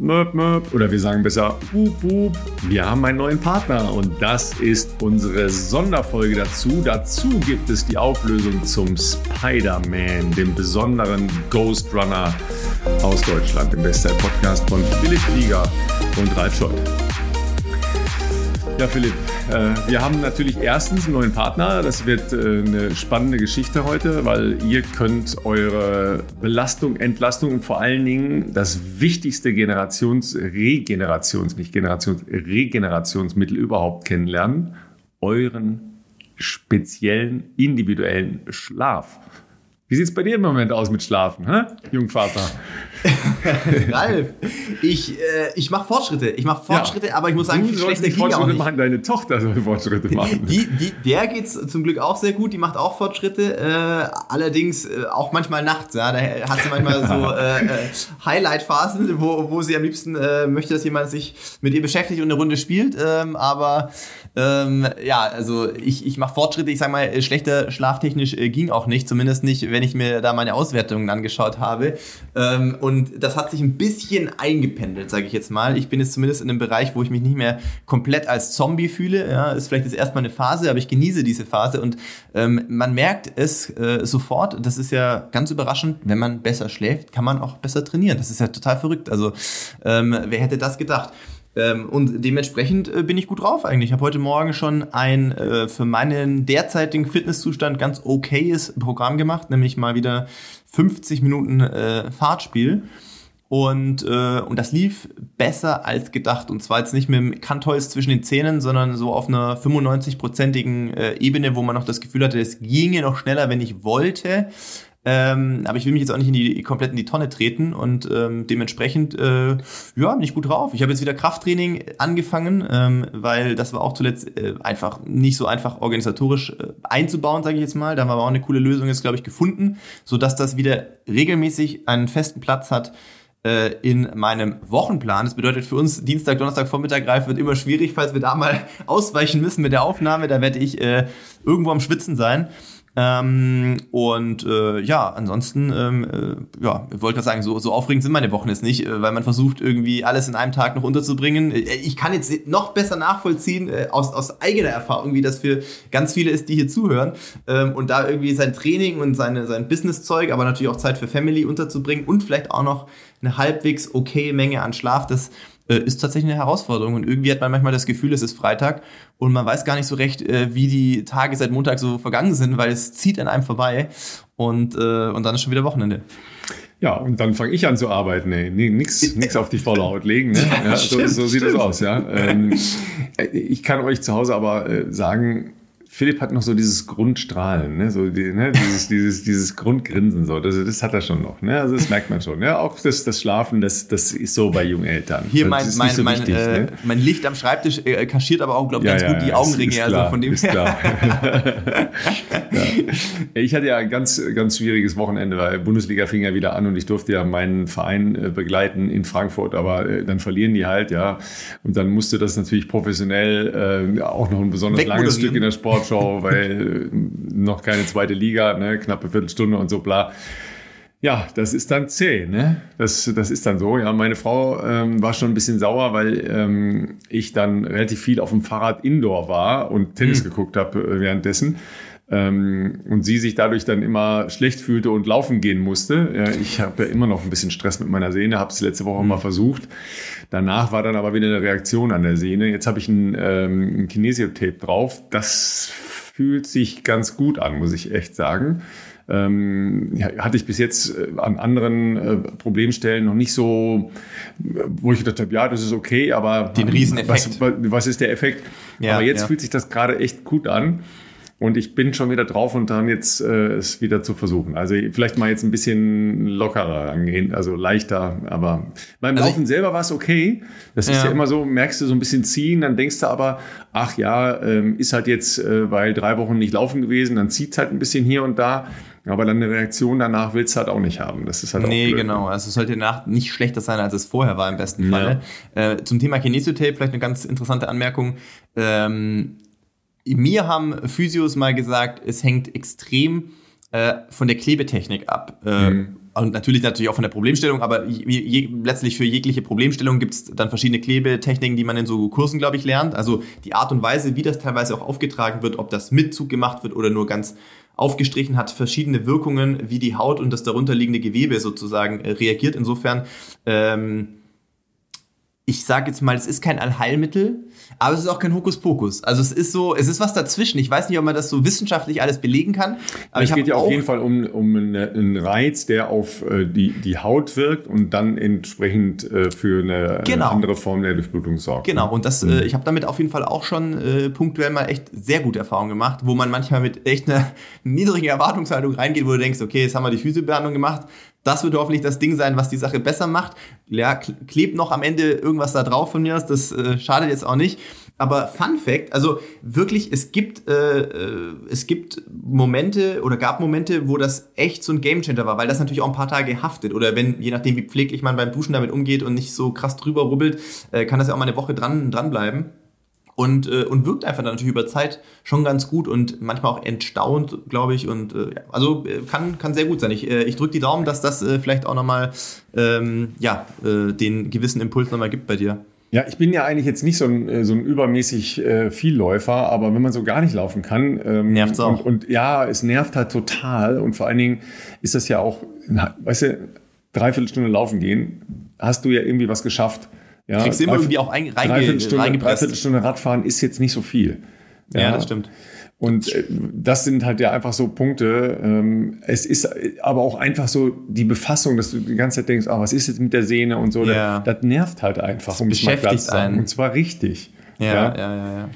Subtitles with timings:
[0.00, 2.36] möp, möp, oder wir sagen besser wup, wup,
[2.68, 6.80] wir haben einen neuen Partner und das ist unsere Sonderfolge dazu.
[6.82, 12.34] Dazu gibt es die Auflösung zum Spider-Man, dem besonderen Ghost Runner
[13.02, 15.62] aus Deutschland, dem Bestzeit-Podcast von Philipp Flieger
[16.16, 17.09] und Ralf Scholz.
[18.80, 19.12] Ja, Philipp,
[19.50, 21.82] äh, wir haben natürlich erstens einen neuen Partner.
[21.82, 27.78] Das wird äh, eine spannende Geschichte heute, weil ihr könnt eure Belastung, Entlastung und vor
[27.78, 34.76] allen Dingen das wichtigste Generations-, Regenerations-, nicht Generations-, Regenerationsmittel überhaupt kennenlernen.
[35.20, 36.00] Euren
[36.36, 39.20] speziellen, individuellen Schlaf.
[39.90, 41.62] Wie sieht es bei dir im Moment aus mit Schlafen, hä?
[41.90, 42.48] Jungvater?
[43.90, 44.28] Ralf,
[44.82, 46.28] ich, äh, ich mache Fortschritte.
[46.28, 47.16] Ich mache Fortschritte, ja.
[47.16, 48.76] aber ich muss sagen, du schlechter die Fortschritte machen.
[48.76, 50.46] Deine Tochter soll Fortschritte machen.
[50.46, 52.52] Die, die, der geht's zum Glück auch sehr gut.
[52.52, 53.56] Die macht auch Fortschritte.
[53.56, 55.94] Äh, allerdings äh, auch manchmal nachts.
[55.94, 57.68] Ja, da hat sie manchmal so äh, äh,
[58.24, 62.30] Highlight-Phasen, wo, wo sie am liebsten äh, möchte, dass jemand sich mit ihr beschäftigt und
[62.30, 62.96] eine Runde spielt.
[62.96, 63.90] Ähm, aber
[64.36, 66.70] ähm, ja, also ich, ich mache Fortschritte.
[66.70, 69.08] Ich sage mal, schlechter schlaftechnisch äh, ging auch nicht.
[69.08, 71.98] Zumindest nicht, wenn ich mir da meine Auswertungen angeschaut habe.
[72.36, 75.76] Ähm, und das hat sich ein bisschen eingependelt, sage ich jetzt mal.
[75.76, 78.88] Ich bin jetzt zumindest in einem Bereich, wo ich mich nicht mehr komplett als Zombie
[78.88, 79.28] fühle.
[79.28, 81.96] Ja, ist vielleicht jetzt erstmal eine Phase, aber ich genieße diese Phase und
[82.34, 84.64] ähm, man merkt es äh, sofort.
[84.64, 88.18] Das ist ja ganz überraschend, wenn man besser schläft, kann man auch besser trainieren.
[88.18, 89.10] Das ist ja total verrückt.
[89.10, 89.32] Also
[89.84, 91.10] ähm, wer hätte das gedacht?
[91.60, 93.90] Ähm, und dementsprechend äh, bin ich gut drauf eigentlich.
[93.90, 99.50] Ich habe heute Morgen schon ein äh, für meinen derzeitigen Fitnesszustand ganz okayes Programm gemacht,
[99.50, 100.26] nämlich mal wieder
[100.66, 102.84] 50 Minuten äh, Fahrtspiel.
[103.48, 106.52] Und, äh, und das lief besser als gedacht.
[106.52, 110.94] Und zwar jetzt nicht mit dem Kantholz zwischen den Zähnen, sondern so auf einer 95-prozentigen
[110.94, 114.50] äh, Ebene, wo man noch das Gefühl hatte, es ginge noch schneller, wenn ich wollte.
[115.02, 117.72] Ähm, aber ich will mich jetzt auch nicht in die komplett in die Tonne treten
[117.72, 119.56] und ähm, dementsprechend äh,
[119.96, 120.74] ja bin ich gut drauf.
[120.74, 125.38] Ich habe jetzt wieder Krafttraining angefangen, ähm, weil das war auch zuletzt äh, einfach nicht
[125.38, 127.96] so einfach organisatorisch äh, einzubauen, sage ich jetzt mal.
[127.96, 130.58] Da haben wir aber auch eine coole Lösung jetzt glaube ich gefunden, so dass das
[130.58, 132.92] wieder regelmäßig einen festen Platz hat
[133.42, 135.24] äh, in meinem Wochenplan.
[135.24, 138.60] Das bedeutet für uns Dienstag, Donnerstag, Vormittag greifen wird immer schwierig, falls wir da mal
[138.86, 140.28] ausweichen müssen mit der Aufnahme.
[140.28, 141.06] Da werde ich äh,
[141.44, 142.48] irgendwo am Schwitzen sein.
[142.96, 146.04] Ähm, und äh, ja, ansonsten, ähm,
[146.60, 149.00] äh, ja, ich wollte gerade sagen, so, so aufregend sind meine Wochen jetzt nicht, äh,
[149.00, 151.52] weil man versucht, irgendwie alles in einem Tag noch unterzubringen.
[151.52, 155.62] Äh, ich kann jetzt noch besser nachvollziehen, äh, aus, aus eigener Erfahrung, wie das für
[155.92, 157.12] ganz viele ist, die hier zuhören.
[157.46, 161.06] Ähm, und da irgendwie sein Training und seine, sein Business-Zeug, aber natürlich auch Zeit für
[161.06, 162.88] Family unterzubringen und vielleicht auch noch
[163.22, 165.32] eine halbwegs okay Menge an Schlaf, das äh,
[165.78, 166.94] ist tatsächlich eine Herausforderung.
[166.94, 168.82] Und irgendwie hat man manchmal das Gefühl, es ist Freitag
[169.18, 172.34] und man weiß gar nicht so recht, äh, wie die Tage seit Montag so vergangen
[172.34, 173.88] sind, weil es zieht an einem vorbei
[174.36, 176.02] und, äh, und dann ist schon wieder Wochenende.
[176.80, 178.30] Ja, und dann fange ich an zu arbeiten.
[178.30, 180.32] Nee, nee, nix, nix auf die volle Haut legen.
[180.32, 180.40] Ne?
[180.64, 181.80] Ja, so, so sieht es aus.
[181.80, 182.08] Ja.
[182.08, 182.58] Ähm,
[183.32, 185.52] ich kann euch zu Hause aber sagen,
[185.92, 187.90] Philipp hat noch so dieses Grundstrahlen, ne?
[187.90, 188.52] so die, ne?
[188.52, 190.38] dieses, dieses, dieses Grundgrinsen, so.
[190.38, 191.42] Das, das hat er schon noch.
[191.42, 191.60] Ne?
[191.60, 192.38] Also das merkt man schon.
[192.38, 192.56] Ne?
[192.56, 195.24] Auch das, das Schlafen, das, das ist so bei jungen Eltern.
[195.28, 196.66] Hier mein, mein, so mein, wichtig, äh, ne?
[196.84, 199.32] mein Licht am Schreibtisch äh, kaschiert aber auch, glaube ich, ja, ganz ja, gut die
[199.34, 199.72] Augenringe.
[199.72, 200.78] Ist, also von dem ist klar.
[202.52, 202.62] ja.
[203.34, 206.76] Ich hatte ja ein ganz, ganz schwieriges Wochenende, weil Bundesliga fing ja wieder an und
[206.76, 210.92] ich durfte ja meinen Verein äh, begleiten in Frankfurt, aber äh, dann verlieren die halt,
[210.92, 211.18] ja.
[211.64, 215.50] Und dann musste das natürlich professionell äh, auch noch ein besonders langes Stück in der
[215.50, 220.12] Sport Sportschau, weil noch keine zweite Liga, ne, knappe Viertelstunde und so bla.
[221.02, 222.60] Ja, das ist dann zäh, ne?
[222.76, 223.78] Das, das ist dann so.
[223.78, 228.20] Ja, meine Frau ähm, war schon ein bisschen sauer, weil ähm, ich dann relativ viel
[228.20, 230.28] auf dem Fahrrad Indoor war und Tennis mhm.
[230.28, 231.56] geguckt habe äh, währenddessen.
[232.12, 236.12] Ähm, und sie sich dadurch dann immer schlecht fühlte und laufen gehen musste.
[236.14, 238.84] Ja, ich habe ja immer noch ein bisschen Stress mit meiner Sehne, habe es letzte
[238.84, 239.08] Woche mhm.
[239.08, 239.68] mal versucht.
[240.30, 242.48] Danach war dann aber wieder eine Reaktion an der Sehne.
[242.48, 245.02] Jetzt habe ich ein, ähm, ein Kinesiotape drauf.
[245.10, 248.62] Das fühlt sich ganz gut an, muss ich echt sagen.
[249.08, 253.90] Ähm, hatte ich bis jetzt äh, an anderen äh, Problemstellen noch nicht so,
[254.38, 257.40] wo ich gedacht habe, ja, das ist okay, aber den Rieseneffekt.
[257.40, 258.44] Was, was ist der Effekt?
[258.78, 259.26] Ja, aber jetzt ja.
[259.26, 260.80] fühlt sich das gerade echt gut an.
[261.40, 264.58] Und ich bin schon wieder drauf und dann jetzt äh, es wieder zu versuchen.
[264.58, 268.20] Also vielleicht mal jetzt ein bisschen lockerer angehen, also leichter.
[268.26, 268.66] Aber
[269.00, 270.42] beim also Laufen selber war es okay.
[270.74, 270.92] Das ja.
[270.92, 273.40] ist ja immer so, merkst du so ein bisschen ziehen, dann denkst du aber,
[273.72, 277.56] ach ja, ähm, ist halt jetzt, äh, weil drei Wochen nicht laufen gewesen, dann zieht
[277.56, 278.66] halt ein bisschen hier und da.
[279.06, 281.24] Aber dann eine Reaktion danach willst du halt auch nicht haben.
[281.24, 282.26] Das ist halt nee, genau.
[282.26, 285.22] Also es sollte nach nicht schlechter sein, als es vorher war im besten Falle.
[285.56, 285.72] Ja.
[285.72, 288.16] Äh, zum Thema Kinesiotape vielleicht eine ganz interessante Anmerkung.
[288.56, 289.38] Ähm,
[290.16, 293.30] mir haben Physios mal gesagt, es hängt extrem
[293.72, 295.42] äh, von der Klebetechnik ab.
[295.44, 295.96] Äh, mhm.
[296.14, 300.14] und natürlich natürlich auch von der Problemstellung, aber je, je, letztlich für jegliche Problemstellung gibt
[300.14, 302.94] es dann verschiedene Klebetechniken, die man in so Kursen, glaube ich, lernt.
[302.94, 306.28] Also die Art und Weise, wie das teilweise auch aufgetragen wird, ob das mit Zug
[306.28, 307.36] gemacht wird oder nur ganz
[307.76, 312.56] aufgestrichen, hat verschiedene Wirkungen, wie die Haut und das darunterliegende Gewebe sozusagen äh, reagiert.
[312.56, 313.06] Insofern
[313.46, 314.20] ähm,
[315.50, 317.48] ich sage jetzt mal, es ist kein Allheilmittel,
[317.78, 319.04] aber es ist auch kein Hokuspokus.
[319.04, 320.58] Also es ist so, es ist was dazwischen.
[320.58, 322.76] Ich weiß nicht, ob man das so wissenschaftlich alles belegen kann.
[323.10, 326.72] Aber es geht ja auf jeden Fall um, um einen Reiz, der auf äh, die,
[326.72, 330.26] die Haut wirkt und dann entsprechend äh, für eine, genau.
[330.26, 331.66] eine, andere Form der Durchblutung sorgt.
[331.66, 332.32] Genau, und das, mhm.
[332.32, 335.38] äh, ich habe damit auf jeden Fall auch schon äh, punktuell mal echt sehr gute
[335.38, 337.32] Erfahrungen gemacht, wo man manchmal mit echt einer
[337.64, 340.82] niedrigen Erwartungshaltung reingeht, wo du denkst, okay, jetzt haben wir die Physiobehandlung gemacht,
[341.22, 343.36] das wird hoffentlich das Ding sein, was die Sache besser macht.
[343.68, 347.36] Ja, klebt noch am Ende irgendwas da drauf von mir, das äh, schadet jetzt auch
[347.36, 347.58] nicht.
[347.98, 353.88] Aber Fun Fact, also wirklich, es gibt, äh, äh, es gibt Momente oder gab Momente,
[353.88, 356.72] wo das echt so ein Gamechanger war, weil das natürlich auch ein paar Tage haftet.
[356.72, 359.76] Oder wenn, je nachdem, wie pfleglich man beim Duschen damit umgeht und nicht so krass
[359.76, 360.40] drüber rubbelt,
[360.70, 362.46] äh, kann das ja auch mal eine Woche dran, dranbleiben
[363.20, 366.64] und, äh, und wirkt einfach dann natürlich über Zeit schon ganz gut und manchmal auch
[366.64, 367.86] entstaunt, glaube ich.
[367.86, 369.90] Und äh, also äh, kann, kann sehr gut sein.
[369.90, 372.12] Ich, äh, ich drücke die Daumen, dass das äh, vielleicht auch nochmal
[372.56, 375.58] ähm, ja, äh, den gewissen Impuls nochmal gibt bei dir.
[375.90, 379.52] Ja, ich bin ja eigentlich jetzt nicht so ein, äh, so ein übermäßig äh, Vielläufer,
[379.52, 380.98] aber wenn man so gar nicht laufen kann.
[381.04, 381.84] Ähm, nervt auch.
[381.84, 383.80] Und, und ja, es nervt halt total.
[383.80, 384.38] Und vor allen Dingen
[384.80, 386.48] ist das ja auch, weißt du,
[386.94, 389.90] dreiviertel Stunde laufen gehen, hast du ja irgendwie was geschafft.
[390.30, 392.42] Ja, Kriegst du immer irgendwie auch ein, reinge, Dreiviertelstunde, reingepresst.
[392.42, 394.22] Dreiviertelstunde Radfahren ist jetzt nicht so viel.
[394.72, 395.28] Ja, ja das stimmt.
[395.80, 398.38] Und äh, das sind halt ja einfach so Punkte.
[398.40, 399.48] Ähm, es ist
[399.82, 402.86] aber auch einfach so die Befassung, dass du die ganze Zeit denkst, ah, was ist
[402.86, 403.84] jetzt mit der Sehne und so.
[403.84, 404.20] Ja.
[404.20, 406.38] Das, das nervt halt einfach, um mal klar zu sagen.
[406.38, 407.32] Und zwar richtig.
[407.58, 408.50] Ja, ja, ja, ja.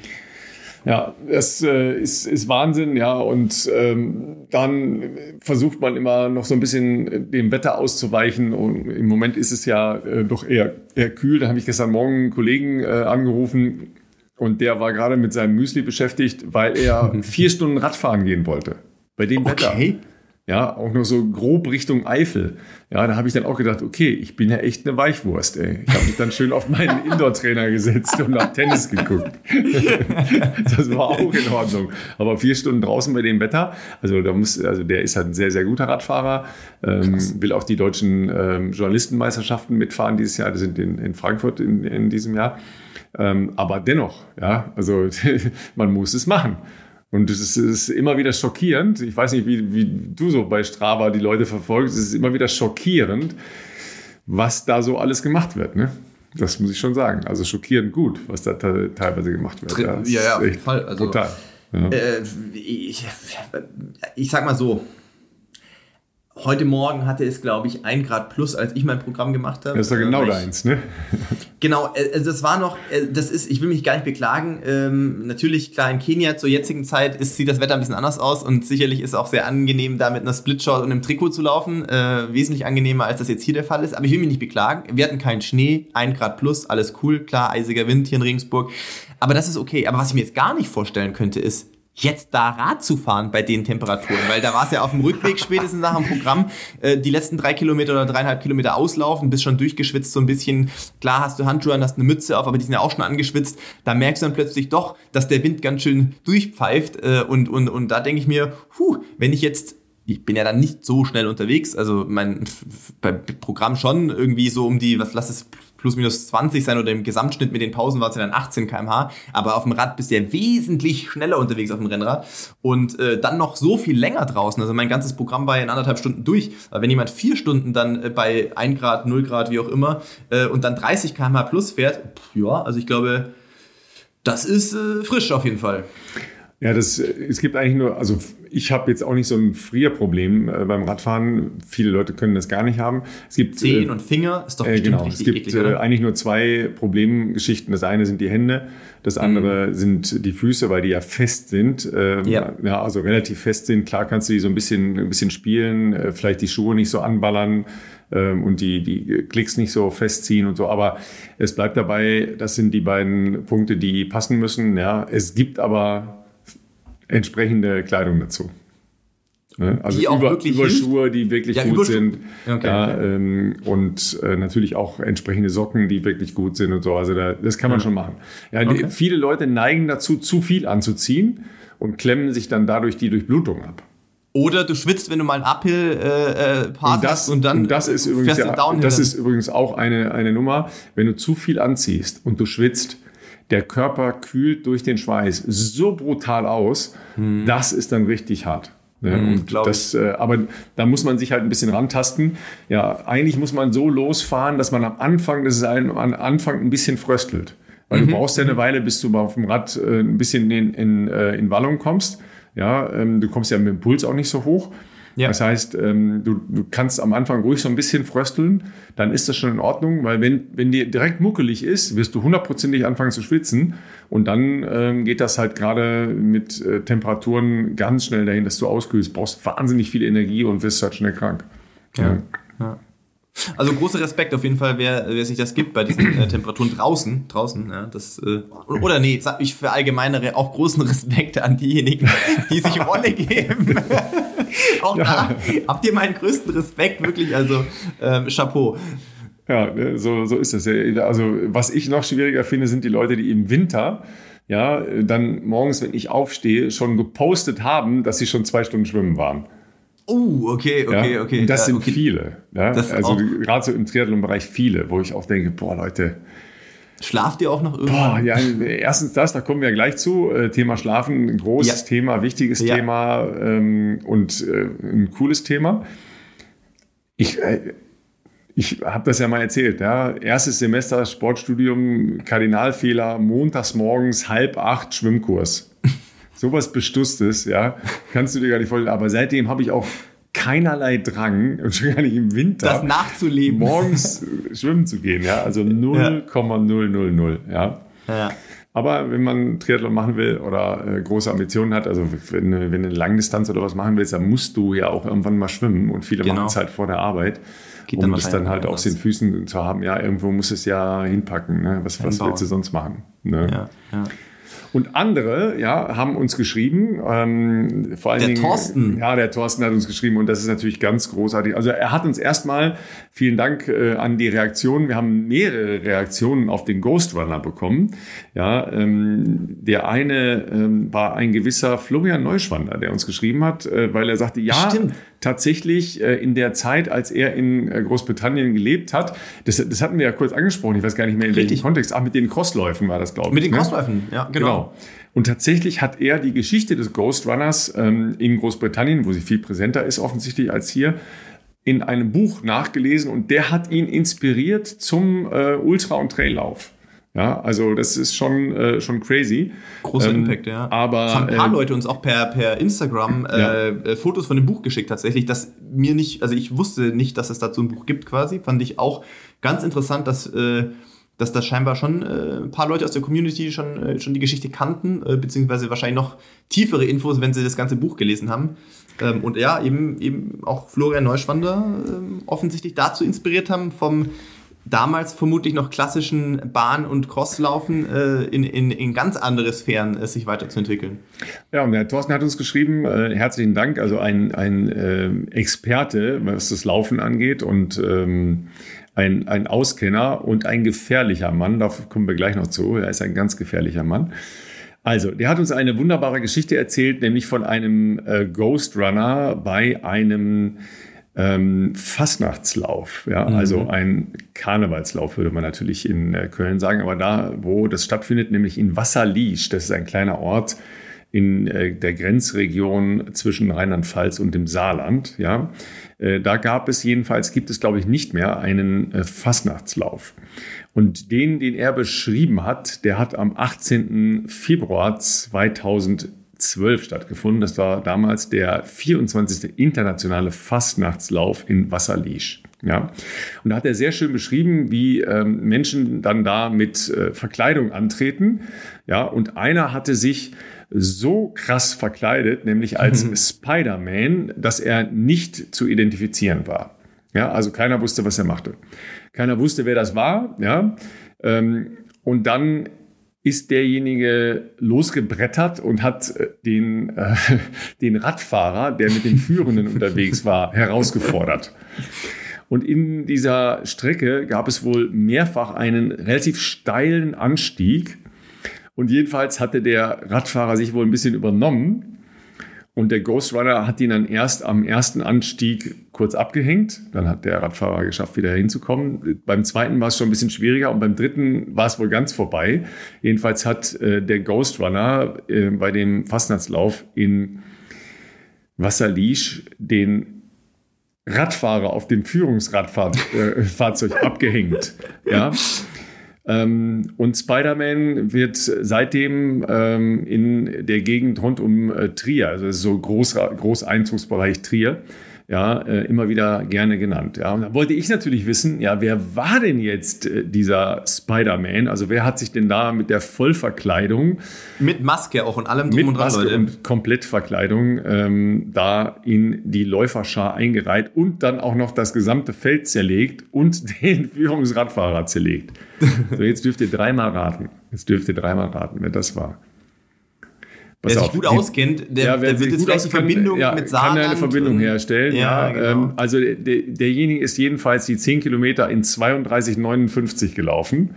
[0.84, 1.14] Ja.
[1.28, 3.14] Das äh, ist, ist Wahnsinn, ja.
[3.14, 5.10] Und ähm, dann
[5.40, 8.52] versucht man immer noch so ein bisschen dem Wetter auszuweichen.
[8.52, 11.38] Und im Moment ist es ja äh, doch eher, eher kühl.
[11.38, 13.94] Da habe ich gestern Morgen einen Kollegen äh, angerufen
[14.36, 18.76] und der war gerade mit seinem Müsli beschäftigt, weil er vier Stunden Radfahren gehen wollte.
[19.16, 19.52] Bei dem okay.
[19.52, 20.13] Wetter.
[20.46, 22.58] Ja, auch nur so grob Richtung Eifel.
[22.90, 25.78] Ja, da habe ich dann auch gedacht, okay, ich bin ja echt eine Weichwurst, ey.
[25.86, 29.32] Ich habe mich dann schön auf meinen Indoor-Trainer gesetzt und nach Tennis geguckt.
[30.76, 31.92] das war auch in Ordnung.
[32.18, 35.34] Aber vier Stunden draußen bei dem Wetter, also da muss, also der ist halt ein
[35.34, 36.44] sehr, sehr guter Radfahrer,
[36.82, 41.58] ähm, will auch die deutschen ähm, Journalistenmeisterschaften mitfahren dieses Jahr, die sind in, in Frankfurt
[41.58, 42.58] in, in diesem Jahr.
[43.18, 45.08] Ähm, aber dennoch, ja, also
[45.74, 46.58] man muss es machen.
[47.14, 49.00] Und es ist immer wieder schockierend.
[49.00, 51.96] Ich weiß nicht, wie, wie du so bei Strava die Leute verfolgst.
[51.96, 53.36] Es ist immer wieder schockierend,
[54.26, 55.76] was da so alles gemacht wird.
[55.76, 55.92] Ne?
[56.34, 57.24] Das muss ich schon sagen.
[57.24, 59.78] Also schockierend gut, was da teilweise gemacht wird.
[59.78, 60.84] Ja, ja, ja auf jeden Fall.
[60.86, 61.30] Also, total.
[61.70, 61.88] Ja.
[61.88, 62.22] Äh,
[62.52, 63.06] ich,
[64.16, 64.84] ich sag mal so,
[66.36, 69.78] Heute Morgen hatte es, glaube ich, ein Grad plus, als ich mein Programm gemacht habe.
[69.78, 70.82] Das ist ja genau deins, ne?
[71.60, 74.60] Genau, äh, also das war noch, äh, das ist, ich will mich gar nicht beklagen.
[74.66, 78.18] Ähm, natürlich, klar, in Kenia zur jetzigen Zeit ist, sieht das Wetter ein bisschen anders
[78.18, 81.28] aus und sicherlich ist es auch sehr angenehm, da mit einer Splitshot und einem Trikot
[81.28, 81.88] zu laufen.
[81.88, 83.96] Äh, wesentlich angenehmer, als das jetzt hier der Fall ist.
[83.96, 84.96] Aber ich will mich nicht beklagen.
[84.96, 88.72] Wir hatten keinen Schnee, ein Grad plus, alles cool, klar, eisiger Wind hier in Regensburg.
[89.20, 89.86] Aber das ist okay.
[89.86, 93.30] Aber was ich mir jetzt gar nicht vorstellen könnte, ist, jetzt da Rad zu fahren
[93.30, 96.50] bei den Temperaturen, weil da war es ja auf dem Rückweg spätestens nach dem Programm,
[96.80, 100.70] äh, die letzten drei Kilometer oder dreieinhalb Kilometer auslaufen, bist schon durchgeschwitzt so ein bisschen,
[101.00, 103.02] klar hast du Handschuhe an, hast eine Mütze auf, aber die sind ja auch schon
[103.02, 107.48] angeschwitzt, da merkst du dann plötzlich doch, dass der Wind ganz schön durchpfeift äh, und,
[107.48, 110.84] und, und da denke ich mir, puh, wenn ich jetzt ich bin ja dann nicht
[110.84, 112.44] so schnell unterwegs, also mein
[113.00, 115.48] beim Programm schon irgendwie so um die, was lass es
[115.84, 118.66] plus minus 20 sein oder im Gesamtschnitt mit den Pausen war es ja dann 18
[118.66, 119.10] km/h.
[119.34, 122.26] Aber auf dem Rad bist du ja wesentlich schneller unterwegs auf dem Rennrad
[122.62, 124.62] und äh, dann noch so viel länger draußen.
[124.62, 126.52] Also mein ganzes Programm war ja in anderthalb Stunden durch.
[126.70, 130.00] Aber wenn jemand vier Stunden dann äh, bei 1 Grad, 0 Grad, wie auch immer,
[130.30, 133.34] äh, und dann 30 km/h plus fährt, pff, ja, also ich glaube,
[134.22, 135.84] das ist äh, frisch auf jeden Fall.
[136.60, 138.16] Ja, das, es gibt eigentlich nur, also
[138.54, 141.52] ich habe jetzt auch nicht so ein Frierproblem äh, beim Radfahren.
[141.66, 143.02] Viele Leute können das gar nicht haben.
[143.28, 145.06] Es gibt Zehen äh, und Finger ist doch äh, genau.
[145.06, 147.72] Es gibt eklig, äh, eigentlich nur zwei Problemgeschichten.
[147.72, 148.68] Das eine sind die Hände,
[149.02, 149.74] das andere mhm.
[149.74, 151.90] sind die Füße, weil die ja fest sind.
[151.94, 152.52] Ähm, ja.
[152.62, 153.86] ja, also relativ fest sind.
[153.86, 156.90] Klar kannst du die so ein bisschen, ein bisschen spielen, äh, vielleicht die Schuhe nicht
[156.90, 157.64] so anballern
[158.12, 160.68] ähm, und die, die Klicks nicht so festziehen und so.
[160.68, 160.98] Aber
[161.38, 164.76] es bleibt dabei, das sind die beiden Punkte, die passen müssen.
[164.76, 166.23] Ja, es gibt aber
[167.14, 168.50] entsprechende Kleidung dazu.
[169.56, 169.78] Ne?
[169.82, 171.14] Also die über, Überschuhe, hilft?
[171.14, 172.18] die wirklich ja, gut sind.
[172.46, 173.14] Okay, ja, okay.
[173.14, 176.96] Ähm, und äh, natürlich auch entsprechende Socken, die wirklich gut sind und so.
[176.96, 177.84] Also da, das kann man ja.
[177.84, 178.16] schon machen.
[178.50, 178.84] Ja, okay.
[178.84, 181.44] die, viele Leute neigen dazu, zu viel anzuziehen
[181.78, 183.82] und klemmen sich dann dadurch die Durchblutung ab.
[184.32, 187.86] Oder du schwitzt, wenn du mal einen Uphill-Part äh, äh, hast und dann und das
[187.86, 190.70] ist übrigens ja, Das ist übrigens auch eine, eine Nummer.
[190.96, 192.96] Wenn du zu viel anziehst und du schwitzt,
[193.54, 197.44] der Körper kühlt durch den Schweiß so brutal aus, hm.
[197.46, 198.72] das ist dann richtig hart.
[199.00, 200.38] Mhm, das, äh, aber
[200.74, 202.36] da muss man sich halt ein bisschen rantasten.
[202.68, 206.62] Ja, eigentlich muss man so losfahren, dass man am Anfang, das ist ein, am Anfang
[206.62, 207.54] ein bisschen fröstelt.
[207.88, 208.08] Weil mhm.
[208.08, 211.06] du brauchst ja eine Weile, bis du auf dem Rad äh, ein bisschen in, in,
[211.08, 212.20] äh, in Wallung kommst.
[212.56, 214.72] Ja, ähm, du kommst ja mit dem Puls auch nicht so hoch.
[215.16, 215.28] Ja.
[215.28, 218.64] Das heißt, ähm, du, du kannst am Anfang ruhig so ein bisschen frösteln,
[218.96, 222.22] dann ist das schon in Ordnung, weil wenn, wenn dir direkt muckelig ist, wirst du
[222.22, 223.74] hundertprozentig anfangen zu schwitzen
[224.10, 228.66] und dann ähm, geht das halt gerade mit äh, Temperaturen ganz schnell dahin, dass du
[228.66, 231.44] auskühlst, brauchst wahnsinnig viel Energie und wirst halt schnell krank.
[231.96, 232.18] ja.
[232.58, 232.78] ja.
[233.56, 236.70] Also großer Respekt auf jeden Fall, wer, wer sich das gibt bei diesen äh, Temperaturen
[236.76, 237.26] draußen.
[237.28, 242.08] Draußen, ja, das, äh, oder nee, sag ich verallgemeinere auch großen Respekt an diejenigen,
[242.50, 243.74] die sich Wolle geben.
[244.82, 245.04] auch ja.
[245.04, 245.36] da
[245.66, 247.64] habt ihr meinen größten Respekt, wirklich, also
[248.00, 248.76] ähm, Chapeau.
[249.48, 250.66] Ja, ne, so, so ist es.
[250.98, 254.04] Also, was ich noch schwieriger finde, sind die Leute, die im Winter
[254.46, 259.16] ja, dann morgens, wenn ich aufstehe, schon gepostet haben, dass sie schon zwei Stunden schwimmen
[259.16, 259.46] waren.
[260.06, 261.22] Oh, okay, okay, ja?
[261.22, 261.40] okay.
[261.40, 261.90] Und das ja, sind okay.
[261.90, 262.36] viele.
[262.52, 262.72] Ja?
[262.72, 266.16] also gerade so im Triathlon-Bereich viele, wo ich auch denke, boah, Leute.
[267.00, 268.22] Schlaft ihr auch noch irgendwann?
[268.22, 270.30] Boah, ja, erstens das, da kommen wir gleich zu.
[270.30, 271.84] Äh, Thema Schlafen, großes.
[271.86, 275.84] Thema, wichtiges Thema ähm, und äh, ein cooles Thema.
[277.16, 277.74] Ich, äh,
[278.54, 279.80] ich habe das ja mal erzählt.
[279.80, 280.16] Ja?
[280.16, 285.74] Erstes Semester Sportstudium, Kardinalfehler, montags morgens halb acht Schwimmkurs
[286.34, 287.76] sowas Bestusstes, ja,
[288.12, 288.92] kannst du dir gar nicht vorstellen.
[288.92, 289.86] Aber seitdem habe ich auch
[290.32, 295.42] keinerlei Drang, und schon gar nicht im Winter, das nachzuleben, morgens schwimmen zu gehen, ja,
[295.42, 297.80] also 0,000, ja.
[298.08, 298.30] ja.
[298.76, 302.88] Aber wenn man Triathlon machen will oder äh, große Ambitionen hat, also wenn, wenn du
[302.88, 306.04] eine Langdistanz oder was machen willst, dann musst du ja auch irgendwann mal schwimmen und
[306.04, 306.34] viele genau.
[306.34, 307.38] machen es halt vor der Arbeit.
[307.86, 309.84] Geht um es dann halt aus den Füßen zu haben.
[309.84, 311.62] Ja, irgendwo muss es ja hinpacken.
[311.62, 311.80] Ne?
[311.84, 313.04] Was, was willst du sonst machen?
[313.22, 313.46] Ne?
[313.48, 314.04] Ja, ja.
[314.74, 317.00] Und andere, ja, haben uns geschrieben.
[317.08, 318.98] Ähm, vor allen der Dingen, Thorsten.
[318.98, 321.54] Ja, der Thorsten hat uns geschrieben und das ist natürlich ganz großartig.
[321.54, 322.76] Also er hat uns erstmal,
[323.12, 324.88] vielen Dank äh, an die Reaktionen.
[324.88, 327.92] Wir haben mehrere Reaktionen auf den Ghost Runner bekommen.
[328.34, 333.94] Ja, ähm, der eine ähm, war ein gewisser Florian Neuschwander, der uns geschrieben hat, äh,
[333.94, 338.54] weil er sagte, ja, Stimmt tatsächlich äh, in der Zeit, als er in äh, Großbritannien
[338.54, 341.34] gelebt hat, das, das hatten wir ja kurz angesprochen, ich weiß gar nicht mehr in
[341.34, 341.50] Richtig.
[341.50, 343.34] welchem Kontext, ach, mit den Crossläufen war das, glaube ich.
[343.34, 343.56] Mit den ne?
[343.56, 344.46] Crossläufen, ja, genau.
[344.46, 344.74] genau.
[345.14, 349.38] Und tatsächlich hat er die Geschichte des Ghost Runners ähm, in Großbritannien, wo sie viel
[349.38, 350.94] präsenter ist offensichtlich als hier,
[351.64, 356.73] in einem Buch nachgelesen und der hat ihn inspiriert zum äh, Ultra- und Traillauf.
[357.16, 359.52] Ja, also das ist schon, äh, schon crazy.
[359.84, 360.68] Großer ähm, Impact, ja.
[360.72, 363.66] Aber es haben ein paar äh, Leute uns auch per, per Instagram äh, ja.
[363.68, 367.30] äh, Fotos von dem Buch geschickt tatsächlich, dass mir nicht, also ich wusste nicht, dass
[367.30, 368.40] es dazu ein Buch gibt quasi.
[368.40, 369.04] Fand ich auch
[369.42, 370.64] ganz interessant, dass, äh,
[371.16, 374.48] dass das scheinbar schon äh, ein paar Leute aus der Community schon, schon die Geschichte
[374.48, 376.16] kannten, beziehungsweise wahrscheinlich noch
[376.48, 378.56] tiefere Infos, wenn sie das ganze Buch gelesen haben.
[379.00, 384.10] Ähm, und ja, eben, eben auch Florian Neuschwander ähm, offensichtlich dazu inspiriert haben, vom
[384.64, 390.06] damals vermutlich noch klassischen Bahn- und Crosslaufen äh, in, in, in ganz andere Sphären äh,
[390.06, 390.98] sich weiterzuentwickeln.
[391.52, 396.20] Ja, und der Thorsten hat uns geschrieben, äh, herzlichen Dank, also ein, ein äh, Experte,
[396.24, 398.48] was das Laufen angeht und ähm,
[398.94, 403.02] ein, ein Auskenner und ein gefährlicher Mann, da kommen wir gleich noch zu, er ist
[403.02, 404.12] ein ganz gefährlicher Mann.
[404.82, 409.82] Also, der hat uns eine wunderbare Geschichte erzählt, nämlich von einem äh, Ghost Runner bei
[409.82, 410.58] einem
[411.16, 413.36] ähm, Fastnachtslauf, ja, mhm.
[413.36, 418.32] also ein Karnevalslauf würde man natürlich in äh, Köln sagen, aber da, wo das stattfindet,
[418.32, 420.56] nämlich in Wasserliesch, das ist ein kleiner Ort
[421.12, 425.52] in äh, der Grenzregion zwischen Rheinland-Pfalz und dem Saarland, ja,
[425.98, 430.14] äh, da gab es jedenfalls, gibt es glaube ich nicht mehr einen äh, Fastnachtslauf.
[430.72, 434.26] Und den, den er beschrieben hat, der hat am 18.
[434.26, 436.08] Februar 2000
[436.44, 437.40] 2012 stattgefunden.
[437.40, 439.58] Das war damals der 24.
[439.58, 442.42] internationale Fastnachtslauf in Wasserliesch.
[442.62, 442.92] Ja,
[443.42, 447.72] und da hat er sehr schön beschrieben, wie ähm, Menschen dann da mit äh, Verkleidung
[447.72, 448.40] antreten.
[448.86, 450.32] Ja, und einer hatte sich
[450.70, 453.16] so krass verkleidet, nämlich als mhm.
[453.16, 456.78] Spider-Man, dass er nicht zu identifizieren war.
[457.12, 458.54] Ja, also keiner wusste, was er machte.
[459.12, 460.36] Keiner wusste, wer das war.
[460.40, 460.74] Ja,
[461.22, 462.68] ähm, und dann
[463.24, 467.16] ist derjenige losgebrettert und hat äh, den, äh,
[467.80, 471.52] den Radfahrer, der mit den Führenden unterwegs war, herausgefordert.
[472.50, 477.96] Und in dieser Strecke gab es wohl mehrfach einen relativ steilen Anstieg.
[478.74, 481.98] Und jedenfalls hatte der Radfahrer sich wohl ein bisschen übernommen
[482.74, 486.80] Und der Ghost Runner hat ihn dann erst am ersten Anstieg kurz abgehängt.
[486.92, 489.22] Dann hat der Radfahrer geschafft, wieder hinzukommen.
[489.24, 492.12] Beim zweiten war es schon ein bisschen schwieriger und beim dritten war es wohl ganz
[492.12, 492.64] vorbei.
[493.00, 497.38] Jedenfalls hat äh, der Ghost Runner äh, bei dem Fastnachtslauf in
[498.56, 500.22] Wasserliesch den
[501.06, 504.74] Radfahrer auf dem Führungsradfahrzeug äh, abgehängt.
[505.06, 505.32] Ja.
[506.26, 512.78] Ähm, und Spider-Man wird seitdem ähm, in der Gegend rund um äh, Trier, also so
[512.78, 514.82] Groß, Großeinzugsbereich Trier,
[515.26, 517.16] ja, äh, immer wieder gerne genannt.
[517.16, 517.32] Ja.
[517.32, 521.66] Und da wollte ich natürlich wissen, ja, wer war denn jetzt äh, dieser Spider-Man?
[521.66, 524.18] Also wer hat sich denn da mit der Vollverkleidung
[524.58, 526.36] mit Maske auch und allem drum mit und dran, Maske Leute.
[526.36, 532.68] und Komplettverkleidung ähm, da in die Läuferschar eingereiht und dann auch noch das gesamte Feld
[532.68, 535.52] zerlegt und den Führungsradfahrer zerlegt.
[536.14, 537.48] so, jetzt dürft ihr dreimal raten.
[537.70, 539.38] Jetzt dürft ihr dreimal raten, wer das war.
[540.84, 543.70] Pass wer sich gut auskennt, der, ja, der wird jetzt vielleicht eine Verbindung ja, mit
[543.70, 544.00] Saarland.
[544.00, 545.14] Kann eine Verbindung herstellen.
[545.16, 545.84] Ja, ja genau.
[545.84, 550.94] ähm, also der, derjenige ist jedenfalls die 10 Kilometer in 32,59 gelaufen.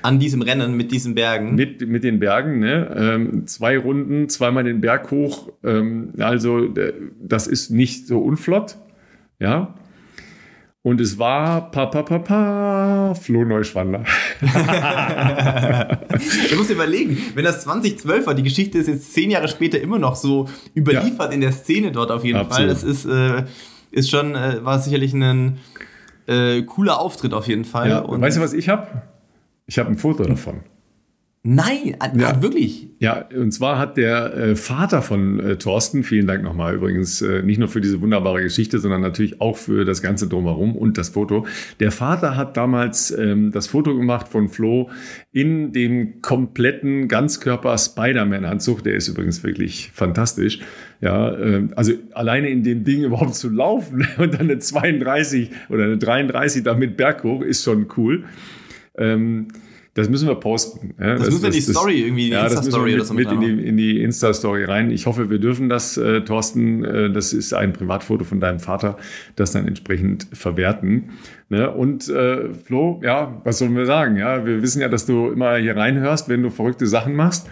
[0.00, 1.56] An diesem Rennen mit diesen Bergen?
[1.56, 2.94] Mit, mit den Bergen, ne?
[2.96, 5.52] Ähm, zwei Runden, zweimal den Berg hoch.
[5.62, 6.72] Ähm, also
[7.20, 8.76] das ist nicht so unflott.
[9.40, 9.74] Ja,
[10.82, 14.04] und es war pa pa pa pa Flo Neuschwander.
[14.40, 14.46] du
[16.56, 19.98] musst dir überlegen, wenn das 2012 war, die Geschichte ist jetzt zehn Jahre später immer
[19.98, 21.34] noch so überliefert ja.
[21.34, 22.56] in der Szene dort auf jeden Absolut.
[22.56, 22.66] Fall.
[22.68, 23.44] Das ist, äh,
[23.90, 25.58] ist schon, äh, war sicherlich ein
[26.26, 27.88] äh, cooler Auftritt auf jeden Fall.
[27.88, 27.98] Ja.
[27.98, 29.02] Und weißt du, was ich habe?
[29.66, 30.60] Ich habe ein Foto davon.
[31.50, 32.42] Nein, ja.
[32.42, 32.90] wirklich.
[32.98, 37.42] Ja, und zwar hat der äh, Vater von äh, Thorsten, vielen Dank nochmal übrigens, äh,
[37.42, 41.08] nicht nur für diese wunderbare Geschichte, sondern natürlich auch für das ganze Drumherum und das
[41.08, 41.46] Foto.
[41.80, 44.90] Der Vater hat damals ähm, das Foto gemacht von Flo
[45.32, 48.84] in dem kompletten Ganzkörper Spider-Man-Anzug.
[48.84, 50.60] Der ist übrigens wirklich fantastisch.
[51.00, 55.84] Ja, äh, also alleine in dem Ding überhaupt zu laufen und dann eine 32 oder
[55.84, 58.24] eine 33 damit berghoch ist schon cool.
[58.98, 59.48] Ähm,
[59.98, 60.94] das müssen wir posten.
[60.98, 63.14] Ja, das, das müssen wir in die Story irgendwie, in die ja, Insta-Story oder so
[63.14, 64.92] mit, mit in die, in die Insta-Story rein.
[64.92, 66.84] Ich hoffe, wir dürfen das, äh, Thorsten.
[66.84, 68.96] Äh, das ist ein Privatfoto von deinem Vater,
[69.34, 71.10] das dann entsprechend verwerten.
[71.48, 71.68] Ne?
[71.68, 74.16] Und äh, Flo, ja, was sollen wir sagen?
[74.16, 77.48] Ja, wir wissen ja, dass du immer hier reinhörst, wenn du verrückte Sachen machst.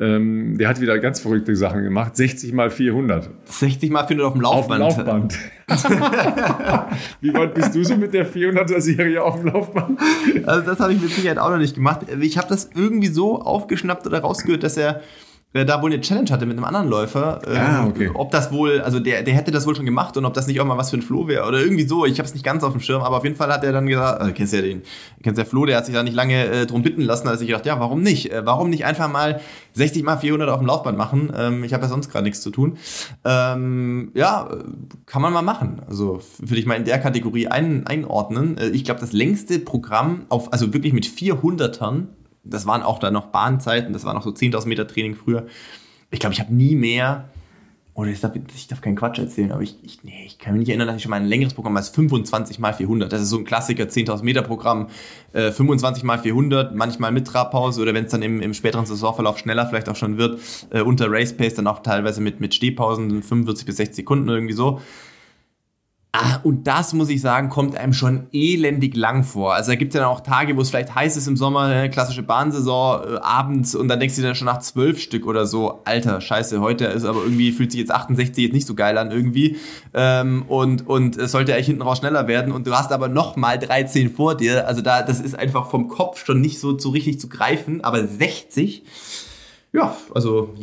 [0.00, 2.16] Ähm, der hat wieder ganz verrückte Sachen gemacht.
[2.16, 3.30] 60 mal 400.
[3.44, 4.82] 60 mal 400 auf dem Laufband.
[4.82, 5.38] Auf dem Laufband.
[7.20, 10.00] Wie weit bist du so mit der 400er-Serie auf dem Laufband?
[10.46, 12.00] Also das habe ich mit Sicherheit auch noch nicht gemacht.
[12.20, 15.00] Ich habe das irgendwie so aufgeschnappt oder rausgehört, dass er
[15.54, 17.40] äh, da wohl eine Challenge hatte mit einem anderen Läufer.
[17.46, 18.10] Ähm, ah, okay.
[18.12, 20.60] Ob das wohl, also der, der hätte das wohl schon gemacht und ob das nicht
[20.60, 22.04] auch mal was für ein Flo wäre oder irgendwie so.
[22.04, 23.86] Ich habe es nicht ganz auf dem Schirm, aber auf jeden Fall hat er dann
[23.86, 24.82] gesagt, also kennst ja den,
[25.22, 27.46] kennst ja Flo, der hat sich da nicht lange äh, drum bitten lassen, als ich
[27.46, 28.32] gedacht, ja, warum nicht?
[28.32, 29.40] Äh, warum nicht einfach mal
[29.74, 31.32] 60 mal 400 auf dem Laufband machen?
[31.36, 32.76] Ähm, ich habe ja sonst gerade nichts zu tun.
[33.24, 34.50] Ähm, ja,
[35.06, 35.82] kann man mal machen.
[35.88, 38.58] Also würde ich mal in der Kategorie ein, einordnen.
[38.58, 42.06] Äh, ich glaube, das längste Programm auf, also wirklich mit 400ern
[42.44, 45.46] das waren auch da noch Bahnzeiten, das war noch so 10.000 Meter Training früher.
[46.10, 47.28] Ich glaube, ich habe nie mehr,
[47.94, 50.60] oder ich darf, ich darf keinen Quatsch erzählen, aber ich, ich, nee, ich kann mich
[50.60, 53.12] nicht erinnern, dass ich schon mal ein längeres Programm als 25 mal 400.
[53.12, 54.88] Das ist so ein Klassiker, 10.000 Meter Programm,
[55.32, 59.38] äh, 25 mal 400, manchmal mit Trabpause oder wenn es dann im, im späteren Saisonverlauf
[59.38, 63.22] schneller vielleicht auch schon wird, äh, unter Race Pace dann auch teilweise mit, mit Stehpausen,
[63.22, 64.80] 45 bis 60 Sekunden irgendwie so.
[66.16, 69.52] Ah, und das muss ich sagen, kommt einem schon elendig lang vor.
[69.52, 71.90] Also da gibt es ja auch Tage, wo es vielleicht heiß ist im Sommer, eine
[71.90, 75.44] klassische Bahnsaison, äh, abends und dann denkst du dir dann schon nach zwölf Stück oder
[75.44, 78.96] so, alter Scheiße, heute ist aber irgendwie, fühlt sich jetzt 68 jetzt nicht so geil
[78.96, 79.56] an irgendwie.
[79.92, 83.34] Ähm, und, und es sollte eigentlich hinten raus schneller werden und du hast aber noch
[83.34, 84.68] mal 13 vor dir.
[84.68, 88.06] Also da, das ist einfach vom Kopf schon nicht so, so richtig zu greifen, aber
[88.06, 88.84] 60,
[89.74, 90.54] ja, also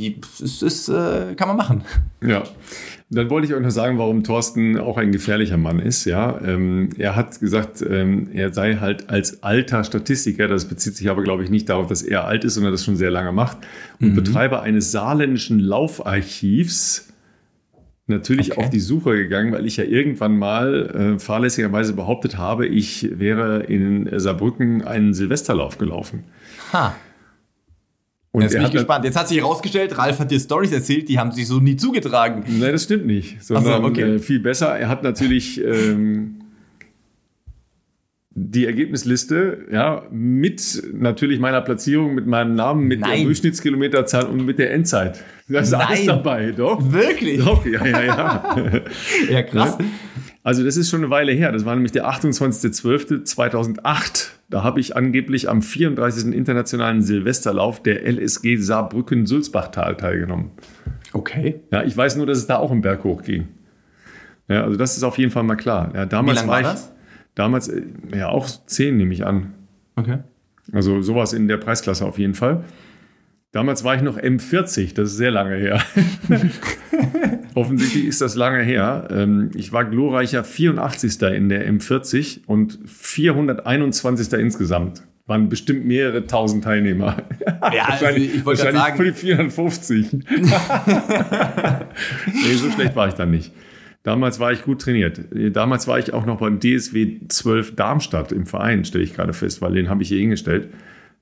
[0.42, 1.84] es ist, äh, kann man machen.
[2.22, 2.44] Ja.
[3.14, 6.06] Dann wollte ich euch noch sagen, warum Thorsten auch ein gefährlicher Mann ist.
[6.06, 11.10] Ja, ähm, er hat gesagt, ähm, er sei halt als alter Statistiker, das bezieht sich
[11.10, 13.58] aber, glaube ich, nicht darauf, dass er alt ist, sondern das schon sehr lange macht,
[14.00, 14.16] und mhm.
[14.16, 17.12] Betreiber eines saarländischen Laufarchivs
[18.08, 18.62] natürlich okay.
[18.62, 23.64] auf die Suche gegangen, weil ich ja irgendwann mal äh, fahrlässigerweise behauptet habe, ich wäre
[23.64, 26.24] in Saarbrücken einen Silvesterlauf gelaufen.
[26.72, 26.96] Ha.
[28.34, 29.04] Und Jetzt bin ich gespannt.
[29.04, 32.46] Jetzt hat sich herausgestellt, Ralf hat dir Stories erzählt, die haben sich so nie zugetragen.
[32.48, 33.44] Nein, das stimmt nicht.
[33.44, 34.16] Sondern so, okay.
[34.16, 34.78] äh, viel besser.
[34.78, 36.42] Er hat natürlich ähm,
[38.34, 43.18] die Ergebnisliste, ja, mit natürlich meiner Platzierung, mit meinem Namen, mit Nein.
[43.18, 45.22] der Durchschnittskilometerzahl und mit der Endzeit.
[45.50, 45.88] Das ist Nein.
[45.88, 46.80] alles dabei, doch.
[46.92, 47.44] Wirklich?
[47.44, 48.56] Doch, ja, ja, ja.
[49.30, 49.78] ja, krass.
[50.44, 51.52] Also das ist schon eine Weile her.
[51.52, 54.30] Das war nämlich der 28.12.2008.
[54.50, 56.34] Da habe ich angeblich am 34.
[56.34, 60.50] internationalen Silvesterlauf der LSG Saarbrücken-Sulzbachtal teilgenommen.
[61.14, 61.62] Okay.
[61.72, 63.50] Ja, ich weiß nur, dass es da auch im Berg hoch ging.
[64.48, 65.92] Ja, also das ist auf jeden Fall mal klar.
[65.94, 66.94] Ja, damals Wie war ich, das?
[67.36, 67.84] Damals, äh,
[68.16, 69.54] ja, auch 10 nehme ich an.
[69.96, 70.20] Okay.
[70.74, 72.64] Also sowas in der Preisklasse auf jeden Fall.
[73.52, 75.82] Damals war ich noch M40, das ist sehr lange her.
[77.54, 79.10] Offensichtlich ist das lange her.
[79.12, 81.22] Ähm, Ich war glorreicher 84.
[81.36, 84.32] in der M40 und 421.
[84.40, 85.04] insgesamt.
[85.28, 87.18] Waren bestimmt mehrere tausend Teilnehmer.
[87.74, 90.14] Ja, also ich wollte wahrscheinlich sagen, 450.
[92.34, 93.52] nee, so schlecht war ich dann nicht.
[94.04, 95.20] Damals war ich gut trainiert.
[95.54, 99.62] Damals war ich auch noch beim DSW 12 Darmstadt im Verein, stelle ich gerade fest,
[99.62, 100.70] weil den habe ich hier hingestellt.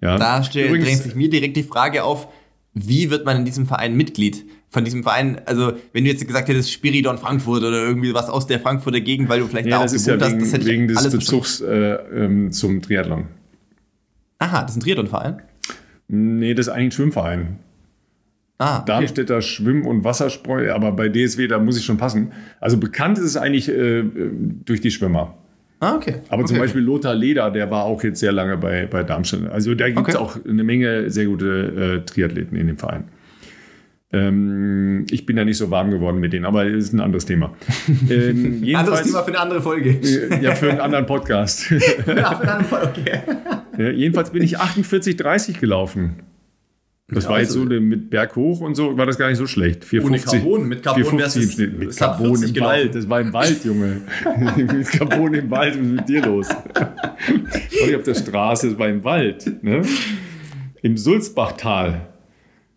[0.01, 0.17] Ja.
[0.17, 2.27] da Übrigens- drängt sich mir direkt die Frage auf,
[2.73, 4.45] wie wird man in diesem Verein Mitglied?
[4.71, 8.45] Von diesem Verein, also wenn du jetzt gesagt hättest Spiridon Frankfurt oder irgendwie was aus
[8.45, 10.53] der Frankfurter Gegend, weil du vielleicht Ja, da auch ist ja gewohnt wegen, hast, das
[10.53, 11.41] hätte ich wegen des alles verstanden.
[11.41, 11.93] Bezugs äh,
[12.25, 13.25] ähm, zum Triathlon.
[14.37, 15.41] Aha, das ist ein Triathlon-Verein?
[16.07, 17.59] Nee, das ist eigentlich ein Schwimmverein.
[18.59, 18.85] Ah, okay.
[18.87, 22.31] Darmstädter Schwimm- und Wasserspreu, aber bei DSW, da muss ich schon passen.
[22.59, 24.05] Also bekannt ist es eigentlich äh, äh,
[24.65, 25.35] durch die Schwimmer.
[25.81, 26.15] Ah, okay.
[26.29, 26.65] Aber zum okay.
[26.65, 29.49] Beispiel Lothar Leder, der war auch jetzt sehr lange bei, bei Darmstadt.
[29.49, 30.23] Also da gibt es Okay.
[30.23, 33.05] auch eine Menge sehr gute äh, Triathleten in dem Verein.
[34.11, 37.25] Ähm, ich bin da nicht so warm geworden mit denen, aber das ist ein anderes
[37.25, 37.53] Thema.
[38.09, 39.91] Ähm, Anderes Thema für eine andere Folge.
[39.91, 41.69] äh, ja, für einen anderen Podcast.
[41.71, 43.19] ja, für eine andere Folge, okay.
[43.77, 46.15] ja, jedenfalls bin ich 48,30 gelaufen.
[47.11, 49.37] Das Ja, war jetzt also- so mit Berg hoch und so, war das gar nicht
[49.39, 49.83] so schlecht.
[49.83, 51.79] 450, Carbon, mit Carbon 450 im wär's- Schnitt.
[51.79, 52.71] Mit Carbon 40 im gelaufen.
[52.71, 54.01] Wald, das war im Wald, Junge.
[54.57, 56.49] mit Carbon im Wald, was ist mit dir los?
[56.49, 59.63] war nicht auf der Straße, das war im Wald.
[59.63, 59.81] Ne?
[60.81, 62.07] Im Sulzbachtal.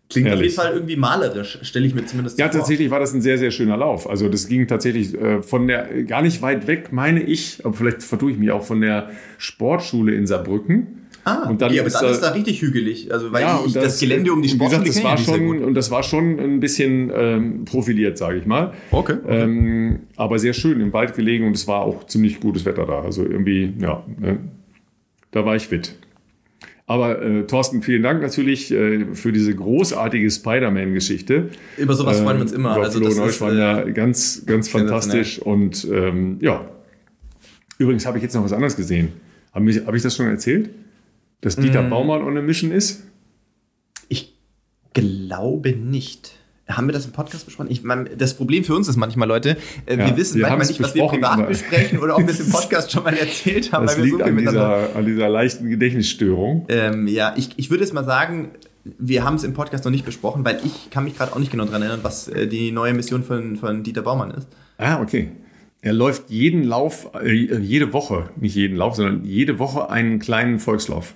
[0.09, 0.51] Klingt auf Herrlich.
[0.51, 2.59] jeden Fall irgendwie malerisch, stelle ich mir zumindest Ja, vor.
[2.59, 4.07] tatsächlich war das ein sehr, sehr schöner Lauf.
[4.09, 8.03] Also das ging tatsächlich äh, von der, gar nicht weit weg, meine ich, aber vielleicht
[8.03, 11.02] vertue ich mich auch, von der Sportschule in Saarbrücken.
[11.25, 13.11] Ah, Und dann okay, aber ist dann da- ist da richtig hügelig.
[13.13, 15.89] Also, weil Ja, ich, und das, Gelände um die gesagt, das war schon und das
[15.89, 18.73] war schon ein bisschen ähm, profiliert, sage ich mal.
[18.91, 19.41] Okay, okay.
[19.43, 23.01] Ähm, aber sehr schön im Wald gelegen und es war auch ziemlich gutes Wetter da.
[23.03, 24.39] Also irgendwie, ja, ne,
[25.31, 25.95] da war ich fit.
[26.85, 31.49] Aber äh, Thorsten, vielen Dank natürlich äh, für diese großartige Spider-Man-Geschichte.
[31.77, 32.71] Über sowas freuen wir uns Ähm, immer.
[32.75, 35.39] Also Flo das ist, Neuschwan, ja, äh, ganz, ganz fantastisch.
[35.39, 36.65] Und ähm, ja,
[37.77, 39.09] übrigens habe ich jetzt noch was anderes gesehen.
[39.53, 40.71] Habe ich, hab ich das schon erzählt?
[41.43, 41.89] Dass Dieter Mm.
[41.89, 43.03] Baumann on a Mission ist?
[44.09, 44.33] Ich
[44.93, 46.31] glaube nicht.
[46.67, 47.69] Haben wir das im Podcast besprochen?
[47.69, 50.67] Ich meine, das Problem für uns ist manchmal, Leute, äh, Ja, wir wissen wir manchmal
[50.67, 53.73] nicht, was wir privat aber- besprechen oder ob wir es im Podcast schon mal erzählt
[53.73, 56.65] haben, Das weil wir liegt so an dieser, an dieser leichten Gedächtnisstörung.
[56.69, 58.51] Ähm, ja, ich, ich würde jetzt mal sagen,
[58.85, 61.51] wir haben es im Podcast noch nicht besprochen, weil ich kann mich gerade auch nicht
[61.51, 64.47] genau daran erinnern, was äh, die neue Mission von, von Dieter Baumann ist.
[64.77, 65.31] Ah, okay.
[65.81, 70.59] Er läuft jeden Lauf, äh, jede Woche, nicht jeden Lauf, sondern jede Woche einen kleinen
[70.59, 71.13] Volkslauf.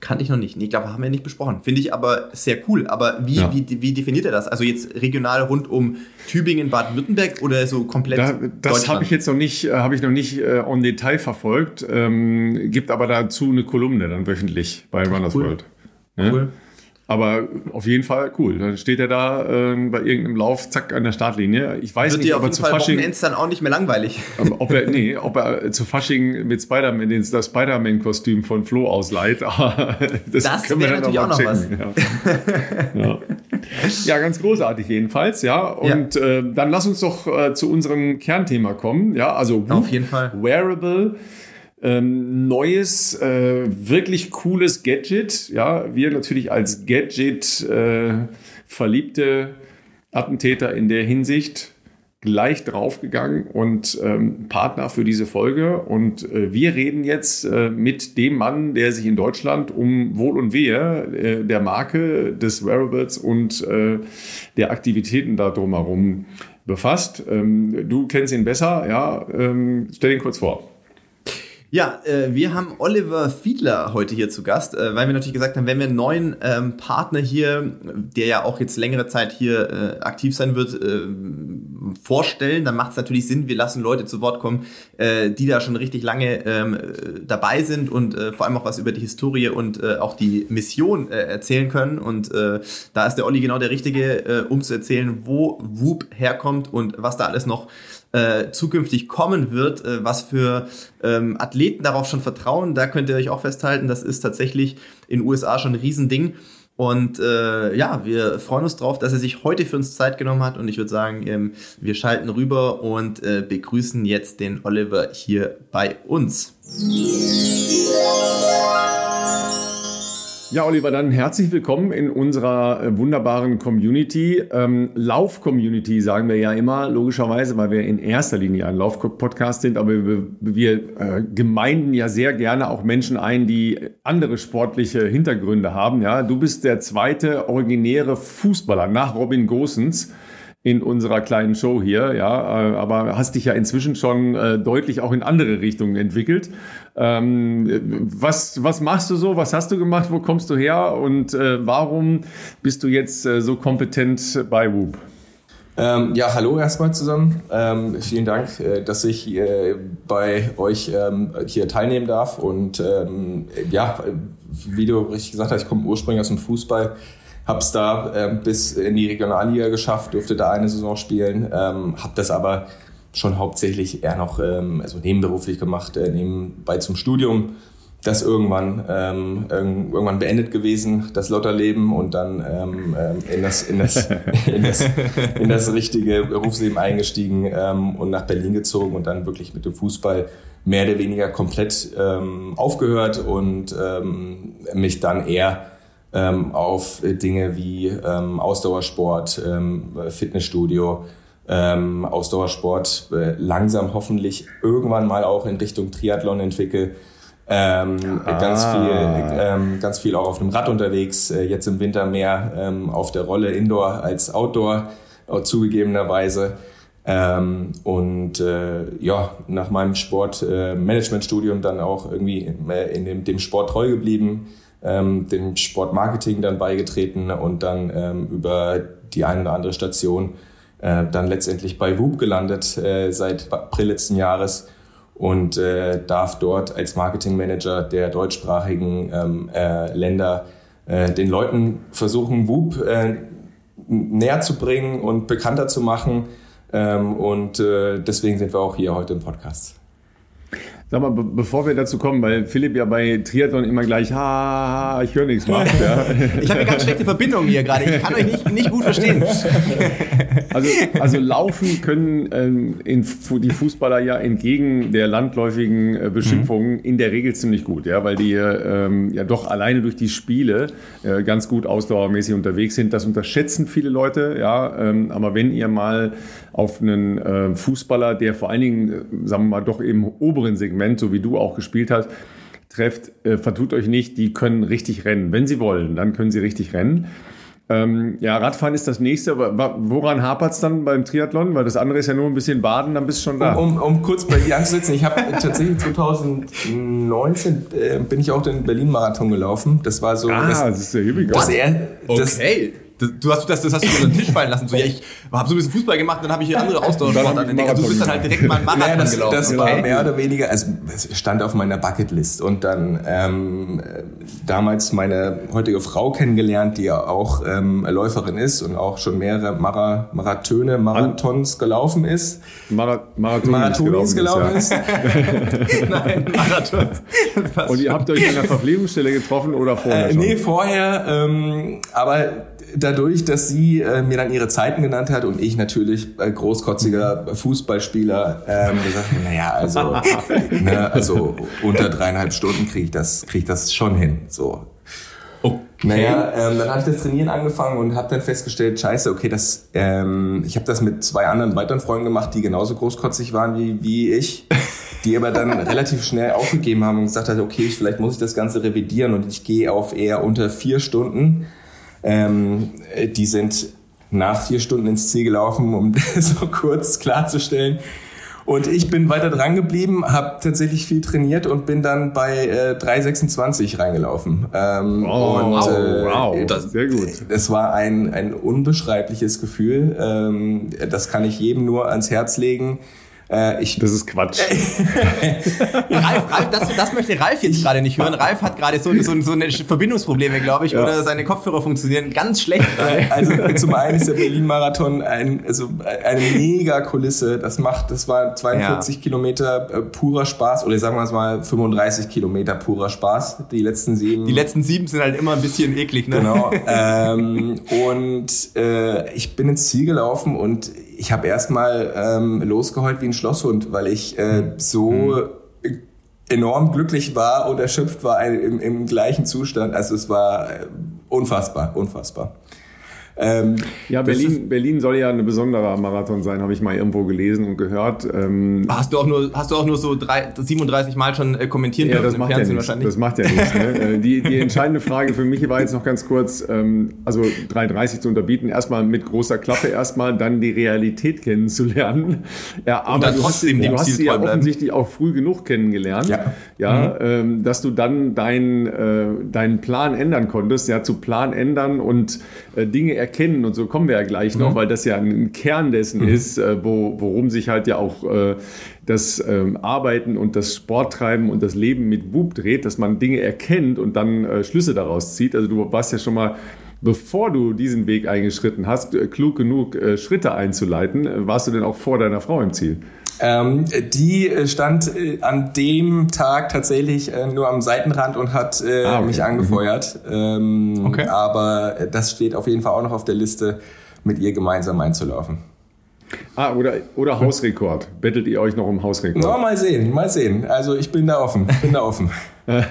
[0.00, 0.56] Kann ich noch nicht.
[0.56, 1.62] Nee, glaube, haben wir nicht besprochen.
[1.62, 2.86] Finde ich aber sehr cool.
[2.86, 3.52] Aber wie, Ja.
[3.52, 4.46] wie, wie definiert er das?
[4.46, 5.96] Also jetzt regional rund um
[6.28, 10.02] Tübingen, Baden-Württemberg oder so komplett Da, das habe ich jetzt noch nicht, äh, habe ich
[10.02, 11.84] noch nicht äh, en Detail verfolgt.
[11.90, 15.44] Ähm, gibt aber dazu eine Kolumne dann wöchentlich bei Runners cool.
[15.46, 15.64] World.
[16.16, 16.32] Ja?
[16.32, 16.48] Cool.
[17.10, 18.58] Aber auf jeden Fall cool.
[18.58, 21.78] Dann steht er da ähm, bei irgendeinem Lauf, zack, an der Startlinie.
[21.80, 24.20] Ich weiß Wird nicht, ob er zu Fall Fasching, Wochenends dann auch nicht mehr langweilig.
[24.58, 29.38] ob er, nee, ob er zu Fasching mit Spider-Man, das Spider-Man-Kostüm von Flo ausleiht.
[30.30, 31.78] Das, Das können wir dann natürlich noch auch noch checken.
[32.94, 33.00] Ja.
[33.02, 33.18] Ja.
[34.04, 35.70] ja, ganz großartig jedenfalls, ja.
[35.70, 39.14] Und Äh, dann lass uns doch äh, zu unserem Kernthema kommen.
[39.14, 40.32] Ja, also Auf jeden Fall.
[40.40, 41.16] Wearable.
[41.82, 45.48] Ähm, neues, äh, wirklich cooles Gadget.
[45.50, 48.14] Ja, wir natürlich als Gadget äh,
[48.66, 49.54] verliebte
[50.10, 51.72] Attentäter in der Hinsicht
[52.20, 55.78] gleich draufgegangen und ähm, Partner für diese Folge.
[55.82, 60.36] Und äh, wir reden jetzt äh, mit dem Mann, der sich in Deutschland um Wohl
[60.36, 64.00] und Wehe äh, der Marke des Wearables und äh,
[64.56, 66.24] der Aktivitäten da drumherum
[66.66, 67.22] befasst.
[67.30, 69.24] Ähm, du kennst ihn besser, ja.
[69.32, 70.67] Ähm, stell ihn kurz vor.
[71.70, 75.54] Ja, äh, wir haben Oliver Fiedler heute hier zu Gast, äh, weil wir natürlich gesagt
[75.54, 77.76] haben, wenn wir einen neuen ähm, Partner hier,
[78.16, 81.00] der ja auch jetzt längere Zeit hier äh, aktiv sein wird, äh,
[82.02, 84.64] vorstellen, dann macht es natürlich Sinn, wir lassen Leute zu Wort kommen,
[84.96, 86.80] äh, die da schon richtig lange ähm, äh,
[87.26, 90.46] dabei sind und äh, vor allem auch was über die Historie und äh, auch die
[90.48, 91.98] Mission äh, erzählen können.
[91.98, 96.94] Und da ist der Olli genau der Richtige, um zu erzählen, wo Whoop herkommt und
[96.96, 97.70] was da alles noch äh,
[98.52, 100.68] zukünftig kommen wird, äh, was für
[101.02, 102.74] ähm, Athleten darauf schon vertrauen.
[102.74, 104.76] Da könnt ihr euch auch festhalten, das ist tatsächlich
[105.08, 106.34] in den USA schon ein Riesending.
[106.78, 110.44] Und äh, ja, wir freuen uns drauf, dass er sich heute für uns Zeit genommen
[110.44, 110.56] hat.
[110.56, 115.56] Und ich würde sagen, ähm, wir schalten rüber und äh, begrüßen jetzt den Oliver hier
[115.72, 116.54] bei uns.
[120.50, 124.42] Ja, Oliver, dann herzlich willkommen in unserer äh, wunderbaren Community.
[124.50, 129.76] Ähm, Lauf-Community sagen wir ja immer, logischerweise, weil wir in erster Linie ein Lauf-Podcast sind,
[129.76, 135.74] aber wir, wir äh, gemeinden ja sehr gerne auch Menschen ein, die andere sportliche Hintergründe
[135.74, 136.00] haben.
[136.00, 140.14] Ja, du bist der zweite originäre Fußballer nach Robin Gosens
[140.62, 145.00] in unserer kleinen Show hier, ja, äh, aber hast dich ja inzwischen schon äh, deutlich
[145.00, 146.50] auch in andere Richtungen entwickelt.
[147.00, 149.36] Ähm, was, was machst du so?
[149.36, 150.10] Was hast du gemacht?
[150.10, 150.94] Wo kommst du her?
[150.94, 152.22] Und äh, warum
[152.60, 154.98] bist du jetzt äh, so kompetent bei Whoop?
[155.76, 157.40] Ähm, ja, hallo erstmal zusammen.
[157.52, 159.76] Ähm, vielen Dank, äh, dass ich äh,
[160.08, 162.38] bei euch ähm, hier teilnehmen darf.
[162.38, 164.02] Und ähm, ja,
[164.66, 166.96] wie du richtig gesagt hast, ich komme ursprünglich aus dem Fußball
[167.48, 171.96] habe es da äh, bis in die Regionalliga geschafft, durfte da eine Saison spielen, ähm,
[171.96, 172.66] habe das aber
[173.12, 177.56] schon hauptsächlich eher noch ähm, also nebenberuflich gemacht, äh, nebenbei zum Studium.
[178.04, 183.78] Das irgendwann ähm, irgendwann beendet gewesen, das Lotterleben und dann ähm, ähm in, das, in,
[183.80, 184.08] das,
[184.46, 184.84] in, das,
[185.40, 189.74] in das richtige Berufsleben eingestiegen ähm, und nach Berlin gezogen und dann wirklich mit dem
[189.74, 190.28] Fußball
[190.64, 195.66] mehr oder weniger komplett ähm, aufgehört und ähm, mich dann eher
[196.12, 201.04] ähm, auf Dinge wie ähm, Ausdauersport, ähm, Fitnessstudio,
[201.48, 206.92] ähm, Ausdauersport äh, langsam hoffentlich irgendwann mal auch in Richtung Triathlon entwickle.
[207.50, 208.38] Ähm, ah.
[208.38, 211.30] ganz viel, ähm, ganz viel auch auf dem Rad unterwegs.
[211.30, 214.88] Äh, jetzt im Winter mehr ähm, auf der Rolle Indoor als Outdoor
[215.26, 216.58] äh, zugegebenerweise.
[217.06, 223.38] Ähm, und äh, ja, nach meinem Sportmanagementstudium äh, dann auch irgendwie äh, in dem, dem
[223.38, 224.48] Sport treu geblieben
[224.82, 228.78] ähm, dem Sportmarketing dann beigetreten und dann ähm, über
[229.12, 230.34] die eine oder andere Station
[230.80, 234.68] äh, dann letztendlich bei Whoop gelandet äh, seit April letzten Jahres
[235.14, 240.46] und äh, darf dort als Marketingmanager der deutschsprachigen ähm, äh, Länder
[240.86, 243.16] äh, den Leuten versuchen, Whoop äh,
[243.88, 246.26] näher zu bringen und bekannter zu machen.
[246.72, 249.77] Ähm, und äh, deswegen sind wir auch hier heute im Podcast.
[250.90, 255.02] Sag mal, be bevor wir dazu kommen, weil Philipp ja bei Triathlon immer gleich, ha,
[255.04, 255.68] ich höre nichts macht.
[255.78, 256.06] Ja.
[256.40, 257.84] Ich habe eine ganz schlechte Verbindung hier gerade.
[257.84, 259.22] Ich kann euch nicht, nicht gut verstehen.
[260.50, 263.04] Also, also laufen können ähm, in,
[263.42, 266.84] die Fußballer ja entgegen der landläufigen äh, Beschimpfungen mhm.
[266.84, 270.68] in der Regel ziemlich gut, ja, weil die ähm, ja doch alleine durch die Spiele
[271.02, 272.92] äh, ganz gut ausdauermäßig unterwegs sind.
[272.92, 274.74] Das unterschätzen viele Leute, ja.
[274.78, 276.12] Ähm, aber wenn ihr mal
[276.58, 280.56] auf einen äh, Fußballer, der vor allen Dingen, äh, sagen wir mal, doch im oberen
[280.56, 282.08] Segment, so wie du auch gespielt hast,
[282.68, 285.30] trefft, äh, vertut euch nicht, die können richtig rennen.
[285.30, 287.06] Wenn sie wollen, dann können sie richtig rennen.
[287.68, 291.54] Ähm, ja, Radfahren ist das nächste, aber woran hapert es dann beim Triathlon?
[291.54, 293.54] Weil das andere ist ja nur ein bisschen Baden, dann bist du schon da.
[293.54, 298.42] Um, um, um kurz bei dir anzusetzen, ich habe tatsächlich 2019 äh, bin ich auch
[298.42, 299.78] den Berlin-Marathon gelaufen.
[299.84, 300.28] Das war so.
[300.28, 301.34] Ah, das, das ist der Hübiger.
[302.08, 302.40] Das,
[302.98, 303.10] das.
[303.20, 304.68] Du hast das, das hast du unter den Tisch fallen lassen.
[304.68, 307.50] So, ja, ich habe so ein bisschen Fußball gemacht, dann habe ich hier andere Ausdauersportarten
[307.50, 307.70] entdeckt.
[307.70, 309.36] Also du bist dann halt direkt mal ein Marathon naja, das, gelaufen.
[309.36, 309.82] Das war okay.
[309.82, 312.40] mehr oder weniger, also es stand auf meiner Bucketlist.
[312.40, 313.82] Und dann ähm,
[314.46, 319.58] damals meine heutige Frau kennengelernt, die ja auch ähm, Läuferin ist und auch schon mehrere
[319.58, 322.42] Mara Marathöne, Marathons gelaufen ist.
[322.68, 324.72] Mara Marathonis, Marathonis gelaufen ist.
[324.72, 325.88] ist.
[325.88, 327.02] Nein, Marathons.
[327.68, 330.10] und ihr habt euch an der Verpflegungsstelle getroffen oder vorher?
[330.10, 331.04] Äh, nee, vorher.
[331.08, 336.18] Ähm, aber dadurch, dass sie äh, mir dann ihre Zeiten genannt hat und ich natürlich
[336.18, 339.96] äh, großkotziger Fußballspieler ähm, gesagt, naja, also,
[340.50, 344.20] ne, also unter dreieinhalb Stunden kriege ich das, krieg ich das schon hin.
[344.28, 344.66] So.
[345.42, 345.60] Okay.
[345.84, 349.68] Naja, ähm, dann habe ich das Trainieren angefangen und habe dann festgestellt, scheiße, okay, das,
[349.74, 353.82] ähm, ich habe das mit zwei anderen weiteren Freunden gemacht, die genauso großkotzig waren wie,
[353.82, 354.48] wie ich,
[355.04, 358.34] die aber dann relativ schnell aufgegeben haben und gesagt haben, okay, vielleicht muss ich das
[358.34, 361.46] Ganze revidieren und ich gehe auf eher unter vier Stunden
[362.02, 362.70] ähm,
[363.16, 363.68] die sind
[364.10, 367.78] nach vier Stunden ins Ziel gelaufen, um so kurz klarzustellen.
[368.48, 372.78] Und ich bin weiter dran geblieben, habe tatsächlich viel trainiert und bin dann bei äh,
[372.80, 374.46] 3,26 reingelaufen.
[374.54, 377.10] Ähm, oh, und, wow, äh, wow, das ist sehr gut.
[377.28, 379.94] Es war ein, ein unbeschreibliches Gefühl.
[380.00, 382.78] Ähm, das kann ich jedem nur ans Herz legen.
[383.30, 384.40] Äh, ich, das ist Quatsch.
[385.90, 388.14] Ralf, Ralf, das, das möchte Ralf jetzt gerade nicht hören.
[388.14, 390.82] Ralf hat gerade so, so, so eine Verbindungsprobleme, glaube ich, ja.
[390.82, 392.66] oder seine Kopfhörer funktionieren ganz schlecht.
[393.10, 395.68] Also zum einen ist der Berlin-Marathon ein, also
[396.04, 397.38] eine mega Kulisse.
[397.38, 399.02] Das macht, das war 42 ja.
[399.02, 403.44] Kilometer äh, purer Spaß oder sagen wir es mal 35 Kilometer purer Spaß.
[403.50, 404.26] Die letzten sieben.
[404.26, 406.16] Die letzten sieben sind halt immer ein bisschen eklig, ne?
[406.16, 406.50] Genau.
[406.66, 413.06] ähm, und äh, ich bin ins Ziel gelaufen und ich habe erstmal ähm, losgeheult wie
[413.06, 415.78] ein Schlosshund, weil ich äh, so mhm.
[416.28, 419.74] enorm glücklich war und erschöpft war im, im gleichen Zustand.
[419.74, 420.66] Also es war äh,
[421.08, 422.34] unfassbar, unfassbar.
[423.20, 423.56] Ähm,
[423.88, 427.56] ja, Berlin, Berlin soll ja ein besonderer Marathon sein, habe ich mal irgendwo gelesen und
[427.56, 428.06] gehört.
[428.12, 431.48] Ähm, hast, du auch nur, hast du auch nur so drei, 37 Mal schon äh,
[431.48, 432.86] kommentieren ja, dürfen das im macht Fernsehen ja wahrscheinlich?
[432.86, 433.54] Das macht ja nichts.
[433.54, 433.80] Ne?
[433.80, 438.00] Äh, die, die entscheidende Frage für mich war jetzt noch ganz kurz, ähm, also 3,30
[438.00, 442.24] zu unterbieten, erstmal mit großer Klappe erstmal, dann die Realität kennenzulernen.
[442.66, 446.88] Ja, aber du hast, du hast sie ja offensichtlich auch früh genug kennengelernt, ja, ja
[446.88, 446.96] mhm.
[447.00, 452.20] ähm, dass du dann deinen äh, deinen Plan ändern konntest, ja, zu Plan ändern und
[452.54, 454.54] äh, Dinge erkennen erkennen und so kommen wir ja gleich noch, mhm.
[454.54, 456.08] weil das ja ein Kern dessen mhm.
[456.08, 458.36] ist, äh, wo, worum sich halt ja auch äh,
[458.86, 463.20] das ähm, Arbeiten und das Sporttreiben und das Leben mit Bub dreht, dass man Dinge
[463.20, 465.34] erkennt und dann äh, Schlüsse daraus zieht.
[465.34, 466.36] Also du warst ja schon mal
[466.80, 471.06] bevor du diesen Weg eingeschritten hast, äh, klug genug äh, Schritte einzuleiten.
[471.06, 472.78] Äh, warst du denn auch vor deiner Frau im Ziel?
[473.20, 478.84] Ähm, die stand äh, an dem Tag tatsächlich äh, nur am Seitenrand und hat äh,
[478.84, 479.06] ah, okay.
[479.06, 480.00] mich angefeuert.
[480.06, 480.12] Mhm.
[480.12, 481.08] Ähm, okay.
[481.08, 483.60] Aber das steht auf jeden Fall auch noch auf der Liste,
[484.04, 485.38] mit ihr gemeinsam einzulaufen.
[486.36, 487.88] Ah, oder, oder Hausrekord.
[488.00, 489.22] Bettelt ihr euch noch um Hausrekord?
[489.22, 490.46] No, mal sehen, mal sehen.
[490.46, 492.10] Also ich bin da offen, bin da offen.
[492.46, 492.62] also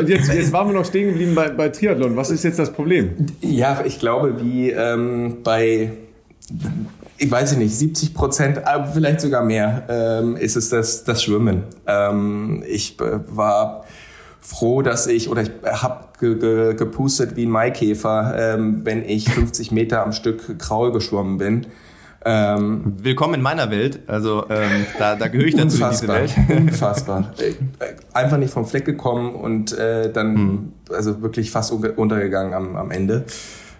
[0.00, 2.16] jetzt, jetzt waren wir noch stehen geblieben bei, bei Triathlon.
[2.16, 3.10] Was ist jetzt das Problem?
[3.40, 5.92] Ja, ich glaube, wie ähm, bei
[7.18, 8.60] ich weiß nicht, 70 Prozent,
[8.92, 11.64] vielleicht sogar mehr, ähm, ist es das, das Schwimmen.
[11.86, 13.84] Ähm, ich äh, war
[14.40, 19.30] froh, dass ich, oder ich habe ge, ge, gepustet wie ein Maikäfer, ähm, wenn ich
[19.30, 21.66] 50 Meter am Stück Kraul geschwommen bin.
[22.24, 24.00] Ähm, Willkommen in meiner Welt.
[24.08, 26.34] Also ähm, da, da gehöre ich dazu in diese Welt.
[26.48, 27.32] Unfassbar.
[27.38, 27.52] Äh,
[28.12, 30.72] einfach nicht vom Fleck gekommen und äh, dann hm.
[30.90, 33.26] also wirklich fast untergegangen am, am Ende.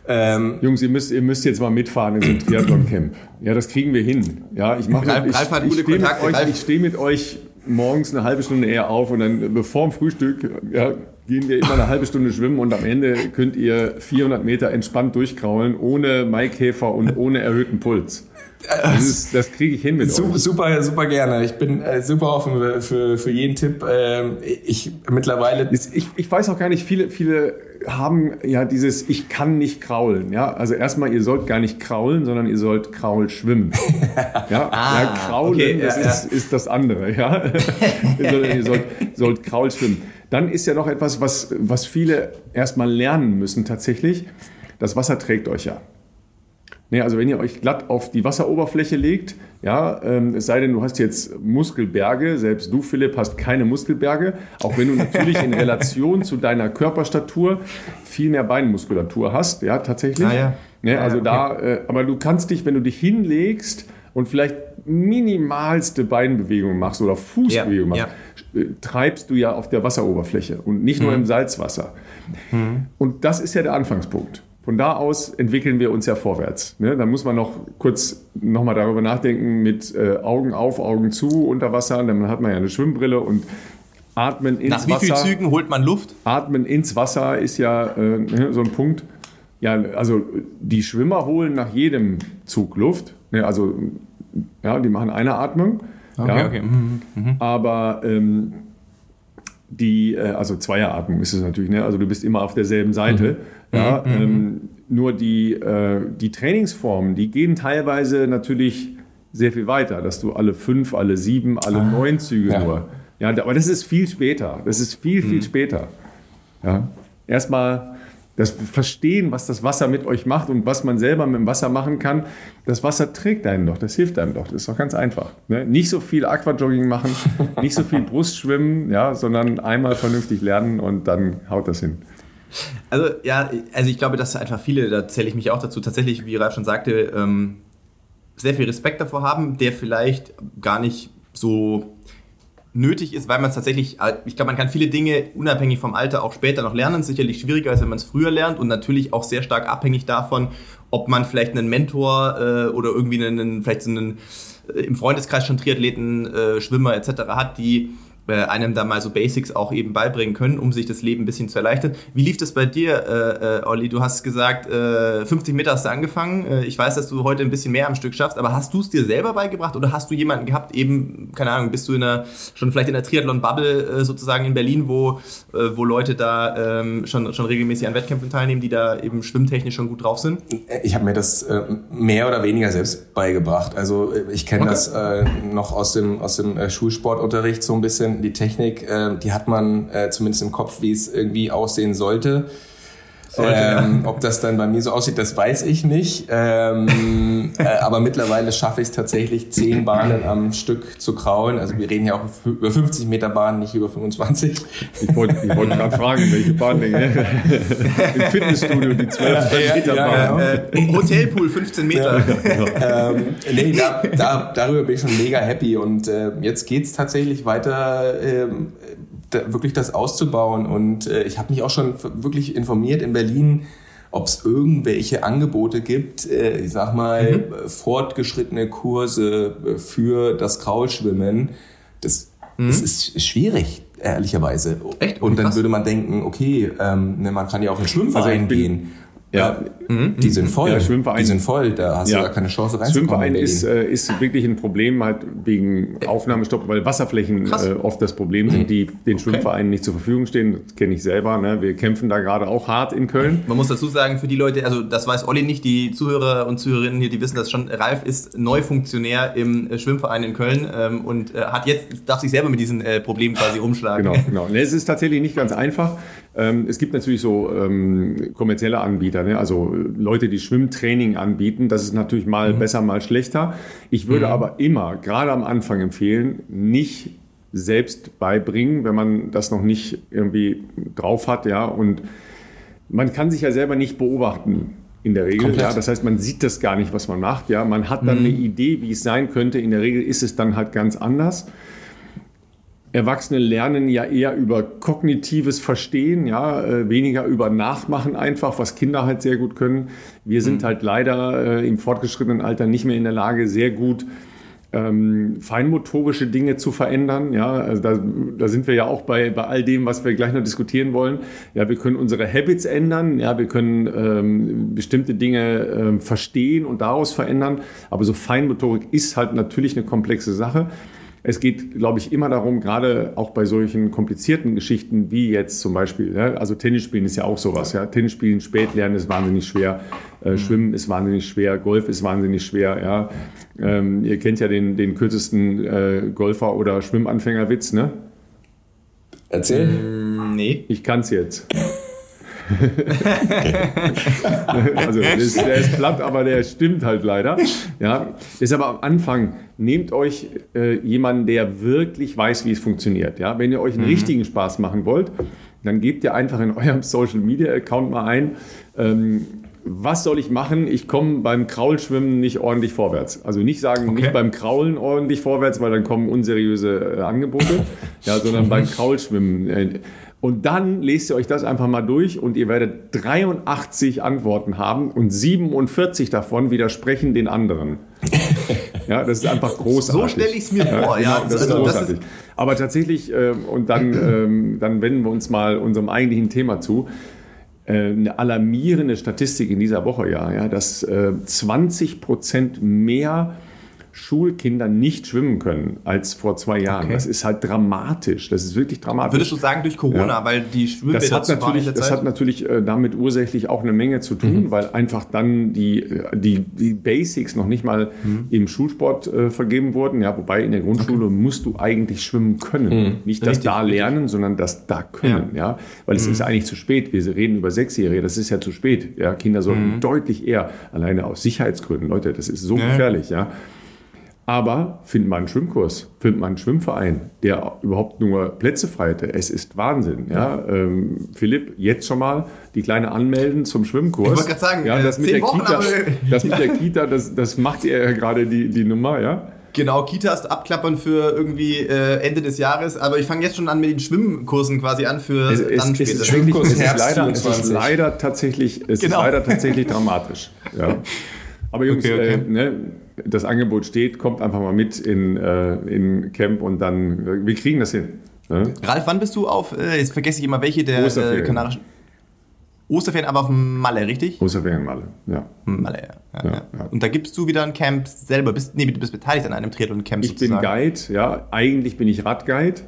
[0.09, 3.15] Ähm, Jungs, ihr müsst, ihr müsst jetzt mal mitfahren in so ein Triathlon-Camp.
[3.41, 4.45] Ja, das kriegen wir hin.
[4.55, 8.43] Ja, ich mache ich, Ralf ich, ich stehe mit, steh mit euch morgens eine halbe
[8.43, 10.95] Stunde eher auf und dann bevor dem Frühstück ja,
[11.27, 15.17] gehen wir immer eine halbe Stunde schwimmen und am Ende könnt ihr 400 Meter entspannt
[15.17, 18.29] durchkraulen, ohne Maikäfer und ohne erhöhten Puls.
[18.63, 20.41] Das, das kriege ich hin mit super, euch.
[20.41, 21.45] Super, super gerne.
[21.45, 23.85] Ich bin äh, super offen für, für jeden Tipp.
[23.89, 25.71] Ähm, ich mittlerweile.
[25.73, 27.55] Ich, ich weiß auch gar nicht, viele, viele
[27.87, 30.33] haben ja dieses Ich kann nicht kraulen.
[30.33, 33.73] Ja, also erstmal, ihr sollt gar nicht kraulen, sondern ihr sollt Kraul schwimmen.
[34.51, 37.11] Ja, ah, ja kraulen, okay, das ja, ist, ist das andere.
[37.11, 37.43] Ja,
[38.19, 40.03] ihr sollt, sollt Kraul schwimmen.
[40.31, 44.25] Dann ist ja noch etwas, was, was viele erstmal lernen müssen tatsächlich.
[44.79, 45.81] Das Wasser trägt euch ja.
[46.91, 50.73] Nee, also wenn ihr euch glatt auf die Wasseroberfläche legt, ja, ähm, es sei denn,
[50.73, 55.53] du hast jetzt Muskelberge, selbst du, Philipp, hast keine Muskelberge, auch wenn du natürlich in
[55.55, 57.61] Relation zu deiner Körperstatur
[58.05, 60.29] viel mehr Beinmuskulatur hast, ja, tatsächlich.
[60.29, 60.53] Ah, ja.
[60.83, 61.63] Ne, also ja, okay.
[61.65, 67.03] da, äh, aber du kannst dich, wenn du dich hinlegst und vielleicht minimalste Beinbewegung machst
[67.03, 68.07] oder Fußbewegung machst,
[68.55, 68.61] ja.
[68.61, 71.19] Äh, treibst du ja auf der Wasseroberfläche und nicht nur mhm.
[71.19, 71.95] im Salzwasser.
[72.53, 72.87] Mhm.
[72.99, 74.43] Und das ist ja der Anfangspunkt.
[74.67, 76.75] Von da aus entwickeln wir uns ja vorwärts.
[76.81, 76.97] Ne?
[76.97, 81.73] Da muss man noch kurz nochmal darüber nachdenken mit äh, Augen auf, Augen zu unter
[81.73, 82.03] Wasser.
[82.03, 83.45] Dann hat man ja eine Schwimmbrille und
[84.17, 84.89] atmen ins Wasser.
[84.89, 86.17] Nach wie vielen Zügen holt man Luft?
[86.25, 89.05] Atmen ins Wasser ist ja äh, ne, so ein Punkt.
[89.61, 90.23] Ja, also
[90.61, 93.15] die Schwimmer holen nach jedem Zug Luft.
[93.31, 93.47] Ne?
[93.47, 93.73] Also
[94.65, 95.79] ja, die machen eine Atmung.
[96.19, 96.47] Okay, ja.
[96.47, 96.63] okay.
[96.63, 97.37] Mhm, mhm.
[97.39, 98.53] Aber ähm,
[99.69, 101.85] die, äh, also Zweieratmung ist es natürlich, ne?
[101.85, 103.37] also du bist immer auf derselben Seite.
[103.73, 103.79] Mhm.
[103.79, 104.23] Ja, mhm.
[104.23, 108.91] ähm, nur die, äh, die Trainingsformen, die gehen teilweise natürlich
[109.33, 112.65] sehr viel weiter, dass du alle fünf, alle sieben, alle ah, neun Züge ja.
[112.65, 112.89] nur.
[113.19, 114.63] Ja, aber das ist viel später.
[114.65, 115.43] Das ist viel, viel mhm.
[115.43, 115.89] später.
[116.63, 116.89] Ja.
[117.27, 117.96] Erstmal
[118.37, 121.71] das Verstehen, was das Wasser mit euch macht und was man selber mit dem Wasser
[121.71, 122.27] machen kann,
[122.67, 124.45] das Wasser trägt einen doch, das hilft einem doch.
[124.45, 125.31] Das ist doch ganz einfach.
[125.49, 125.65] Ne?
[125.65, 127.11] Nicht so viel Aquajogging machen,
[127.63, 131.99] nicht so viel Brustschwimmen, ja, sondern einmal vernünftig lernen und dann haut das hin.
[132.91, 136.27] Also ja, also ich glaube, dass einfach viele, da zähle ich mich auch dazu, tatsächlich,
[136.27, 137.57] wie Ralf schon sagte, ähm,
[138.37, 141.96] sehr viel Respekt davor haben, der vielleicht gar nicht so
[142.77, 145.95] nötig ist, weil man es tatsächlich, äh, ich glaube, man kann viele Dinge unabhängig vom
[145.95, 147.03] Alter auch später noch lernen.
[147.03, 150.49] Sicherlich schwieriger, als wenn man es früher lernt und natürlich auch sehr stark abhängig davon,
[150.91, 154.19] ob man vielleicht einen Mentor äh, oder irgendwie einen, vielleicht so einen
[154.75, 157.29] äh, im Freundeskreis schon Triathleten, äh, Schwimmer etc.
[157.29, 157.91] hat, die
[158.35, 161.49] einem da mal so Basics auch eben beibringen können, um sich das Leben ein bisschen
[161.49, 161.93] zu erleichtern.
[162.15, 163.89] Wie lief das bei dir, äh, äh, Olli?
[163.89, 166.47] Du hast gesagt, äh, 50 Meter hast du angefangen.
[166.47, 168.81] Äh, ich weiß, dass du heute ein bisschen mehr am Stück schaffst, aber hast du
[168.81, 172.03] es dir selber beigebracht oder hast du jemanden gehabt, eben, keine Ahnung, bist du in
[172.03, 172.25] einer,
[172.55, 175.21] schon vielleicht in der Triathlon-Bubble äh, sozusagen in Berlin, wo,
[175.53, 179.89] wo Leute da ähm, schon, schon regelmäßig an Wettkämpfen teilnehmen, die da eben schwimmtechnisch schon
[179.89, 180.43] gut drauf sind?
[180.83, 181.47] Ich habe mir das
[181.91, 183.77] mehr oder weniger selbst beigebracht.
[183.77, 184.71] Also ich kenne okay.
[184.71, 184.93] das
[185.53, 189.91] noch aus dem, aus dem Schulsportunterricht so ein bisschen die Technik, äh, die hat man
[189.91, 192.51] äh, zumindest im Kopf, wie es irgendwie aussehen sollte.
[193.39, 196.27] Ähm, ob das dann bei mir so aussieht, das weiß ich nicht.
[196.31, 201.59] Ähm, äh, aber mittlerweile schaffe ich es tatsächlich, zehn Bahnen am Stück zu kraulen.
[201.59, 204.59] Also wir reden ja auch über 50 Meter Bahnen, nicht über 25.
[205.01, 206.95] Ich wollte wollt gerade fragen, welche Bahn denn?
[208.15, 210.39] Im Fitnessstudio die 12 Meter Bahn.
[210.39, 212.23] Ja, ja, äh, Hotelpool 15 Meter.
[212.45, 215.77] Ja, ähm, nee, da, da, darüber bin ich schon mega happy.
[215.77, 218.73] Und äh, jetzt geht's tatsächlich weiter ähm,
[219.31, 220.67] da, wirklich das auszubauen.
[220.67, 223.63] Und äh, ich habe mich auch schon wirklich informiert in Berlin,
[224.11, 227.69] ob es irgendwelche Angebote gibt, äh, ich sag mal, mhm.
[227.69, 231.51] fortgeschrittene Kurse äh, für das Kraulschwimmen.
[232.01, 232.69] Das, mhm.
[232.69, 234.81] das ist schwierig, ehrlicherweise.
[235.01, 235.23] Echt?
[235.23, 238.55] Und dann würde man denken, okay, ähm, ne, man kann ja auch in Schwimmverein also
[238.55, 238.93] gehen.
[239.33, 240.17] Ja, mhm.
[240.19, 240.71] die sind voll.
[240.71, 242.19] Ja, Schwimmverein, die sind voll, da hast ja.
[242.19, 243.09] du gar keine Chance reinzukommen.
[243.09, 248.15] Schwimmverein ist, äh, ist wirklich ein Problem halt wegen Aufnahmestopp, weil Wasserflächen äh, oft das
[248.15, 249.71] Problem sind, die den Schwimmvereinen okay.
[249.71, 250.61] nicht zur Verfügung stehen.
[250.65, 251.39] Das kenne ich selber.
[251.39, 251.61] Ne?
[251.61, 253.43] Wir kämpfen da gerade auch hart in Köln.
[253.49, 256.59] Man muss dazu sagen, für die Leute, also das weiß Olli nicht, die Zuhörer und
[256.59, 257.69] Zuhörerinnen hier, die wissen das schon.
[257.69, 262.31] Ralf ist Neufunktionär im äh, Schwimmverein in Köln ähm, und äh, hat jetzt, darf sich
[262.31, 264.13] selber mit diesen äh, Problemen quasi rumschlagen.
[264.13, 264.49] Genau, genau.
[264.55, 265.99] Es ist tatsächlich nicht ganz einfach.
[266.37, 269.39] Ähm, es gibt natürlich so ähm, kommerzielle Anbieter, ne?
[269.39, 271.69] also Leute, die Schwimmtraining anbieten.
[271.69, 272.59] Das ist natürlich mal mhm.
[272.59, 273.55] besser, mal schlechter.
[273.91, 274.33] Ich würde mhm.
[274.33, 277.11] aber immer, gerade am Anfang empfehlen, nicht
[277.53, 280.65] selbst beibringen, wenn man das noch nicht irgendwie
[280.95, 281.65] drauf hat, ja.
[281.65, 282.03] Und
[282.89, 285.57] man kann sich ja selber nicht beobachten in der Regel.
[285.57, 287.49] Ja, das heißt, man sieht das gar nicht, was man macht.
[287.49, 288.27] Ja, man hat dann mhm.
[288.27, 289.59] eine Idee, wie es sein könnte.
[289.59, 291.47] In der Regel ist es dann halt ganz anders.
[292.97, 299.05] Erwachsene lernen ja eher über kognitives Verstehen, ja, äh, weniger über Nachmachen einfach, was Kinder
[299.05, 299.89] halt sehr gut können.
[300.25, 300.67] Wir sind mhm.
[300.67, 304.07] halt leider äh, im fortgeschrittenen Alter nicht mehr in der Lage, sehr gut
[304.73, 307.33] ähm, feinmotorische Dinge zu verändern.
[307.35, 307.99] Ja, also da,
[308.39, 311.19] da, sind wir ja auch bei, bei all dem, was wir gleich noch diskutieren wollen.
[311.55, 313.19] Ja, wir können unsere Habits ändern.
[313.19, 317.61] Ja, wir können ähm, bestimmte Dinge ähm, verstehen und daraus verändern.
[317.91, 320.69] Aber so Feinmotorik ist halt natürlich eine komplexe Sache.
[321.29, 325.75] Es geht, glaube ich, immer darum, gerade auch bei solchen komplizierten Geschichten wie jetzt zum
[325.75, 327.73] Beispiel, ja, also Tennis spielen ist ja auch sowas.
[327.73, 327.87] Ja.
[327.87, 329.81] Tennis spielen, spät lernen ist wahnsinnig schwer,
[330.25, 330.39] äh, mhm.
[330.39, 332.81] Schwimmen ist wahnsinnig schwer, Golf ist wahnsinnig schwer.
[332.81, 333.11] Ja.
[333.59, 337.91] Ähm, ihr kennt ja den, den kürzesten äh, Golfer- oder Schwimmanfängerwitz, ne?
[339.29, 339.67] Erzähl.
[339.67, 340.65] Mm, nee.
[340.69, 341.49] Ich kann es jetzt.
[344.77, 347.37] also der ist, der ist, platt, aber der stimmt halt leider.
[347.81, 353.19] Ja, ist aber am Anfang, nehmt euch äh, jemanden, der wirklich weiß, wie es funktioniert.
[353.19, 353.91] Ja, wenn ihr euch einen mhm.
[353.91, 355.11] richtigen Spaß machen wollt,
[355.65, 358.37] dann gebt ihr einfach in eurem Social Media Account mal ein,
[358.79, 359.27] ähm,
[359.69, 360.69] was soll ich machen?
[360.69, 363.25] Ich komme beim Kraulschwimmen nicht ordentlich vorwärts.
[363.25, 364.03] Also nicht sagen, okay.
[364.03, 367.65] nicht beim Kraulen ordentlich vorwärts, weil dann kommen unseriöse äh, Angebote,
[368.03, 369.51] ja, sondern beim Kraulschwimmen.
[369.51, 369.81] Äh,
[370.21, 374.91] und dann lest ihr euch das einfach mal durch und ihr werdet 83 Antworten haben
[374.91, 377.79] und 47 davon widersprechen den anderen.
[378.89, 380.01] Ja, das ist einfach großartig.
[380.01, 381.17] So stelle ich es mir vor, ja.
[381.17, 381.97] Genau, das ist also, großartig.
[381.97, 386.29] Das ist Aber tatsächlich, äh, und dann, äh, dann wenden wir uns mal unserem eigentlichen
[386.29, 386.87] Thema zu.
[387.65, 393.35] Äh, eine alarmierende Statistik in dieser Woche, ja, ja dass äh, 20 Prozent mehr
[393.97, 396.85] Schulkinder nicht schwimmen können als vor zwei Jahren.
[396.85, 396.93] Okay.
[396.93, 398.29] Das ist halt dramatisch.
[398.29, 399.15] Das ist wirklich dramatisch.
[399.15, 400.25] Würdest du sagen durch Corona, ja.
[400.25, 404.01] weil die Schwimmbäder das hat natürlich, Das hat natürlich äh, damit ursächlich auch eine Menge
[404.01, 404.51] zu tun, mhm.
[404.51, 408.27] weil einfach dann die, äh, die, die Basics noch nicht mal mhm.
[408.29, 410.03] im Schulsport äh, vergeben wurden.
[410.03, 411.15] Ja, wobei in der Grundschule okay.
[411.15, 412.69] musst du eigentlich schwimmen können.
[412.69, 412.97] Mhm.
[413.07, 415.31] Nicht das richtig, da lernen, sondern das da können.
[415.33, 415.59] Ja, ja?
[415.87, 416.13] weil es mhm.
[416.13, 416.93] ist eigentlich zu spät.
[416.93, 418.03] Wir reden über Sechsjährige.
[418.03, 418.99] Das ist ja zu spät.
[418.99, 419.81] Ja, Kinder sollten mhm.
[419.81, 421.89] deutlich eher alleine aus Sicherheitsgründen.
[421.89, 422.69] Leute, das ist so ja.
[422.69, 423.09] gefährlich.
[423.09, 423.31] Ja.
[424.29, 429.15] Aber findet man einen Schwimmkurs, findet man einen Schwimmverein, der überhaupt nur Plätze frei hätte.
[429.15, 430.09] Es ist Wahnsinn.
[430.11, 430.45] Ja?
[430.49, 434.09] Ähm, Philipp, jetzt schon mal die Kleine anmelden zum Schwimmkurs.
[434.09, 435.61] Ich wollte gerade sagen, ja, das, mit der, Wochen, Kita,
[436.11, 439.29] das mit der Kita, das, das macht ihr ja gerade die, die Nummer, ja?
[439.53, 443.61] Genau, Kitas abklappern für irgendwie äh, Ende des Jahres, aber ich fange jetzt schon an
[443.61, 445.83] mit den Schwimmkursen quasi an für es, dann es, später.
[445.83, 448.99] Es ist, Schwimmkurs es ist, leider, es ist leider tatsächlich, es genau.
[448.99, 450.31] ist leider tatsächlich dramatisch.
[450.59, 450.77] Ja.
[451.53, 452.13] Aber Jungs, okay, okay.
[452.13, 452.53] Äh, ne,
[453.05, 457.61] das Angebot steht, kommt einfach mal mit in, äh, in Camp und dann, wir kriegen
[457.61, 458.01] das hin.
[458.29, 458.55] Ne?
[458.63, 461.61] Ralf, wann bist du auf, äh, jetzt vergesse ich immer welche der äh, kanarischen.
[462.69, 464.21] Osterferien aber auf Malle, richtig?
[464.21, 465.25] Osterferien Malle, ja.
[465.45, 466.25] Malle, ja.
[466.25, 466.65] ja, ja.
[466.71, 468.33] Und da gibst du wieder ein Camp selber.
[468.33, 470.41] Bist, nee, du bist beteiligt an einem Triathlon-Camp Ich sozusagen.
[470.41, 471.29] bin Guide, ja.
[471.31, 472.63] Eigentlich bin ich Radguide.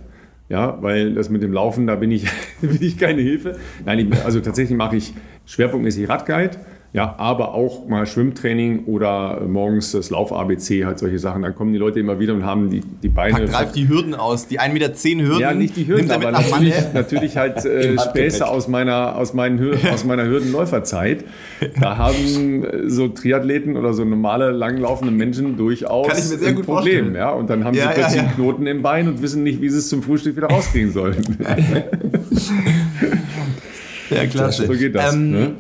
[0.49, 2.27] Ja, weil das mit dem Laufen, da bin ich,
[2.61, 3.59] bin ich keine Hilfe.
[3.85, 5.13] Nein, ich, also tatsächlich mache ich
[5.47, 6.59] schwerpunktmäßig Radguide.
[6.95, 11.43] Ja, aber auch mal Schwimmtraining oder morgens das Lauf-ABC, halt solche Sachen.
[11.43, 13.41] Dann kommen die Leute immer wieder und haben die, die Beine.
[13.41, 14.89] Pack Ralf die Hürden aus, die 1,10 Meter
[15.29, 15.41] Hürden.
[15.41, 19.77] Ja, nicht die Hürden, aber natürlich, natürlich halt äh, Späße aus meiner, aus, meinen Hür
[19.93, 21.27] aus meiner Hürdenläuferzeit.
[21.79, 26.55] Da haben so Triathleten oder so normale langlaufende Menschen durchaus Kann ich mir sehr ein
[26.55, 27.05] gut Problem.
[27.05, 27.15] Vorstellen.
[27.17, 27.33] Ja?
[27.33, 28.33] Und dann haben ja, sie plötzlich ja, ja.
[28.33, 31.37] Knoten im Bein und wissen nicht, wie sie es zum Frühstück wieder rauskriegen sollen.
[34.09, 34.67] ja, klasse.
[34.67, 35.13] So geht das.
[35.13, 35.55] Ähm, ne?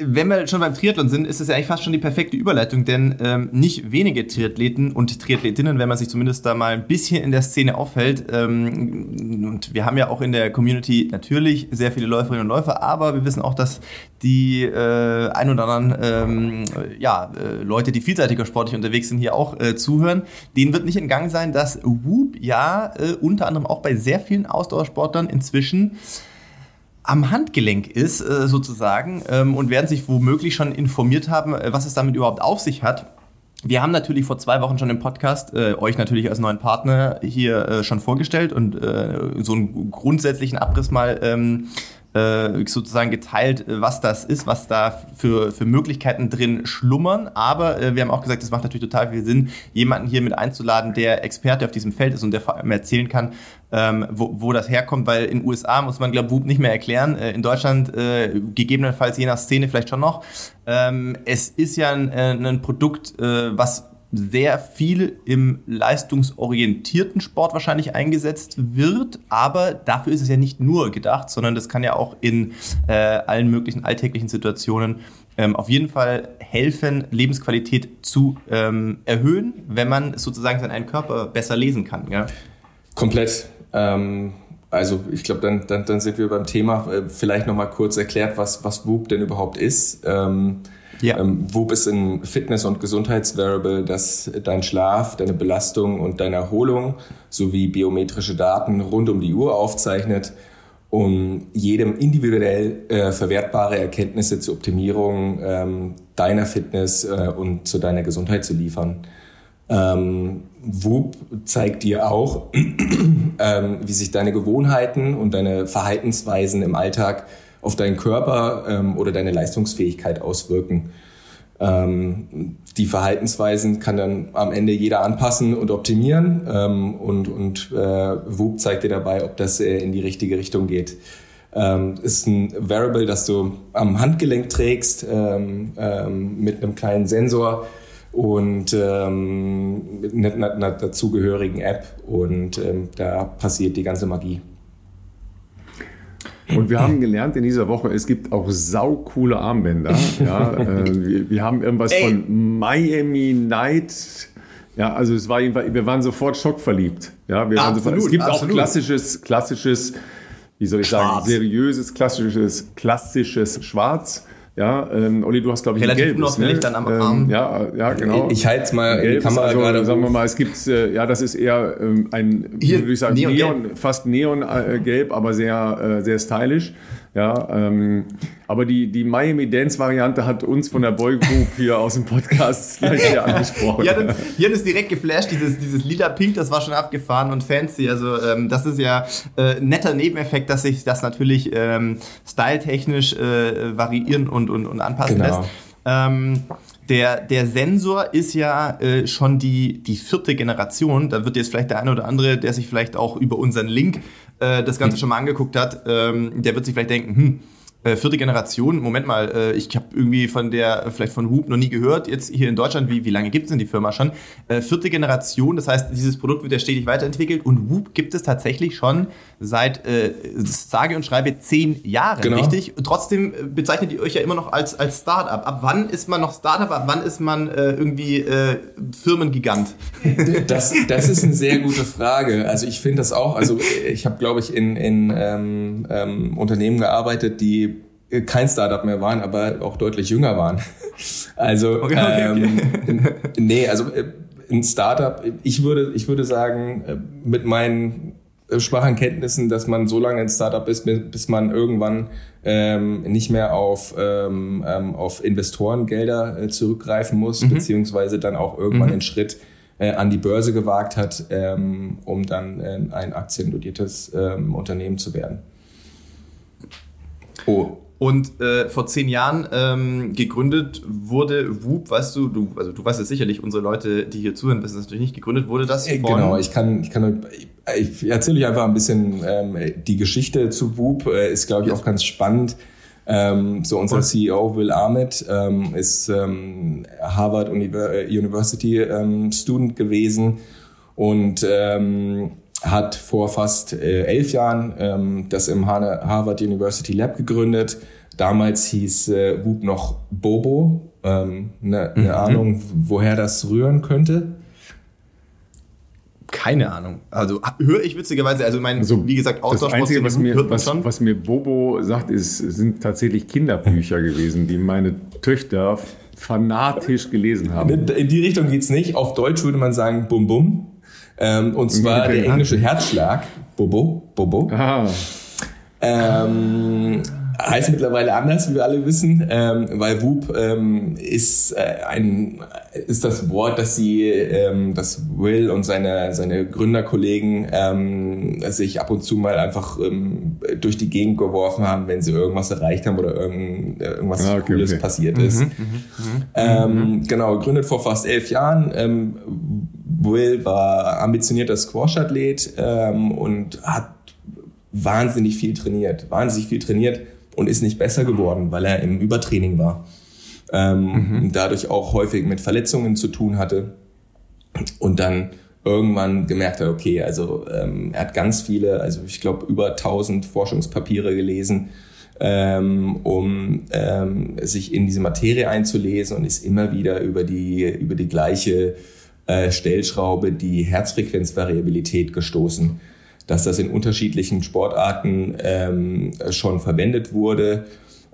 [0.00, 2.84] Wenn wir schon beim Triathlon sind, ist das ja eigentlich fast schon die perfekte Überleitung,
[2.84, 7.22] denn ähm, nicht wenige Triathleten und Triathletinnen, wenn man sich zumindest da mal ein bisschen
[7.22, 11.92] in der Szene aufhält, ähm, und wir haben ja auch in der Community natürlich sehr
[11.92, 13.80] viele Läuferinnen und Läufer, aber wir wissen auch, dass
[14.22, 16.64] die äh, ein oder anderen ähm,
[16.98, 20.22] ja, äh, Leute, die vielseitiger sportlich unterwegs sind, hier auch äh, zuhören.
[20.56, 24.46] Denen wird nicht entgangen sein, dass Whoop ja äh, unter anderem auch bei sehr vielen
[24.46, 25.98] Ausdauersportlern inzwischen
[27.08, 31.86] am Handgelenk ist, äh, sozusagen, ähm, und werden sich womöglich schon informiert haben, äh, was
[31.86, 33.06] es damit überhaupt auf sich hat.
[33.64, 37.18] Wir haben natürlich vor zwei Wochen schon im Podcast äh, euch natürlich als neuen Partner
[37.22, 41.68] hier äh, schon vorgestellt und äh, so einen grundsätzlichen Abriss mal ähm,
[42.14, 47.28] äh, sozusagen geteilt, was das ist, was da für, für Möglichkeiten drin schlummern.
[47.34, 50.36] Aber äh, wir haben auch gesagt, es macht natürlich total viel Sinn, jemanden hier mit
[50.36, 53.32] einzuladen, der Experte auf diesem Feld ist und der vor allem erzählen kann,
[53.70, 57.16] ähm, wo, wo das herkommt, weil in USA muss man, glaube ich, nicht mehr erklären.
[57.16, 60.24] Äh, in Deutschland äh, gegebenenfalls je nach Szene vielleicht schon noch.
[60.66, 67.52] Ähm, es ist ja ein, äh, ein Produkt, äh, was sehr viel im leistungsorientierten Sport
[67.52, 71.94] wahrscheinlich eingesetzt wird, aber dafür ist es ja nicht nur gedacht, sondern das kann ja
[71.94, 72.52] auch in
[72.86, 75.00] äh, allen möglichen alltäglichen Situationen
[75.36, 81.56] ähm, auf jeden Fall helfen, Lebensqualität zu ähm, erhöhen, wenn man sozusagen seinen Körper besser
[81.56, 82.10] lesen kann.
[82.10, 82.26] Ja?
[82.94, 83.48] Komplett.
[83.72, 84.32] Ähm
[84.70, 86.92] also ich glaube, dann, dann, dann sind wir beim Thema.
[86.92, 90.04] Äh, vielleicht nochmal kurz erklärt, was, was WUP denn überhaupt ist.
[90.04, 90.60] Ähm,
[91.00, 91.18] ja.
[91.18, 96.94] Ähm, WUP ist ein Fitness- und Gesundheitsvariable, das dein Schlaf, deine Belastung und deine Erholung
[97.30, 100.32] sowie biometrische Daten rund um die Uhr aufzeichnet,
[100.90, 108.02] um jedem individuell äh, verwertbare Erkenntnisse zur Optimierung ähm, deiner Fitness äh, und zu deiner
[108.02, 109.06] Gesundheit zu liefern.
[109.68, 117.26] Ähm, WUP zeigt dir auch, ähm, wie sich deine Gewohnheiten und deine Verhaltensweisen im Alltag
[117.60, 120.90] auf deinen Körper ähm, oder deine Leistungsfähigkeit auswirken.
[121.60, 127.76] Ähm, die Verhaltensweisen kann dann am Ende jeder anpassen und optimieren ähm, und, und äh,
[127.76, 130.96] WUP zeigt dir dabei, ob das äh, in die richtige Richtung geht.
[131.52, 137.66] Ähm, ist ein Variable, das du am Handgelenk trägst ähm, ähm, mit einem kleinen Sensor
[138.12, 144.40] und ähm, mit einer, einer dazugehörigen App und ähm, da passiert die ganze Magie.
[146.54, 149.94] Und wir haben gelernt in dieser Woche, es gibt auch saukoole Armbänder.
[150.20, 152.04] Ja, äh, wir, wir, haben irgendwas Ey.
[152.04, 154.28] von Miami Night.
[154.76, 157.12] Ja, also es war jedenfalls, wir waren sofort schockverliebt.
[157.26, 158.52] Ja, wir absolut, waren sofort, es gibt absolut.
[158.52, 159.92] auch klassisches, klassisches,
[160.58, 161.14] wie soll ich Schwarz.
[161.14, 164.24] sagen, seriöses, klassisches, klassisches Schwarz.
[164.58, 166.54] Ja, ähm, Olli, du hast, glaube ich, Relativ ein gelbes, ne?
[166.54, 167.30] dann am ähm, Arm.
[167.30, 168.28] ja, ja, genau.
[168.28, 169.84] Ich halte es mal in die Kamera also, gerade.
[169.84, 172.98] Sagen wir mal, es gibt, äh, ja, das ist eher ähm, ein, Hier, würde ich
[172.98, 176.72] sagen, Neon, Neon fast Neon-gelb, äh, aber sehr, äh, sehr stylisch.
[177.18, 178.04] Ja, ähm,
[178.46, 182.04] aber die, die Miami Dance Variante hat uns von der Boy Group hier aus dem
[182.04, 183.84] Podcast gleich hier angesprochen.
[183.84, 187.42] Ja, dann, hier ist direkt geflasht, dieses, dieses lila Pink, das war schon abgefahren und
[187.42, 187.90] fancy.
[187.90, 189.04] Also ähm, das ist ja
[189.36, 195.16] äh, netter Nebeneffekt, dass sich das natürlich ähm, styletechnisch äh, variieren und, und, und anpassen
[195.16, 195.40] genau.
[195.40, 195.50] lässt.
[195.84, 196.44] Ähm,
[196.88, 201.10] der, der Sensor ist ja äh, schon die, die vierte Generation.
[201.10, 204.00] Da wird jetzt vielleicht der eine oder andere, der sich vielleicht auch über unseren Link
[204.40, 207.40] äh, das Ganze schon mal angeguckt hat, ähm, der wird sich vielleicht denken, hm,
[207.84, 211.56] äh, vierte Generation, Moment mal, äh, ich habe irgendwie von der, vielleicht von Whoop noch
[211.56, 214.10] nie gehört, jetzt hier in Deutschland, wie, wie lange gibt es denn die Firma schon?
[214.48, 218.22] Äh, vierte Generation, das heißt, dieses Produkt wird ja stetig weiterentwickelt und Whoop gibt es
[218.22, 219.06] tatsächlich schon
[219.38, 222.38] seit, äh, sage und schreibe, zehn Jahren, genau.
[222.38, 222.76] richtig?
[222.76, 225.46] Und trotzdem äh, bezeichnet ihr euch ja immer noch als, als Startup.
[225.46, 228.24] Ab wann ist man noch Startup, ab wann ist man äh, irgendwie
[229.02, 229.74] Firmengigant?
[230.46, 232.48] Das, das ist eine sehr gute Frage.
[232.48, 236.78] Also ich finde das auch, also ich habe, glaube ich, in, in ähm, ähm, Unternehmen
[236.78, 237.77] gearbeitet, die
[238.26, 240.60] kein Startup mehr waren, aber auch deutlich jünger waren.
[241.36, 242.42] Also okay, okay,
[242.88, 243.06] ähm,
[243.36, 244.06] nee, also äh,
[244.50, 248.14] ein Startup, ich würde, ich würde sagen, äh, mit meinen
[248.50, 252.08] äh, schwachen Kenntnissen, dass man so lange ein Startup ist, bis man irgendwann
[252.44, 257.50] ähm, nicht mehr auf, ähm, ähm, auf Investorengelder zurückgreifen muss, mhm.
[257.50, 258.94] beziehungsweise dann auch irgendwann mhm.
[258.94, 259.36] den Schritt
[259.78, 265.14] äh, an die Börse gewagt hat, ähm, um dann äh, ein aktiendotiertes ähm, Unternehmen zu
[265.14, 265.38] werden.
[267.46, 272.84] Oh, und äh, vor zehn Jahren ähm, gegründet wurde Whoop, weißt du, du, also du
[272.84, 275.88] weißt es sicherlich, unsere Leute, die hier zuhören, wissen es natürlich nicht, gegründet wurde das
[275.88, 276.14] äh, von...
[276.14, 277.26] Genau, ich kann, ich kann,
[277.76, 281.72] ich erzähle euch einfach ein bisschen ähm, die Geschichte zu Whoop, äh, ist glaube ich
[281.72, 282.56] auch ganz spannend.
[283.10, 290.38] Ähm, so unser CEO Will Ahmed ähm, ist ähm, Harvard äh, University ähm, Student gewesen.
[290.94, 292.32] Und ähm,
[292.62, 297.78] hat vor fast äh, elf Jahren ähm, das im Harvard University Lab gegründet.
[298.16, 300.92] Damals hieß äh, Whoop noch Bobo.
[301.04, 302.10] Ähm, ne, eine mhm.
[302.10, 304.34] Ahnung, woher das rühren könnte?
[306.30, 307.00] Keine Ahnung.
[307.10, 310.66] Also höre ich witzigerweise, also mein, also, wie gesagt, Austausch das Einzige, was mir, was,
[310.84, 315.78] was mir Bobo sagt, ist, sind tatsächlich Kinderbücher gewesen, die meine Töchter
[316.16, 317.88] fanatisch gelesen haben.
[317.88, 318.94] In die Richtung geht's nicht.
[318.94, 320.66] Auf Deutsch würde man sagen Bum Bum.
[321.20, 323.26] Ähm, und zwar der englische Herzschlag.
[323.56, 324.50] Bobo, Bobo.
[324.52, 324.86] Ah.
[325.80, 327.02] Ähm,
[327.40, 332.40] heißt mittlerweile anders, wie wir alle wissen, ähm, weil Whoop ähm, ist äh, ein
[332.86, 338.90] ist das Wort, das sie, ähm, das Will und seine seine Gründerkollegen ähm, sich ab
[338.90, 342.98] und zu mal einfach ähm, durch die Gegend geworfen haben, wenn sie irgendwas erreicht haben
[342.98, 344.80] oder irgend, irgendwas ah, okay, Cooles okay.
[344.80, 345.40] passiert mhm, ist.
[345.40, 347.04] Mhm, mhm, ähm, mhm.
[347.06, 348.72] Genau, gegründet vor fast elf Jahren.
[348.74, 349.16] Ähm,
[350.00, 353.90] Will war ambitionierter Squash-Athlet ähm, und hat
[354.70, 357.00] wahnsinnig viel trainiert, wahnsinnig viel trainiert
[357.34, 359.86] und ist nicht besser geworden, weil er im Übertraining war.
[360.52, 361.32] Ähm, mhm.
[361.32, 363.74] Dadurch auch häufig mit Verletzungen zu tun hatte
[364.78, 365.30] und dann
[365.64, 370.24] irgendwann gemerkt hat, okay, also ähm, er hat ganz viele, also ich glaube über 1000
[370.24, 371.70] Forschungspapiere gelesen,
[372.20, 377.94] ähm, um ähm, sich in diese Materie einzulesen und ist immer wieder über die über
[377.94, 378.76] die gleiche
[379.28, 382.80] äh, Stellschraube, die Herzfrequenzvariabilität gestoßen
[383.28, 387.66] dass das in unterschiedlichen Sportarten ähm, schon verwendet wurde.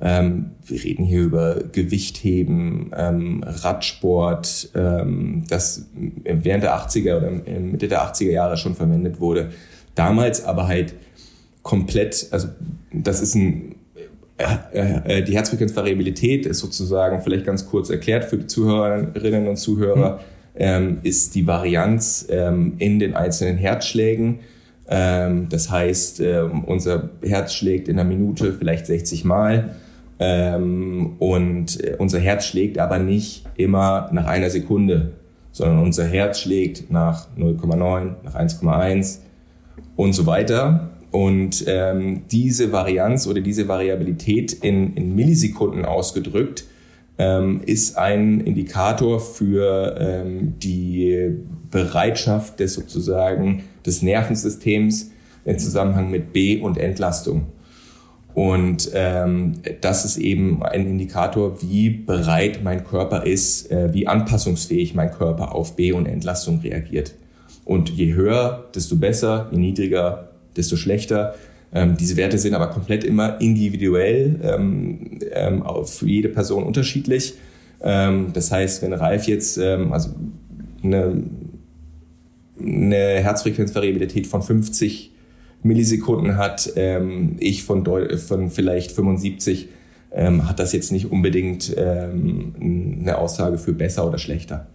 [0.03, 5.87] Ähm, wir reden hier über Gewichtheben, ähm, Radsport, ähm, das
[6.25, 9.51] während der 80er oder Mitte der 80er Jahre schon verwendet wurde.
[9.95, 10.95] Damals aber halt
[11.63, 12.49] komplett, also
[12.93, 13.77] das ist ein
[14.37, 20.17] äh, äh, die Herzfrequenzvariabilität ist sozusagen vielleicht ganz kurz erklärt für die Zuhörerinnen und Zuhörer,
[20.17, 20.21] mhm.
[20.55, 24.39] Ist die Varianz ähm, in den einzelnen Herzschlägen
[24.89, 29.77] ähm, das heißt, ähm, unser Herz schlägt in einer Minute vielleicht 60 Mal
[30.19, 35.13] ähm, und äh, unser Herz schlägt aber nicht immer nach einer Sekunde,
[35.53, 39.21] sondern unser Herz schlägt nach 0,9, nach 1,1
[39.97, 40.91] und so weiter.
[41.11, 46.65] Und ähm, diese Varianz oder diese Variabilität in, in Millisekunden ausgedrückt
[47.19, 51.31] ähm, ist ein Indikator für ähm, die
[51.71, 55.11] Bereitschaft des sozusagen des Nervensystems
[55.45, 57.47] im Zusammenhang mit B- und Entlastung.
[58.35, 64.95] Und ähm, das ist eben ein Indikator, wie bereit mein Körper ist, äh, wie anpassungsfähig
[64.95, 67.15] mein Körper auf B- und Entlastung reagiert.
[67.65, 71.35] Und je höher, desto besser, je niedriger, desto schlechter.
[71.75, 77.35] Ähm, diese Werte sind aber komplett immer individuell, ähm, ähm, für jede Person unterschiedlich.
[77.83, 80.11] Ähm, das heißt, wenn Ralf jetzt ähm, also
[80.83, 81.23] eine
[82.57, 85.11] eine Herzfrequenzvariabilität von 50
[85.65, 89.69] Millisekunden hat, ähm, ich von, von vielleicht 75,
[90.13, 94.69] ähm, hat das jetzt nicht unbedingt eine Aussage für besser oder schlechter.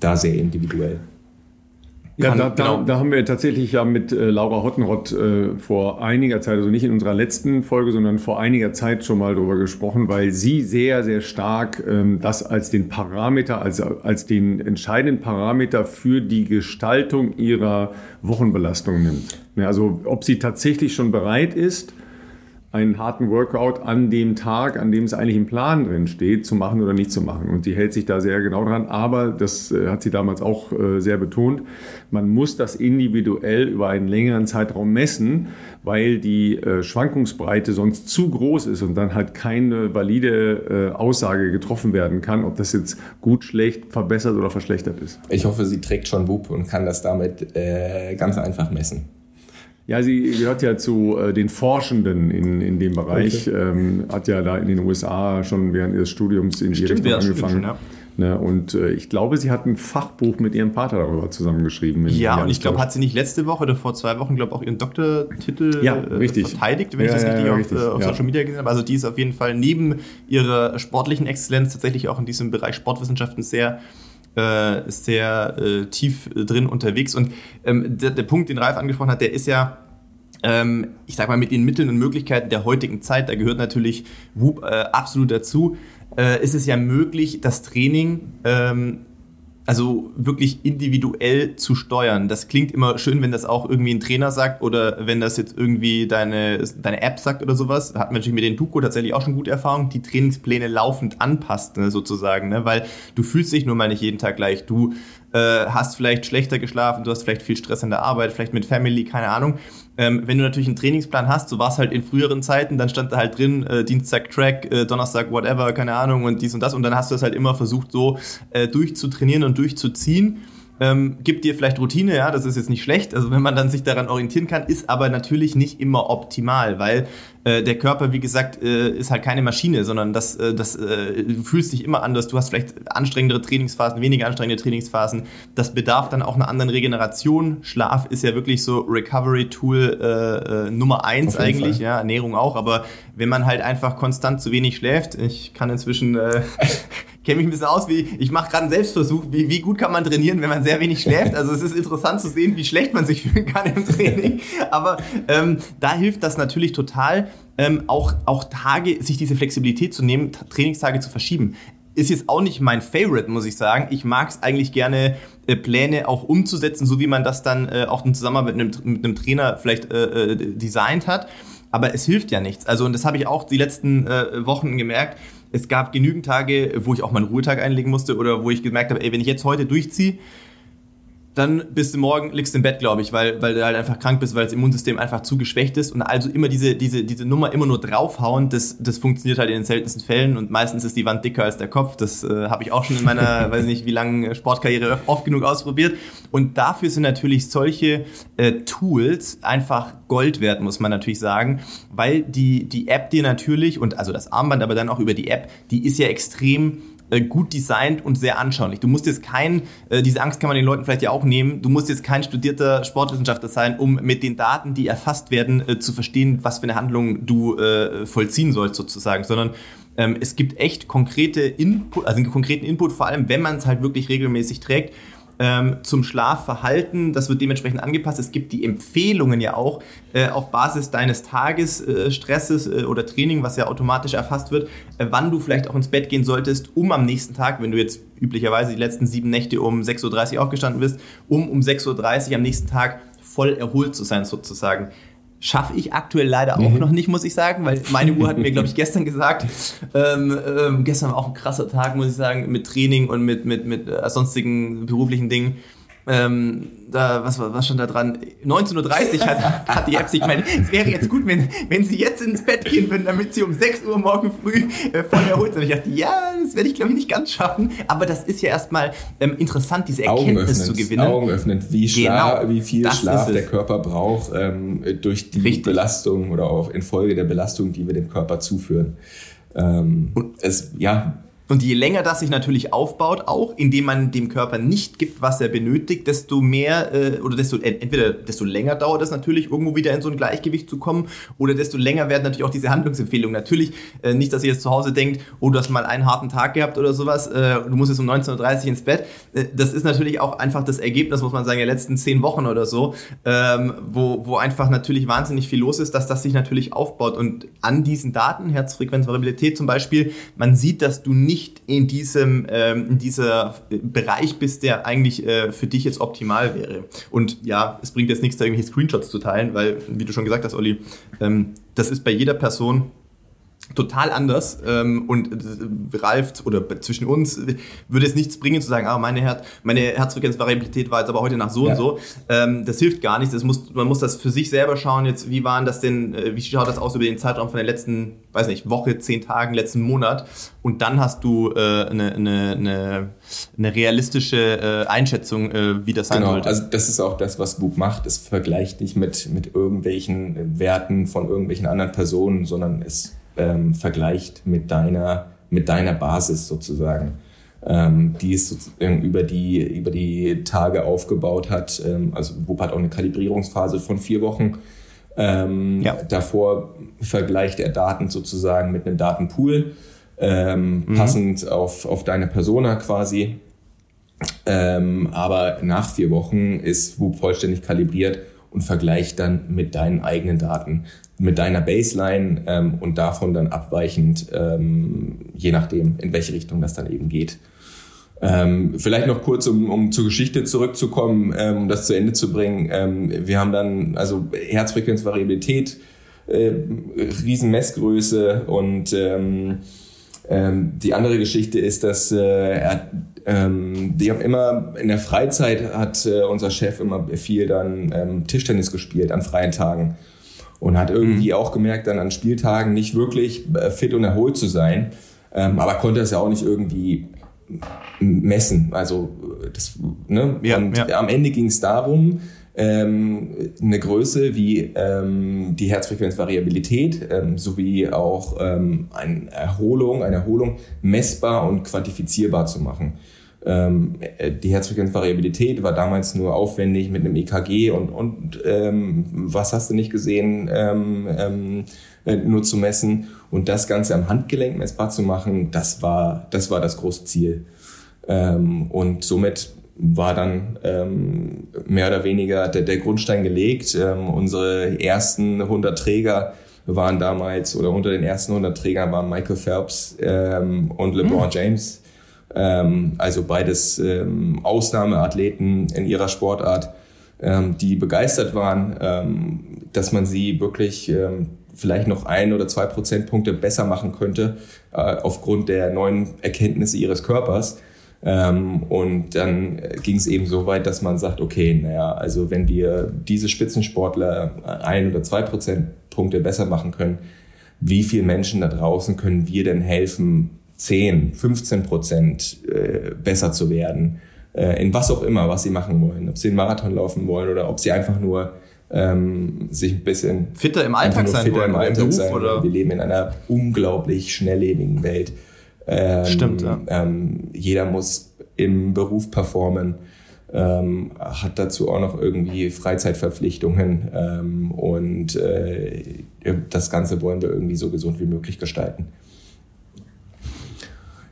[0.00, 1.00] Da sehr individuell.
[2.18, 2.78] Ja, da, genau.
[2.78, 6.68] da, da, haben wir tatsächlich ja mit äh, Laura Hottenrott äh, vor einiger Zeit, also
[6.68, 10.60] nicht in unserer letzten Folge, sondern vor einiger Zeit schon mal drüber gesprochen, weil sie
[10.60, 16.44] sehr, sehr stark ähm, das als den Parameter, als, als den entscheidenden Parameter für die
[16.44, 19.38] Gestaltung ihrer Wochenbelastung nimmt.
[19.56, 21.94] Ja, also ob sie tatsächlich schon bereit ist,
[22.72, 26.54] einen harten Workout an dem Tag, an dem es eigentlich im Plan drin steht, zu
[26.54, 27.50] machen oder nicht zu machen.
[27.50, 28.86] Und die hält sich da sehr genau dran.
[28.86, 31.62] Aber, das äh, hat sie damals auch äh, sehr betont,
[32.10, 35.48] man muss das individuell über einen längeren Zeitraum messen,
[35.82, 41.92] weil die äh, Schwankungsbreite sonst zu groß ist und dann halt keine valide Aussage getroffen
[41.92, 45.20] werden kann, ob das jetzt gut, schlecht, verbessert oder verschlechtert ist.
[45.28, 47.54] Ich hoffe, sie trägt schon WUP und kann das damit
[48.16, 49.21] ganz einfach messen.
[49.86, 53.48] Ja, sie gehört ja zu äh, den Forschenden in, in dem Bereich.
[53.48, 53.56] Okay.
[53.56, 57.64] Ähm, hat ja da in den USA schon während ihres Studiums in die Richtung angefangen.
[57.64, 57.76] Schon.
[58.18, 62.06] Ne, und äh, ich glaube, sie hat ein Fachbuch mit ihrem Vater darüber zusammengeschrieben.
[62.08, 64.62] Ja, und ich glaube, hat sie nicht letzte Woche oder vor zwei Wochen, glaube auch
[64.62, 68.02] ihren Doktortitel ja, äh, verteidigt, wenn ja, ich das richtig, ja, richtig auf, äh, auf
[68.02, 68.68] Social Media gesehen habe.
[68.68, 72.74] Also die ist auf jeden Fall neben ihrer sportlichen Exzellenz tatsächlich auch in diesem Bereich
[72.74, 73.80] Sportwissenschaften sehr
[74.34, 77.14] äh, sehr äh, tief drin unterwegs.
[77.14, 77.32] Und
[77.64, 79.78] ähm, der, der Punkt, den Ralf angesprochen hat, der ist ja
[80.42, 84.04] ähm, ich sag mal, mit den Mitteln und Möglichkeiten der heutigen Zeit, da gehört natürlich
[84.34, 85.76] Whoop äh, absolut dazu,
[86.16, 89.06] äh, ist es ja möglich, das Training ähm,
[89.64, 92.28] also wirklich individuell zu steuern.
[92.28, 95.56] Das klingt immer schön, wenn das auch irgendwie ein Trainer sagt oder wenn das jetzt
[95.56, 97.92] irgendwie deine, deine App sagt oder sowas.
[97.92, 101.20] Da hat man natürlich mit den Tuko tatsächlich auch schon gute Erfahrungen, die Trainingspläne laufend
[101.20, 102.64] anpasst, ne, sozusagen, ne?
[102.64, 104.66] weil du fühlst dich nun mal nicht jeden Tag gleich.
[104.66, 104.94] Du
[105.32, 108.64] äh, hast vielleicht schlechter geschlafen, du hast vielleicht viel Stress in der Arbeit, vielleicht mit
[108.64, 109.58] Family, keine Ahnung.
[109.96, 112.88] Ähm, wenn du natürlich einen Trainingsplan hast, so war es halt in früheren Zeiten, dann
[112.88, 116.60] stand da halt drin, äh, Dienstag Track, äh, Donnerstag whatever, keine Ahnung und dies und
[116.60, 118.18] das und dann hast du das halt immer versucht so
[118.50, 120.42] äh, durchzutrainieren und durchzuziehen
[120.82, 123.14] ähm, gibt dir vielleicht Routine, ja, das ist jetzt nicht schlecht.
[123.14, 127.06] Also wenn man dann sich daran orientieren kann, ist aber natürlich nicht immer optimal, weil
[127.44, 131.24] äh, der Körper, wie gesagt, äh, ist halt keine Maschine, sondern das, äh, das, äh,
[131.24, 132.28] du fühlst dich immer anders.
[132.28, 135.24] Du hast vielleicht anstrengendere Trainingsphasen, weniger anstrengende Trainingsphasen.
[135.54, 137.58] Das bedarf dann auch einer anderen Regeneration.
[137.62, 141.82] Schlaf ist ja wirklich so Recovery-Tool äh, äh, Nummer eins eigentlich, Fall.
[141.82, 142.54] ja, Ernährung auch.
[142.54, 142.84] Aber
[143.16, 146.18] wenn man halt einfach konstant zu wenig schläft, ich kann inzwischen
[147.24, 149.92] kenne mich ein bisschen aus, wie ich mache gerade einen Selbstversuch, wie, wie gut kann
[149.92, 151.34] man trainieren, wenn man sehr wenig schläft.
[151.34, 154.40] Also es ist interessant zu sehen, wie schlecht man sich fühlen kann im Training.
[154.70, 157.28] Aber ähm, da hilft das natürlich total,
[157.58, 161.54] ähm, auch, auch Tage, sich diese Flexibilität zu nehmen, Trainingstage zu verschieben.
[161.94, 163.88] Ist jetzt auch nicht mein Favorite, muss ich sagen.
[163.90, 165.16] Ich mag es eigentlich gerne,
[165.46, 168.92] äh, Pläne auch umzusetzen, so wie man das dann äh, auch in Zusammenarbeit mit einem,
[168.92, 171.28] mit einem Trainer vielleicht äh, äh, designt hat.
[171.70, 172.66] Aber es hilft ja nichts.
[172.66, 175.18] Also, und das habe ich auch die letzten äh, Wochen gemerkt
[175.52, 178.62] es gab genügend Tage, wo ich auch mal einen Ruhetag einlegen musste oder wo ich
[178.62, 180.18] gemerkt habe, ey, wenn ich jetzt heute durchziehe,
[181.34, 184.20] dann bist du morgen, liegst im Bett, glaube ich, weil, weil du halt einfach krank
[184.20, 187.52] bist, weil das Immunsystem einfach zu geschwächt ist und also immer diese, diese, diese Nummer
[187.52, 191.06] immer nur draufhauen, das, das funktioniert halt in den seltensten Fällen und meistens ist die
[191.06, 191.96] Wand dicker als der Kopf.
[191.96, 195.42] Das äh, habe ich auch schon in meiner, weiß nicht wie langen Sportkarriere oft genug
[195.44, 195.96] ausprobiert.
[196.30, 198.04] Und dafür sind natürlich solche
[198.36, 201.60] äh, Tools einfach Gold wert, muss man natürlich sagen,
[201.90, 205.28] weil die, die App dir natürlich und also das Armband, aber dann auch über die
[205.28, 206.82] App, die ist ja extrem
[207.20, 208.80] gut designt und sehr anschaulich.
[208.80, 211.62] Du musst jetzt kein, äh, diese Angst kann man den Leuten vielleicht ja auch nehmen,
[211.62, 215.78] du musst jetzt kein studierter Sportwissenschaftler sein, um mit den Daten, die erfasst werden, äh,
[215.78, 217.56] zu verstehen, was für eine Handlung du
[218.04, 219.50] vollziehen sollst sozusagen, sondern
[219.96, 223.66] ähm, es gibt echt konkrete Input, also einen konkreten Input, vor allem wenn man es
[223.66, 224.94] halt wirklich regelmäßig trägt
[225.42, 227.12] ähm, zum Schlafverhalten.
[227.12, 228.20] Das wird dementsprechend angepasst.
[228.20, 229.82] Es gibt die Empfehlungen ja auch
[230.12, 234.68] äh, auf Basis deines Tagesstresses äh, äh, oder Training, was ja automatisch erfasst wird,
[234.98, 237.78] äh, wann du vielleicht auch ins Bett gehen solltest, um am nächsten Tag, wenn du
[237.78, 242.36] jetzt üblicherweise die letzten sieben Nächte um 6.30 Uhr aufgestanden bist, um um 6.30 Uhr
[242.36, 244.90] am nächsten Tag voll erholt zu sein sozusagen.
[245.44, 246.78] Schaffe ich aktuell leider auch mhm.
[246.78, 249.44] noch nicht, muss ich sagen, weil meine Uhr hat mir, glaube ich, gestern gesagt,
[249.92, 253.44] ähm, ähm, gestern war auch ein krasser Tag, muss ich sagen, mit Training und mit,
[253.44, 255.56] mit, mit äh, sonstigen beruflichen Dingen.
[256.06, 258.18] Ähm, da, was, was stand da dran?
[258.44, 261.96] 19.30 Uhr hat, hat die App sich gemeint, es wäre jetzt gut, wenn, wenn sie
[261.96, 265.54] jetzt ins Bett gehen würden, damit sie um 6 Uhr morgen früh äh, voll erholt
[265.54, 265.62] sind.
[265.62, 267.70] Und ich dachte, ja, das werde ich glaube ich nicht ganz schaffen.
[267.86, 271.06] Aber das ist ja erstmal ähm, interessant, diese Erkenntnis zu gewinnen.
[271.06, 275.62] Augen öffnen, wie, genau, wie viel Schlaf der Körper braucht ähm, durch die Richtig.
[275.62, 278.96] Belastung oder auch infolge der Belastung, die wir dem Körper zuführen.
[279.54, 281.22] Ähm, und es, ja,
[281.52, 285.38] und je länger das sich natürlich aufbaut, auch indem man dem Körper nicht gibt, was
[285.38, 289.92] er benötigt, desto mehr äh, oder desto entweder desto länger dauert es natürlich, irgendwo wieder
[289.92, 293.34] in so ein Gleichgewicht zu kommen, oder desto länger werden natürlich auch diese Handlungsempfehlungen.
[293.34, 296.30] Natürlich äh, nicht, dass ihr jetzt zu Hause denkt, oh, du hast mal einen harten
[296.30, 299.04] Tag gehabt oder sowas, äh, du musst jetzt um 19.30 Uhr ins Bett.
[299.34, 302.46] Äh, das ist natürlich auch einfach das Ergebnis, muss man sagen, der letzten zehn Wochen
[302.46, 302.94] oder so,
[303.26, 307.14] ähm, wo, wo einfach natürlich wahnsinnig viel los ist, dass das sich natürlich aufbaut.
[307.14, 312.46] Und an diesen Daten, Herzfrequenzvariabilität zum Beispiel, man sieht, dass du nicht nicht in diesem
[312.48, 316.84] ähm, in dieser Bereich bist, der eigentlich äh, für dich jetzt optimal wäre.
[317.10, 320.24] Und ja, es bringt jetzt nichts, da irgendwelche Screenshots zu teilen, weil, wie du schon
[320.24, 320.78] gesagt hast, Olli,
[321.20, 322.90] ähm, das ist bei jeder Person
[323.74, 327.40] total anders ähm, und äh, Ralf oder zwischen uns
[327.88, 331.36] würde es nichts bringen zu sagen, ah, meine, Her meine Herzfrequenzvariabilität war jetzt aber heute
[331.36, 331.72] nach so ja.
[331.72, 331.98] und so.
[332.28, 333.32] Ähm, das hilft gar nicht.
[333.32, 335.06] Das muss, man muss das für sich selber schauen.
[335.06, 337.66] Jetzt, wie waren das denn, äh, wie schaut das aus über den Zeitraum von der
[337.66, 340.26] letzten, weiß nicht, Woche, zehn Tagen, letzten Monat?
[340.62, 343.08] Und dann hast du äh, eine, eine, eine,
[343.58, 346.32] eine realistische äh, Einschätzung, äh, wie das sein genau.
[346.32, 346.48] sollte.
[346.48, 348.06] Also das ist auch das, was Boop macht.
[348.06, 354.46] Es vergleicht nicht mit, mit irgendwelchen Werten von irgendwelchen anderen Personen, sondern es ähm, vergleicht
[354.46, 357.14] mit deiner, mit deiner Basis sozusagen,
[357.64, 361.82] ähm, die es über die, über die Tage aufgebaut hat.
[361.86, 364.58] Ähm, also Whoop hat auch eine Kalibrierungsphase von vier Wochen.
[365.16, 365.96] Ähm, ja.
[366.08, 369.72] Davor vergleicht er Daten sozusagen mit einem Datenpool,
[370.18, 370.94] ähm, mhm.
[370.94, 373.38] passend auf, auf deine Persona quasi.
[374.46, 378.18] Ähm, aber nach vier Wochen ist Whoop vollständig kalibriert
[378.52, 380.84] und vergleicht dann mit deinen eigenen Daten
[381.18, 386.74] mit deiner Baseline ähm, und davon dann abweichend, ähm, je nachdem, in welche Richtung das
[386.74, 387.38] dann eben geht.
[388.20, 392.32] Ähm, vielleicht noch kurz, um, um zur Geschichte zurückzukommen, ähm, um das zu Ende zu
[392.32, 392.68] bringen.
[392.72, 395.78] Ähm, wir haben dann also Herzfrequenzvariabilität,
[396.26, 396.50] äh,
[397.24, 399.58] Riesenmessgröße und ähm,
[400.28, 402.90] ähm, die andere Geschichte ist, dass äh, er,
[403.26, 408.26] ähm, die haben immer in der Freizeit hat äh, unser Chef immer viel dann ähm,
[408.26, 409.96] Tischtennis gespielt an freien Tagen
[410.60, 411.34] und hat irgendwie mhm.
[411.34, 414.92] auch gemerkt, dann an Spieltagen nicht wirklich äh, fit und erholt zu sein,
[415.34, 417.08] ähm, aber konnte es ja auch nicht irgendwie
[418.00, 418.68] messen.
[418.72, 419.10] Also
[419.52, 420.36] das, ne?
[420.42, 420.98] Ja, und ja.
[420.98, 422.20] am Ende ging es darum,
[422.54, 430.58] ähm, eine Größe wie ähm, die Herzfrequenzvariabilität ähm, sowie auch ähm, eine Erholung, eine Erholung
[430.82, 432.94] messbar und quantifizierbar zu machen.
[433.44, 439.52] Ähm, äh, die Herzfrequenzvariabilität war damals nur aufwendig mit einem EKG und, und ähm, was
[439.52, 441.64] hast du nicht gesehen, ähm, ähm,
[442.04, 443.08] äh, nur zu messen.
[443.30, 447.46] Und das Ganze am Handgelenk messbar zu machen, das war das, war das große Ziel.
[448.06, 453.74] Ähm, und somit war dann ähm, mehr oder weniger der, der Grundstein gelegt.
[453.74, 456.34] Ähm, unsere ersten 100 Träger
[456.66, 461.30] waren damals, oder unter den ersten 100 Trägern waren Michael Phelps ähm, und LeBron mhm.
[461.30, 461.82] James
[462.34, 466.70] ähm, also beides ähm, Ausnahmeathleten in ihrer Sportart,
[467.20, 469.40] ähm, die begeistert waren, ähm,
[469.72, 474.38] dass man sie wirklich ähm, vielleicht noch ein oder zwei Prozentpunkte besser machen könnte
[474.72, 477.58] äh, aufgrund der neuen Erkenntnisse ihres Körpers.
[478.04, 482.48] Ähm, und dann ging es eben so weit, dass man sagt, okay, naja, also wenn
[482.48, 486.98] wir diese Spitzensportler ein oder zwei Prozentpunkte besser machen können,
[487.60, 493.50] wie viele Menschen da draußen können wir denn helfen, 10, 15 Prozent äh, besser zu
[493.50, 494.00] werden,
[494.32, 496.08] äh, in was auch immer, was sie machen wollen.
[496.08, 498.32] Ob sie einen Marathon laufen wollen oder ob sie einfach nur
[498.70, 502.12] ähm, sich ein bisschen fitter im Alltag sein fitter wollen, im Alltag Beruf, sein.
[502.12, 502.42] Oder?
[502.42, 505.12] Wir leben in einer unglaublich schnelllebigen Welt.
[505.66, 506.60] Ähm, Stimmt, ja.
[506.66, 509.76] Ähm, jeder muss im Beruf performen,
[510.32, 516.04] ähm, hat dazu auch noch irgendwie Freizeitverpflichtungen ähm, und äh,
[516.48, 518.86] das Ganze wollen wir irgendwie so gesund wie möglich gestalten.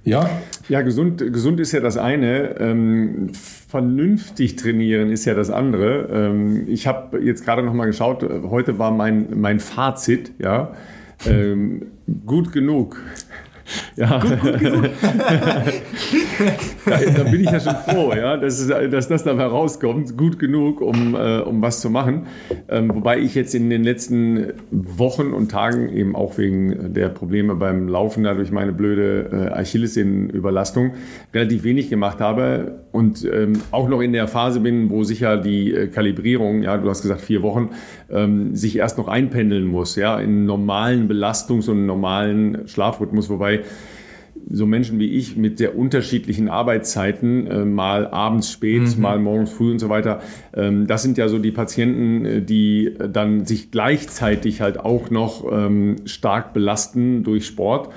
[0.03, 0.31] Ja,
[0.69, 2.59] ja gesund, gesund ist ja das eine.
[2.59, 6.09] Ähm, vernünftig trainieren ist ja das andere.
[6.11, 8.23] Ähm, ich habe jetzt gerade noch mal geschaut.
[8.23, 10.33] Heute war mein, mein Fazit.
[10.39, 10.73] Ja,
[11.27, 11.87] ähm,
[12.25, 13.03] gut genug.
[13.97, 14.19] Ja.
[14.19, 14.91] Gut, gut, gut.
[16.87, 20.81] da, da, bin ich ja schon froh, ja, dass, dass das dabei rauskommt, gut genug,
[20.81, 22.27] um, äh, um was zu machen.
[22.69, 27.55] Ähm, wobei ich jetzt in den letzten Wochen und Tagen eben auch wegen der Probleme
[27.55, 30.93] beim Laufen, dadurch meine blöde äh, Achillessehnenüberlastung,
[31.35, 35.73] relativ wenig gemacht habe und ähm, auch noch in der Phase bin, wo sicher die
[35.73, 37.71] äh, Kalibrierung, ja, du hast gesagt vier Wochen,
[38.11, 43.60] ähm, sich erst noch einpendeln muss, ja, in normalen Belastungs- und normalen Schlafrhythmus, wobei
[44.53, 49.03] so Menschen wie ich mit sehr unterschiedlichen Arbeitszeiten, äh, mal abends spät, mhm.
[49.03, 50.21] mal morgens früh und so weiter,
[50.55, 55.45] ähm, das sind ja so die Patienten, äh, die dann sich gleichzeitig halt auch noch
[55.51, 57.91] ähm, stark belasten durch Sport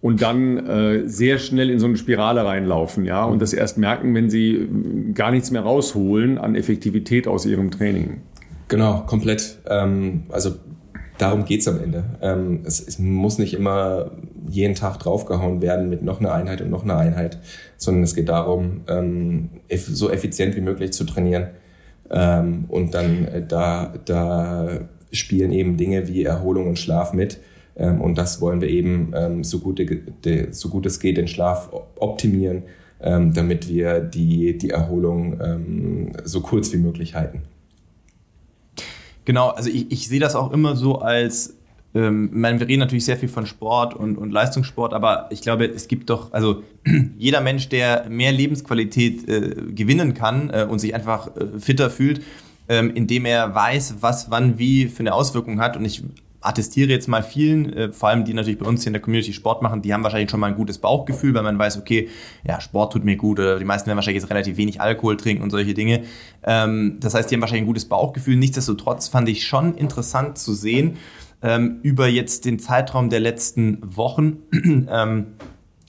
[0.00, 4.14] und dann äh, sehr schnell in so eine Spirale reinlaufen, ja, und das erst merken,
[4.14, 8.22] wenn sie äh, gar nichts mehr rausholen an Effektivität aus ihrem Training.
[8.68, 9.58] Genau, komplett.
[9.68, 10.52] Ähm, also
[11.20, 12.04] darum geht's am Ende.
[12.22, 14.10] Ähm, es, es, muss nicht immer
[14.48, 17.38] jeden Tag draufgehauen werden mit noch einer Einheit und noch einer Einheit,
[17.76, 21.48] sondern es geht darum, ähm, eff so effizient wie möglich zu trainieren.
[22.10, 24.80] Ähm, und dann äh, da, da
[25.12, 27.38] spielen eben Dinge wie Erholung und Schlaf mit.
[27.76, 31.28] Ähm, und das wollen wir eben ähm, so, gut, de, so gut es geht den
[31.28, 32.62] Schlaf optimieren,
[33.00, 37.42] ähm, damit wir die, die Erholung so kurz wie möglich halten.
[39.30, 41.56] Genau, also ich, ich sehe das auch immer so als
[41.94, 45.86] ähm, wir reden natürlich sehr viel von Sport und, und Leistungssport, aber ich glaube, es
[45.86, 46.64] gibt doch, also
[47.16, 52.22] jeder Mensch, der mehr Lebensqualität äh, gewinnen kann äh, und sich einfach äh, fitter fühlt,
[52.68, 55.76] ähm, indem er weiß, was wann wie für eine Auswirkung hat.
[55.76, 56.02] Und ich
[56.40, 59.32] attestiere jetzt mal vielen, äh, vor allem die natürlich bei uns hier in der Community
[59.32, 62.08] Sport machen, die haben wahrscheinlich schon mal ein gutes Bauchgefühl, weil man weiß, okay,
[62.46, 65.42] ja, Sport tut mir gut oder die meisten werden wahrscheinlich jetzt relativ wenig Alkohol trinken
[65.42, 66.04] und solche Dinge.
[66.42, 68.36] Ähm, das heißt, die haben wahrscheinlich ein gutes Bauchgefühl.
[68.36, 70.96] Nichtsdestotrotz fand ich schon interessant zu sehen,
[71.42, 74.38] ähm, über jetzt den Zeitraum der letzten Wochen,
[74.90, 75.26] ähm,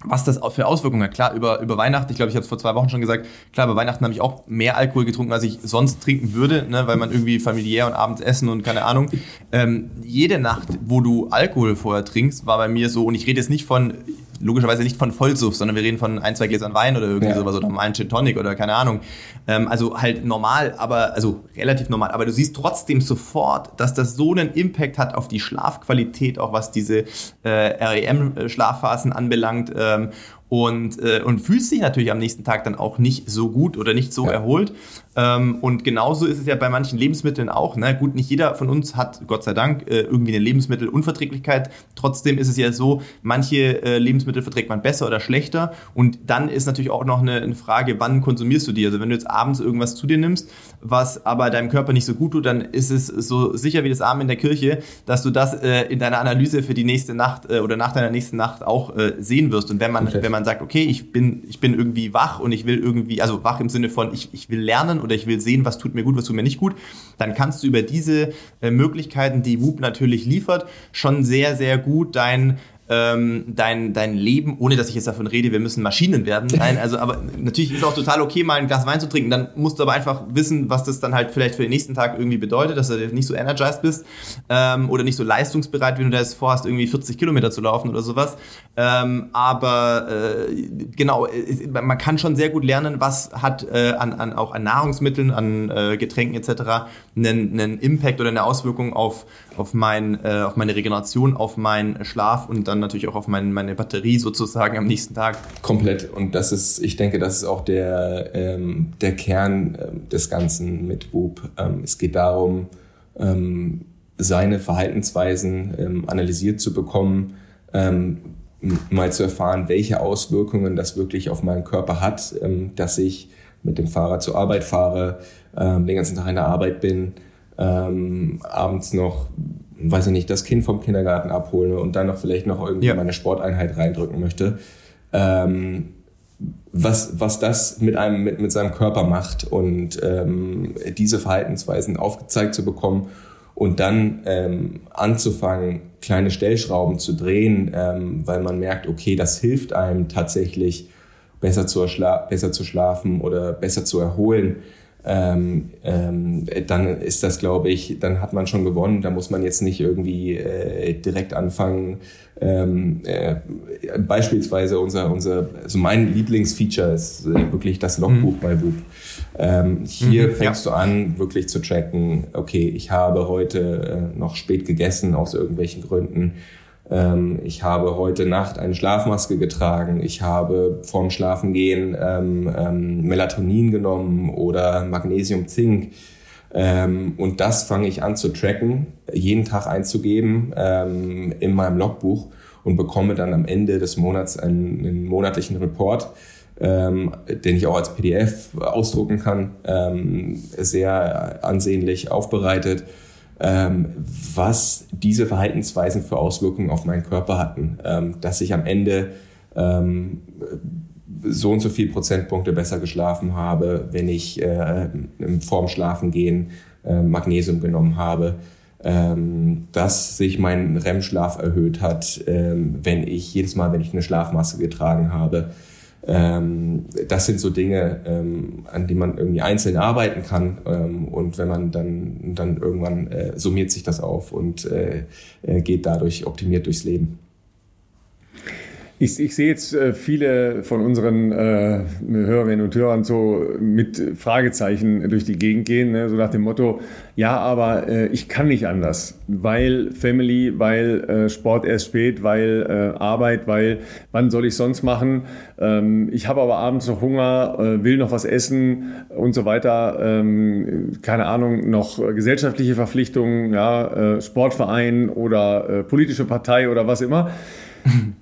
[0.04, 1.14] was das für Auswirkungen hat.
[1.14, 3.68] Klar, über, über Weihnachten, ich glaube, ich habe es vor zwei Wochen schon gesagt, klar,
[3.68, 6.98] über Weihnachten habe ich auch mehr Alkohol getrunken, als ich sonst trinken würde, ne, weil
[6.98, 9.10] man irgendwie familiär und abends essen und keine Ahnung.
[9.52, 13.40] Ähm, jede Nacht, wo du Alkohol vorher trinkst, war bei mir so, und ich rede
[13.40, 13.94] jetzt nicht von,
[14.42, 17.36] logischerweise nicht von Vollsuff, sondern wir reden von ein, zwei Gläsern Wein oder irgendwie ja.
[17.36, 19.02] sowas oder mal Gin Tonic oder keine Ahnung.
[19.48, 22.12] Ähm, also halt normal, aber, also relativ normal.
[22.12, 26.54] Aber du siehst trotzdem sofort, dass das so einen Impact hat auf die Schlafqualität, auch
[26.54, 27.06] was diese
[27.44, 29.72] äh, REM-Schlafphasen anbelangt.
[29.76, 30.10] Ähm,
[30.52, 33.94] und, äh, und fühlst dich natürlich am nächsten Tag dann auch nicht so gut oder
[33.94, 34.34] nicht so ja.
[34.34, 34.74] erholt.
[35.16, 37.76] Ähm, und genauso ist es ja bei manchen Lebensmitteln auch.
[37.76, 37.96] Ne?
[37.96, 41.70] Gut, nicht jeder von uns hat, Gott sei Dank, äh, irgendwie eine Lebensmittelunverträglichkeit.
[41.96, 45.74] Trotzdem ist es ja so, manche äh, Lebensmittel verträgt man besser oder schlechter.
[45.94, 48.86] Und dann ist natürlich auch noch eine, eine, Frage, wann konsumierst du die?
[48.86, 50.50] Also wenn du jetzt abends irgendwas zu dir nimmst,
[50.82, 54.02] was aber deinem Körper nicht so gut tut, dann ist es so sicher wie das
[54.02, 57.52] Abend in der Kirche, dass du das äh, in deiner Analyse für die nächste Nacht
[57.52, 59.70] äh, oder nach deiner nächsten Nacht auch äh, sehen wirst.
[59.70, 60.20] Und wenn man, okay.
[60.22, 63.44] wenn man sagt, okay, ich bin, ich bin irgendwie wach und ich will irgendwie, also
[63.44, 66.04] wach im Sinne von, ich, ich will lernen oder ich will sehen, was tut mir
[66.04, 66.76] gut, was tut mir nicht gut,
[67.18, 72.16] dann kannst du über diese äh, Möglichkeiten, die Whoop natürlich liefert, schon sehr, sehr gut
[72.16, 72.60] dein
[72.92, 76.50] ähm, dein, dein Leben, ohne dass ich jetzt davon rede, wir müssen Maschinen werden.
[76.54, 79.30] Nein, also aber natürlich ist auch total okay, mal ein Glas Wein zu trinken.
[79.30, 82.20] Dann musst du aber einfach wissen, was das dann halt vielleicht für den nächsten Tag
[82.20, 84.06] irgendwie bedeutet, dass du nicht so energized bist
[84.50, 88.02] ähm, oder nicht so leistungsbereit, wenn du das vorhast, irgendwie 40 Kilometer zu laufen oder
[88.02, 88.36] sowas.
[88.76, 90.08] Ähm, aber
[90.50, 91.30] äh, genau,
[91.70, 95.70] man kann schon sehr gut lernen, was hat äh, an, an, auch an Nahrungsmitteln, an
[95.70, 96.90] äh, Getränken etc.
[97.16, 99.26] Einen, einen Impact oder eine Auswirkung auf,
[99.58, 103.54] auf, mein, äh, auf meine Regeneration, auf meinen Schlaf und dann natürlich auch auf mein,
[103.54, 105.38] meine Batterie sozusagen am nächsten Tag.
[105.62, 106.12] Komplett.
[106.12, 110.88] Und das ist, ich denke, das ist auch der, ähm, der Kern äh, des Ganzen
[110.88, 111.50] mit Whoop.
[111.58, 112.68] Ähm, es geht darum,
[113.18, 113.82] ähm,
[114.18, 117.36] seine Verhaltensweisen ähm, analysiert zu bekommen,
[117.74, 118.18] ähm,
[118.90, 123.30] mal zu erfahren, welche Auswirkungen das wirklich auf meinen Körper hat, ähm, dass ich
[123.64, 125.20] mit dem Fahrrad zur Arbeit fahre,
[125.58, 127.14] ähm, den ganzen Tag in der Arbeit bin,
[127.58, 129.28] ähm, abends noch
[129.84, 132.96] weiß ich nicht, das Kind vom Kindergarten abhole und dann noch vielleicht noch irgendwie ja.
[132.96, 134.60] meine Sporteinheit reindrücken möchte.
[135.14, 135.90] Ähm,
[136.72, 142.56] was, was das mit einem, mit, mit seinem Körper macht und ähm, diese Verhaltensweisen aufgezeigt
[142.56, 143.10] zu bekommen
[143.54, 149.74] und dann ähm, anzufangen, kleine Stellschrauben zu drehen, ähm, weil man merkt, okay, das hilft
[149.74, 150.90] einem tatsächlich
[151.42, 151.86] besser zu,
[152.30, 154.58] besser zu schlafen oder besser zu erholen
[155.04, 159.02] ähm, ähm, dann ist das, glaube ich, dann hat man schon gewonnen.
[159.02, 161.98] Da muss man jetzt nicht irgendwie äh, direkt anfangen.
[162.40, 163.36] Ähm, äh,
[164.00, 168.40] beispielsweise unser, unser, also mein Lieblingsfeature ist äh, wirklich das Logbuch mhm.
[168.42, 168.74] bei Whoop.
[169.38, 170.72] Ähm, hier mhm, fängst ja.
[170.72, 175.84] du an, wirklich zu tracken, okay, ich habe heute äh, noch spät gegessen aus irgendwelchen
[175.84, 176.34] Gründen
[177.44, 180.02] ich habe heute Nacht eine Schlafmaske getragen.
[180.04, 185.94] Ich habe vorm Schlafengehen ähm, ähm, Melatonin genommen oder Magnesium, Zink.
[186.54, 192.28] Ähm, und das fange ich an zu tracken, jeden Tag einzugeben ähm, in meinem Logbuch
[192.64, 196.10] und bekomme dann am Ende des Monats einen, einen monatlichen Report,
[196.60, 202.90] ähm, den ich auch als PDF ausdrucken kann, ähm, sehr ansehnlich aufbereitet ähm,
[203.44, 207.80] was diese Verhaltensweisen für Auswirkungen auf meinen Körper hatten.
[207.84, 209.14] Ähm, dass ich am Ende
[209.56, 210.22] ähm,
[211.24, 214.90] so und so viel Prozentpunkte besser geschlafen habe, wenn ich äh,
[215.40, 216.52] vorm Schlafengehen
[216.84, 218.36] äh, Magnesium genommen habe,
[218.84, 224.02] ähm, dass sich mein REM-Schlaf erhöht hat, ähm, wenn ich jedes Mal, wenn ich eine
[224.02, 225.52] Schlafmaske getragen habe,
[226.08, 230.58] ähm, das sind so Dinge, ähm, an die man irgendwie einzeln arbeiten kann.
[230.66, 235.04] Ähm, und wenn man dann, dann irgendwann äh, summiert sich das auf und äh,
[235.44, 237.20] äh geht dadurch optimiert durchs Leben.
[239.02, 245.10] Ich, ich sehe jetzt äh, viele von unseren äh, Hörerinnen und Hörern so mit Fragezeichen
[245.10, 246.08] durch die Gegend gehen, ne?
[246.08, 246.82] so nach dem Motto,
[247.16, 252.64] ja, aber äh, ich kann nicht anders, weil Family, weil äh, Sport erst spät, weil
[252.70, 253.80] äh, Arbeit, weil
[254.12, 255.24] wann soll ich sonst machen?
[255.58, 259.98] Ähm, ich habe aber abends noch Hunger, äh, will noch was essen und so weiter.
[260.00, 267.02] Ähm, keine Ahnung, noch gesellschaftliche Verpflichtungen, ja, äh, Sportverein oder äh, politische Partei oder was
[267.02, 267.32] immer.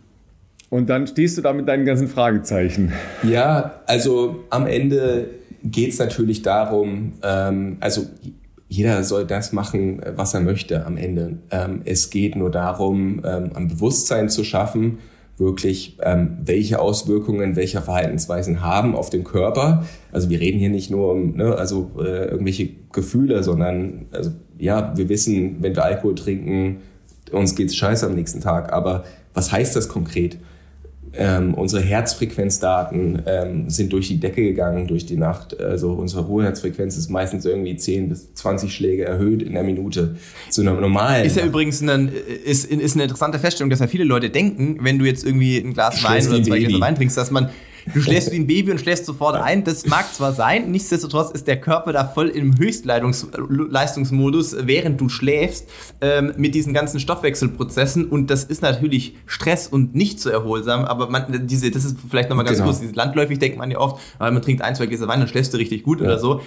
[0.70, 2.94] Und dann stehst du da mit deinen ganzen Fragezeichen.
[3.24, 5.30] Ja, also am Ende
[5.64, 8.06] geht es natürlich darum, ähm, also
[8.68, 11.40] jeder soll das machen, was er möchte am Ende.
[11.50, 15.00] Ähm, es geht nur darum, ähm, ein Bewusstsein zu schaffen,
[15.38, 19.86] wirklich, ähm, welche Auswirkungen welche Verhaltensweisen haben auf den Körper.
[20.12, 24.96] Also wir reden hier nicht nur um ne, also, äh, irgendwelche Gefühle, sondern also, ja,
[24.96, 26.78] wir wissen, wenn wir Alkohol trinken,
[27.32, 28.72] uns geht's scheiße am nächsten Tag.
[28.72, 29.04] Aber
[29.34, 30.38] was heißt das konkret?
[31.14, 35.60] Ähm, unsere Herzfrequenzdaten ähm, sind durch die Decke gegangen durch die Nacht.
[35.60, 40.16] Also unsere Ruheherzfrequenz ist meistens irgendwie 10 bis 20 Schläge erhöht in der Minute
[40.50, 41.26] zu einer normalen.
[41.26, 42.12] Ist ja übrigens ein,
[42.46, 45.74] ist, ist eine interessante Feststellung, dass ja viele Leute denken, wenn du jetzt irgendwie ein
[45.74, 47.50] Glas Wein oder zwei Gläser Wein trinkst, dass man
[47.94, 49.64] Du schläfst wie ein Baby und schläfst sofort ein.
[49.64, 55.68] Das mag zwar sein, nichtsdestotrotz ist der Körper da voll im Höchstleistungsmodus, während du schläfst,
[56.02, 58.06] ähm, mit diesen ganzen Stoffwechselprozessen.
[58.06, 60.86] Und das ist natürlich Stress und nicht so erholsam.
[60.86, 62.72] Aber man, diese, das ist vielleicht nochmal ganz genau.
[62.72, 65.54] kurz, landläufig denkt man ja oft, weil man trinkt ein, zwei Gläser Wein, dann schläfst
[65.54, 66.06] du richtig gut ja.
[66.06, 66.42] oder so.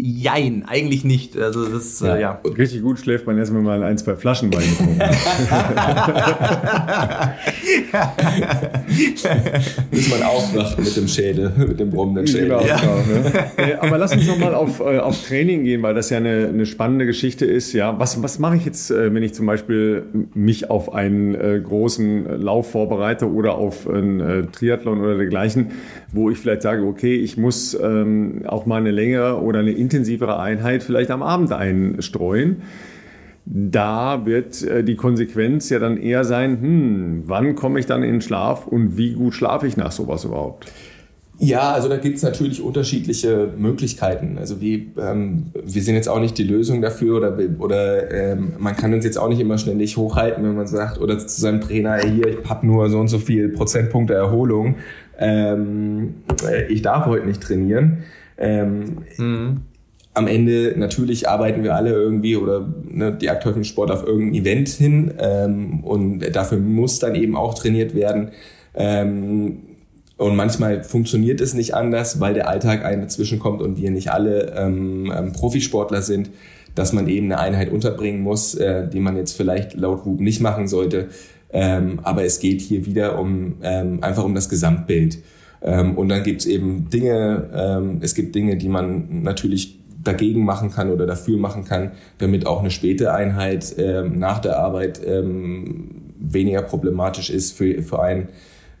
[0.00, 1.36] Jein, eigentlich nicht.
[1.36, 2.14] Also das, ja.
[2.14, 2.40] Äh, ja.
[2.56, 5.00] Richtig gut schläft man erstmal mal ein, zwei Flaschen Wein getrunken.
[9.90, 12.48] Bis man aufwacht mit dem Schädel, mit dem brummenden Schädel.
[12.48, 12.76] Genau, ja.
[12.76, 13.82] genau, ne?
[13.82, 17.04] Aber lass uns nochmal auf, äh, auf Training gehen, weil das ja eine, eine spannende
[17.04, 17.72] Geschichte ist.
[17.72, 21.60] Ja, was, was mache ich jetzt, äh, wenn ich zum Beispiel mich auf einen äh,
[21.60, 25.72] großen Lauf vorbereite oder auf einen äh, Triathlon oder dergleichen,
[26.12, 30.38] wo ich vielleicht sage, okay, ich muss ähm, auch mal eine längere oder eine intensivere
[30.38, 32.62] Einheit vielleicht am Abend einstreuen.
[33.46, 38.12] Da wird äh, die Konsequenz ja dann eher sein, hm, wann komme ich dann in
[38.12, 40.70] den Schlaf und wie gut schlafe ich nach sowas überhaupt?
[41.40, 44.38] Ja, also da gibt es natürlich unterschiedliche Möglichkeiten.
[44.38, 48.76] Also wir, ähm, wir sind jetzt auch nicht die Lösung dafür oder, oder ähm, man
[48.76, 51.98] kann uns jetzt auch nicht immer ständig hochhalten, wenn man sagt, oder zu seinem Trainer,
[51.98, 54.74] hier, ich habe nur so und so viel Prozentpunkte Erholung,
[55.16, 56.16] ähm,
[56.68, 57.98] ich darf heute nicht trainieren.
[58.36, 59.60] Ähm, mhm
[60.18, 64.68] am Ende natürlich arbeiten wir alle irgendwie oder ne, die aktiven Sport auf irgendein Event
[64.68, 68.30] hin ähm, und dafür muss dann eben auch trainiert werden.
[68.74, 69.58] Ähm,
[70.16, 74.10] und manchmal funktioniert es nicht anders, weil der Alltag einen dazwischen kommt und wir nicht
[74.10, 76.30] alle ähm, ähm, Profisportler sind,
[76.74, 80.40] dass man eben eine Einheit unterbringen muss, äh, die man jetzt vielleicht laut WUB nicht
[80.40, 81.08] machen sollte.
[81.52, 85.18] Ähm, aber es geht hier wieder um ähm, einfach um das Gesamtbild.
[85.62, 90.44] Ähm, und dann gibt es eben Dinge, ähm, es gibt Dinge, die man natürlich dagegen
[90.44, 95.00] machen kann oder dafür machen kann, damit auch eine späte Einheit ähm, nach der Arbeit
[95.04, 98.28] ähm, weniger problematisch ist für, für einen.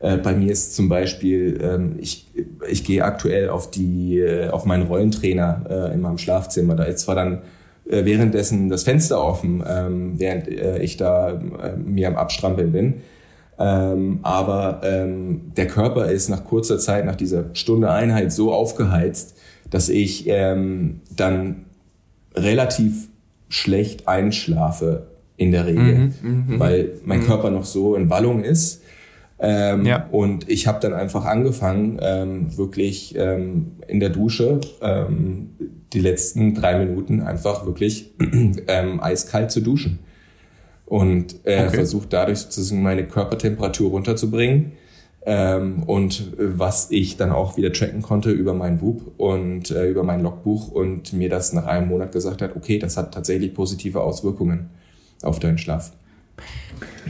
[0.00, 2.28] Äh, bei mir ist zum Beispiel, ähm, ich,
[2.68, 6.76] ich gehe aktuell auf, die, äh, auf meinen Rollentrainer äh, in meinem Schlafzimmer.
[6.76, 7.42] Da ist zwar dann
[7.88, 12.94] äh, währenddessen das Fenster offen, ähm, während äh, ich da äh, mir am Abstrampeln bin.
[13.58, 19.36] Ähm, aber ähm, der Körper ist nach kurzer Zeit, nach dieser Stunde Einheit so aufgeheizt,
[19.70, 21.66] dass ich ähm, dann
[22.34, 23.08] relativ
[23.48, 27.24] schlecht einschlafe in der Regel, mhm, mh, weil mein mhm.
[27.24, 28.82] Körper noch so in Wallung ist.
[29.40, 30.08] Ähm, ja.
[30.10, 35.50] Und ich habe dann einfach angefangen, ähm, wirklich ähm, in der Dusche ähm,
[35.92, 38.12] die letzten drei Minuten einfach wirklich
[38.66, 40.00] ähm, eiskalt zu duschen.
[40.86, 41.76] Und äh, okay.
[41.76, 44.72] versucht dadurch sozusagen meine Körpertemperatur runterzubringen
[45.30, 50.02] ähm, und was ich dann auch wieder tracken konnte über mein Buch und äh, über
[50.02, 54.00] mein Logbuch und mir das nach einem Monat gesagt hat, okay, das hat tatsächlich positive
[54.00, 54.70] Auswirkungen
[55.20, 55.92] auf deinen Schlaf.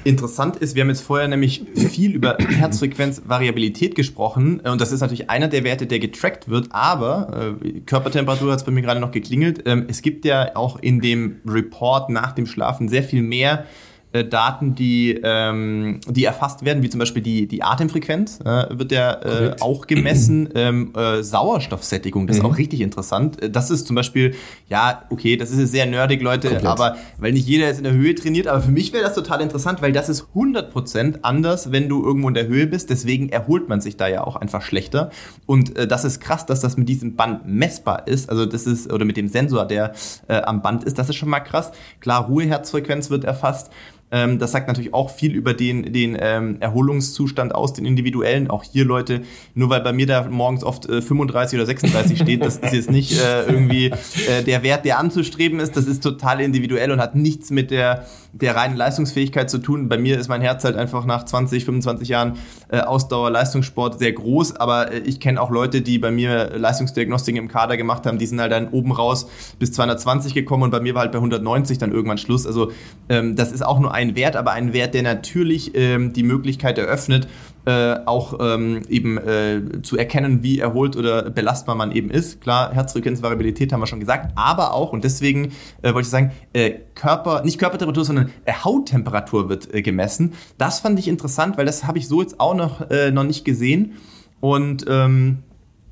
[0.02, 5.30] Interessant ist, wir haben jetzt vorher nämlich viel über Herzfrequenzvariabilität gesprochen und das ist natürlich
[5.30, 9.12] einer der Werte, der getrackt wird, aber äh, Körpertemperatur hat es bei mir gerade noch
[9.12, 9.62] geklingelt.
[9.64, 13.64] Ähm, es gibt ja auch in dem Report nach dem Schlafen sehr viel mehr
[14.12, 18.92] äh, Daten, die, ähm, die erfasst werden, wie zum Beispiel die, die Atemfrequenz, äh, wird
[18.92, 20.48] ja äh, auch gemessen.
[20.58, 22.42] Ähm, äh, Sauerstoffsättigung, das mhm.
[22.42, 23.40] ist auch richtig interessant.
[23.40, 24.34] Äh, das ist zum Beispiel,
[24.68, 26.66] ja, okay, das ist sehr nerdig, Leute, Komplett.
[26.66, 29.40] aber weil nicht jeder jetzt in der Höhe trainiert, aber für mich wäre das total
[29.40, 32.90] interessant, weil das ist 100% anders, wenn du irgendwo in der Höhe bist.
[32.90, 35.10] Deswegen erholt man sich da ja auch einfach schlechter.
[35.46, 38.30] Und äh, das ist krass, dass das mit diesem Band messbar ist.
[38.30, 39.92] Also das ist, oder mit dem Sensor, der
[40.28, 41.72] äh, am Band ist, das ist schon mal krass.
[42.00, 43.70] Klar, Ruheherzfrequenz wird erfasst.
[44.10, 48.48] Ähm, das sagt natürlich auch viel über den, den ähm, Erholungszustand aus, den individuellen.
[48.48, 49.22] Auch hier, Leute,
[49.54, 52.90] nur weil bei mir da morgens oft äh, 35 oder 36 steht, das ist jetzt
[52.90, 53.90] nicht äh, irgendwie
[54.28, 55.76] äh, der Wert, der anzustreben ist.
[55.76, 59.88] Das ist total individuell und hat nichts mit der, der reinen Leistungsfähigkeit zu tun.
[59.88, 64.12] Bei mir ist mein Herz halt einfach nach 20, 25 Jahren äh, Ausdauer, Leistungssport sehr
[64.12, 68.18] groß, aber äh, ich kenne auch Leute, die bei mir Leistungsdiagnostik im Kader gemacht haben,
[68.18, 69.28] die sind halt dann oben raus
[69.58, 72.46] bis 220 gekommen und bei mir war halt bei 190 dann irgendwann Schluss.
[72.46, 72.72] Also
[73.10, 76.78] ähm, das ist auch nur ein Wert, aber ein Wert, der natürlich ähm, die Möglichkeit
[76.78, 77.28] eröffnet,
[77.66, 82.40] äh, auch ähm, eben äh, zu erkennen, wie erholt oder belastbar man eben ist.
[82.40, 85.52] Klar, Herzfrequenzvariabilität haben wir schon gesagt, aber auch, und deswegen
[85.82, 90.32] äh, wollte ich sagen, äh, Körper, nicht Körpertemperatur, sondern äh, Hauttemperatur wird äh, gemessen.
[90.56, 93.96] Das fand ich interessant, weil das habe ich so jetzt auch noch, noch nicht gesehen.
[94.40, 95.42] Und ähm,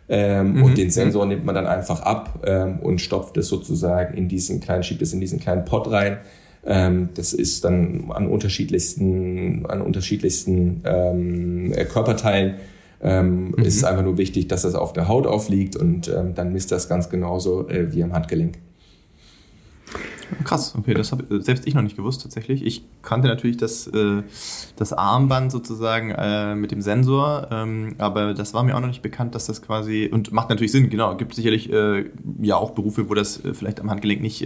[0.08, 0.64] Ähm, mhm.
[0.64, 4.60] Und den Sensor nimmt man dann einfach ab ähm, und stopft es sozusagen in diesen
[4.60, 6.18] kleinen, schiebt es in diesen kleinen Pot rein.
[6.66, 12.56] Ähm, das ist dann an unterschiedlichsten, an unterschiedlichsten ähm, äh, Körperteilen.
[13.02, 13.56] Ähm, mhm.
[13.60, 16.72] Es ist einfach nur wichtig, dass das auf der Haut aufliegt und ähm, dann misst
[16.72, 18.58] das ganz genauso äh, wie am Handgelenk.
[20.46, 22.64] Krass, okay, das habe selbst ich noch nicht gewusst tatsächlich.
[22.64, 24.24] Ich kannte natürlich das, äh,
[24.78, 29.02] das Armband sozusagen äh, mit dem Sensor, ähm, aber das war mir auch noch nicht
[29.02, 32.06] bekannt, dass das quasi, und macht natürlich Sinn, genau, gibt sicherlich äh,
[32.42, 34.46] ja auch Berufe, wo das äh, vielleicht am Handgelenk nicht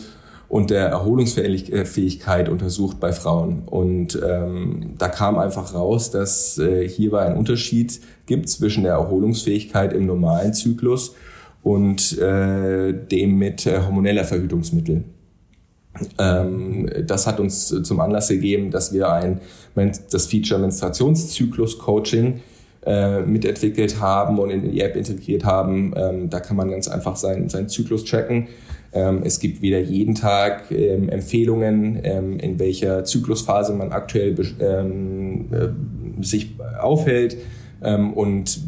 [0.55, 3.63] und der Erholungsfähigkeit untersucht bei Frauen.
[3.67, 9.93] Und ähm, da kam einfach raus, dass äh, hierbei ein Unterschied gibt zwischen der Erholungsfähigkeit
[9.93, 11.17] im normalen Zyklus
[11.65, 15.03] und äh, dem mit äh, hormoneller Verhütungsmittel.
[16.21, 19.41] Ähm, das hat uns zum Anlass gegeben, dass wir ein,
[19.75, 22.43] das Feature Menstruationszyklus-Coaching
[22.87, 25.95] äh, mitentwickelt haben und in die App integriert haben.
[25.97, 28.47] Ähm, da kann man ganz einfach seinen, seinen Zyklus tracken.
[28.95, 36.23] Ähm, es gibt wieder jeden Tag ähm, Empfehlungen, ähm, in welcher Zyklusphase man aktuell äh,
[36.25, 37.37] sich aufhält
[38.15, 38.61] und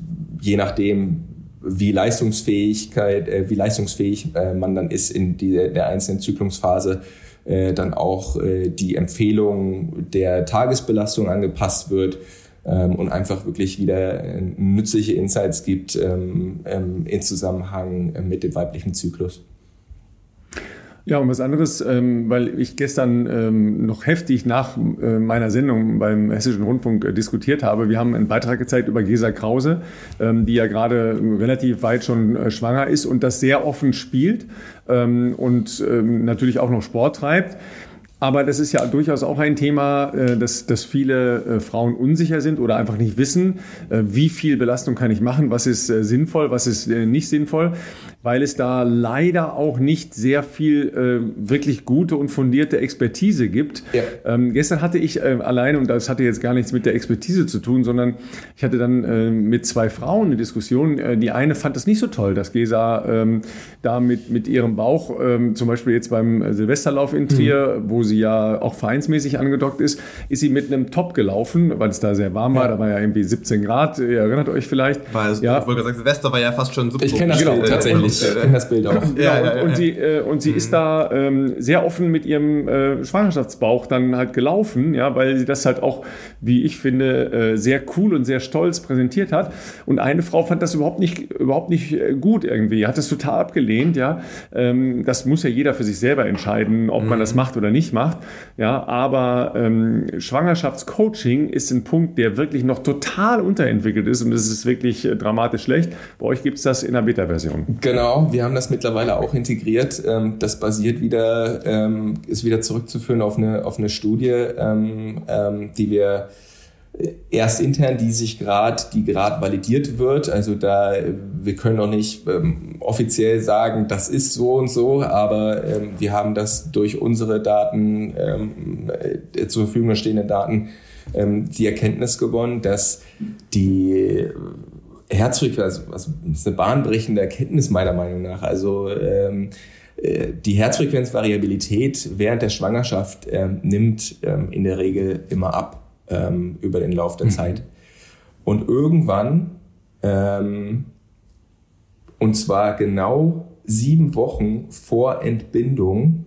[0.42, 1.24] je nachdem,
[1.62, 7.02] wie Leistungsfähigkeit, äh, wie leistungsfähig äh, man dann ist in der einzelnen Zyklungsphase,
[7.46, 12.18] dann auch die Empfehlung der Tagesbelastung angepasst wird
[12.64, 14.20] und einfach wirklich wieder
[14.56, 19.44] nützliche Insights gibt in Zusammenhang mit dem weiblichen Zyklus.
[21.08, 26.00] Ja, und was anderes, ähm, weil ich gestern ähm, noch heftig nach äh, meiner Sendung
[26.00, 27.88] beim Hessischen Rundfunk äh, diskutiert habe.
[27.88, 29.82] Wir haben einen Beitrag gezeigt über Gesa Krause,
[30.18, 34.46] ähm, die ja gerade relativ weit schon äh, schwanger ist und das sehr offen spielt
[34.88, 37.56] ähm, und ähm, natürlich auch noch Sport treibt.
[38.18, 42.40] Aber das ist ja durchaus auch ein Thema, äh, dass, dass viele äh, Frauen unsicher
[42.40, 43.58] sind oder einfach nicht wissen,
[43.90, 47.74] äh, wie viel Belastung kann ich machen, was ist sinnvoll, was ist nicht sinnvoll,
[48.26, 50.92] weil es da leider auch nicht sehr viel
[51.36, 53.84] wirklich gute und fundierte Expertise gibt.
[53.92, 54.02] Ja.
[54.24, 57.60] Ähm, gestern hatte ich alleine, und das hatte jetzt gar nichts mit der Expertise zu
[57.60, 58.16] tun, sondern
[58.56, 61.20] ich hatte dann mit zwei Frauen eine Diskussion.
[61.20, 63.42] Die eine fand das nicht so toll, dass Gesa ähm,
[63.82, 67.90] da mit, mit ihrem Bauch, ähm, zum Beispiel jetzt beim Silvesterlauf in Trier, mhm.
[67.90, 72.00] wo sie ja auch vereinsmäßig angedockt ist, ist sie mit einem Top gelaufen, weil es
[72.00, 72.64] da sehr warm war.
[72.64, 72.70] Ja.
[72.72, 73.98] Da war ja irgendwie 17 Grad.
[73.98, 75.14] Ihr erinnert euch vielleicht.
[75.14, 75.58] War es, ja.
[75.60, 77.04] Ich wollte gesagt, Silvester war ja fast schon super.
[77.04, 78.15] Ich kenne das genau, Bild tatsächlich.
[78.22, 79.02] Ich kenne das Bild auch.
[79.16, 80.56] Ja, ja, und, und, sie, äh, und sie mhm.
[80.56, 85.44] ist da ähm, sehr offen mit ihrem äh, Schwangerschaftsbauch dann halt gelaufen, ja, weil sie
[85.44, 86.04] das halt auch,
[86.40, 89.52] wie ich finde, äh, sehr cool und sehr stolz präsentiert hat.
[89.86, 93.40] Und eine Frau fand das überhaupt nicht, überhaupt nicht äh, gut irgendwie, hat das total
[93.40, 94.20] abgelehnt, ja.
[94.54, 97.08] Ähm, das muss ja jeder für sich selber entscheiden, ob mhm.
[97.08, 98.18] man das macht oder nicht macht.
[98.56, 104.46] Ja, aber ähm, Schwangerschaftscoaching ist ein Punkt, der wirklich noch total unterentwickelt ist und das
[104.46, 105.92] ist wirklich äh, dramatisch schlecht.
[106.18, 107.78] Bei euch gibt es das in der Beta-Version.
[107.80, 110.02] Genau, wir haben das mittlerweile auch integriert.
[110.06, 115.22] Ähm, das basiert wieder, ähm, ist wieder zurückzuführen auf eine, auf eine Studie, ähm,
[115.76, 116.28] die wir
[117.30, 120.30] erst intern, die sich gerade, die gerade validiert wird.
[120.30, 120.94] Also da,
[121.42, 122.26] wir können noch nicht
[122.80, 125.62] offiziell sagen, das ist so und so, aber
[125.98, 130.70] wir haben das durch unsere Daten, äh, zur Verfügung stehenden Daten,
[131.14, 133.02] die Erkenntnis gewonnen, dass
[133.52, 134.26] die
[135.10, 138.42] Herzfrequenz, also das ist eine bahnbrechende Erkenntnis meiner Meinung nach.
[138.42, 139.50] Also ähm,
[139.96, 146.58] äh, die Herzfrequenzvariabilität während der Schwangerschaft ähm, nimmt ähm, in der Regel immer ab ähm,
[146.60, 147.30] über den Lauf der mhm.
[147.30, 147.62] Zeit.
[148.44, 149.52] Und irgendwann,
[150.02, 150.86] ähm,
[152.18, 156.26] und zwar genau sieben Wochen vor Entbindung,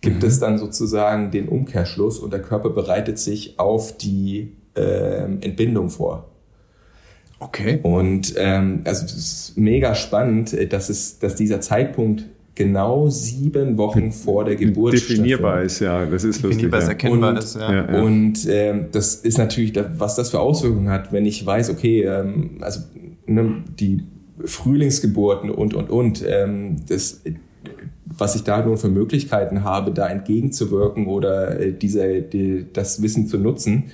[0.00, 0.28] gibt mhm.
[0.28, 6.29] es dann sozusagen den Umkehrschluss und der Körper bereitet sich auf die ähm, Entbindung vor.
[7.40, 7.80] Okay.
[7.82, 13.78] Und ähm, also es ist mega spannend, äh, dass es, dass dieser Zeitpunkt genau sieben
[13.78, 17.04] Wochen vor der Geburt definierbar ist, ja, das ist definierbar lustig.
[17.04, 17.72] erkennbar und, ist, ja.
[17.72, 18.02] ja, ja.
[18.02, 22.58] Und ähm, das ist natürlich, was das für Auswirkungen hat, wenn ich weiß, okay, ähm,
[22.60, 22.80] also
[23.26, 24.02] ne, die
[24.44, 27.22] Frühlingsgeburten und und und, ähm, das
[28.04, 33.26] was ich da nun für Möglichkeiten habe, da entgegenzuwirken oder äh, diese, die, das Wissen
[33.26, 33.84] zu nutzen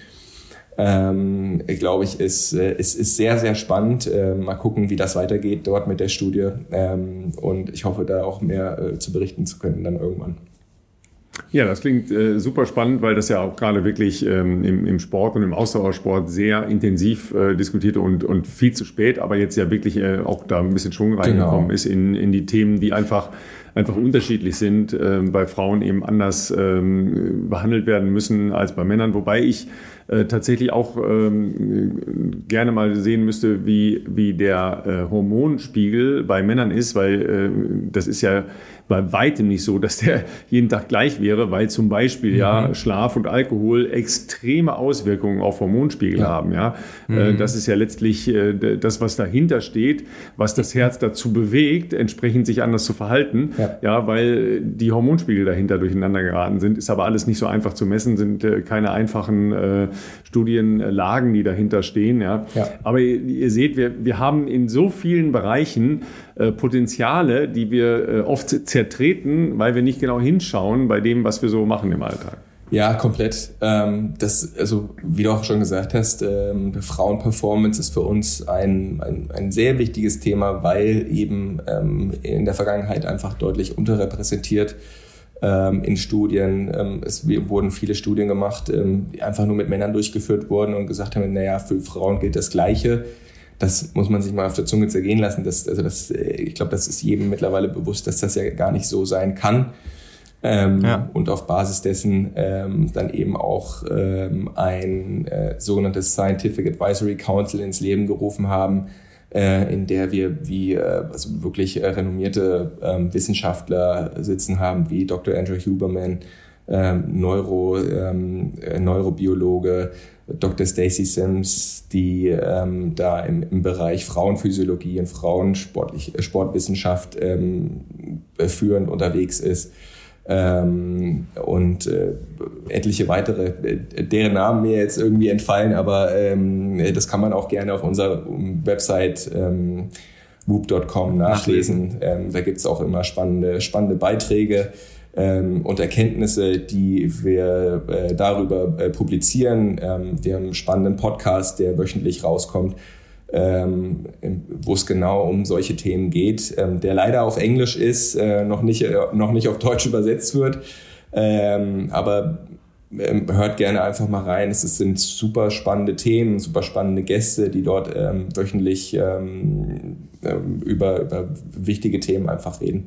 [0.79, 4.11] ähm, glaube ich, ist, äh, ist, ist sehr, sehr spannend.
[4.13, 6.49] Ähm, mal gucken, wie das weitergeht dort mit der Studie.
[6.71, 10.37] Ähm, und ich hoffe, da auch mehr äh, zu berichten zu können dann irgendwann.
[11.53, 14.99] Ja, das klingt äh, super spannend, weil das ja auch gerade wirklich ähm, im, im
[14.99, 19.57] Sport und im Ausdauersport sehr intensiv äh, diskutiert und, und viel zu spät, aber jetzt
[19.57, 21.75] ja wirklich äh, auch da ein bisschen Schwung reingekommen genau.
[21.75, 23.31] ist in, in die Themen, die einfach
[23.77, 29.13] einfach unterschiedlich sind, äh, bei Frauen eben anders ähm, behandelt werden müssen als bei Männern.
[29.13, 29.69] Wobei ich
[30.09, 36.71] äh, tatsächlich auch ähm, gerne mal sehen müsste, wie, wie der äh, Hormonspiegel bei Männern
[36.71, 37.51] ist, weil äh,
[37.93, 38.45] das ist ja
[38.89, 42.39] bei weitem nicht so, dass der jeden Tag gleich wäre, weil zum Beispiel mhm.
[42.39, 46.29] ja Schlaf und Alkohol extreme Auswirkungen auf Hormonspiegel ja.
[46.29, 46.53] haben.
[46.53, 46.77] Ja,
[47.09, 47.39] äh, mhm.
[47.39, 50.05] das ist ja letztlich äh, das, was dahinter steht,
[50.37, 53.51] was das Herz dazu bewegt, entsprechend sich anders zu verhalten.
[53.59, 56.79] Ja, ja weil die Hormonspiegel dahinter durcheinander geraten sind.
[56.79, 59.89] Ist aber alles nicht so einfach zu messen, sind äh, keine einfachen äh,
[60.25, 62.21] Studienlagen, die dahinter stehen.
[62.21, 62.69] Ja, ja.
[62.83, 66.03] aber ihr, ihr seht, wir, wir haben in so vielen Bereichen
[66.37, 71.43] äh, Potenziale, die wir äh, oft zertreten, weil wir nicht genau hinschauen bei dem, was
[71.43, 72.39] wir so machen im Alltag.
[72.71, 73.51] Ja, komplett.
[73.61, 79.01] Ähm, das, also wie du auch schon gesagt hast, ähm, Frauenperformance ist für uns ein,
[79.03, 84.75] ein, ein sehr wichtiges Thema, weil eben ähm, in der Vergangenheit einfach deutlich unterrepräsentiert
[85.43, 86.73] ähm, in Studien.
[86.75, 90.89] Ähm, es wurden viele Studien gemacht, ähm, die einfach nur mit Männern durchgeführt wurden und
[90.89, 93.05] gesagt haben, naja, für Frauen gilt das Gleiche.
[93.61, 95.45] Das muss man sich mal auf der Zunge zergehen lassen.
[95.45, 98.73] Das, also das, äh, ich glaube, das ist jedem mittlerweile bewusst, dass das ja gar
[98.73, 99.73] nicht so sein kann.
[100.49, 101.11] Ähm, ja.
[101.13, 107.59] Und auf Basis dessen ähm, dann eben auch ähm, ein äh, sogenanntes Scientific Advisory Council
[107.59, 108.87] ins Leben gerufen haben,
[109.35, 115.05] äh, in der wir wie äh, also wirklich äh, renommierte ähm, Wissenschaftler sitzen haben, wie
[115.05, 115.37] Dr.
[115.37, 116.21] Andrew Huberman,
[116.69, 119.91] ähm, Neuro, ähm, äh, Neurobiologe,
[120.29, 120.65] Dr.
[120.65, 127.81] Stacy Sims, die ähm, da im, im Bereich Frauenphysiologie und Frauensportwissenschaft ähm,
[128.39, 129.73] führend unterwegs ist
[130.29, 132.13] ähm, und äh,
[132.69, 137.49] etliche weitere, äh, deren Namen mir jetzt irgendwie entfallen, aber ähm, das kann man auch
[137.49, 138.25] gerne auf unserer
[138.65, 139.89] Website ähm,
[140.47, 141.99] whoop.com nachlesen.
[142.01, 144.73] Ähm, da gibt's auch immer spannende, spannende Beiträge
[145.17, 149.81] ähm, und Erkenntnisse, die wir äh, darüber äh, publizieren.
[149.83, 152.77] Ähm, wir haben einen spannenden Podcast, der wöchentlich rauskommt
[153.33, 154.07] ähm,
[154.63, 158.63] wo es genau um solche Themen geht, ähm, der leider auf Englisch ist, äh, noch,
[158.63, 160.59] nicht, äh, noch nicht auf Deutsch übersetzt wird.
[161.13, 162.47] Ähm, aber
[162.91, 164.51] hört gerne einfach mal rein.
[164.51, 168.97] Es sind super spannende Themen, super spannende Gäste, die dort wöchentlich
[170.65, 172.87] über, über wichtige Themen einfach reden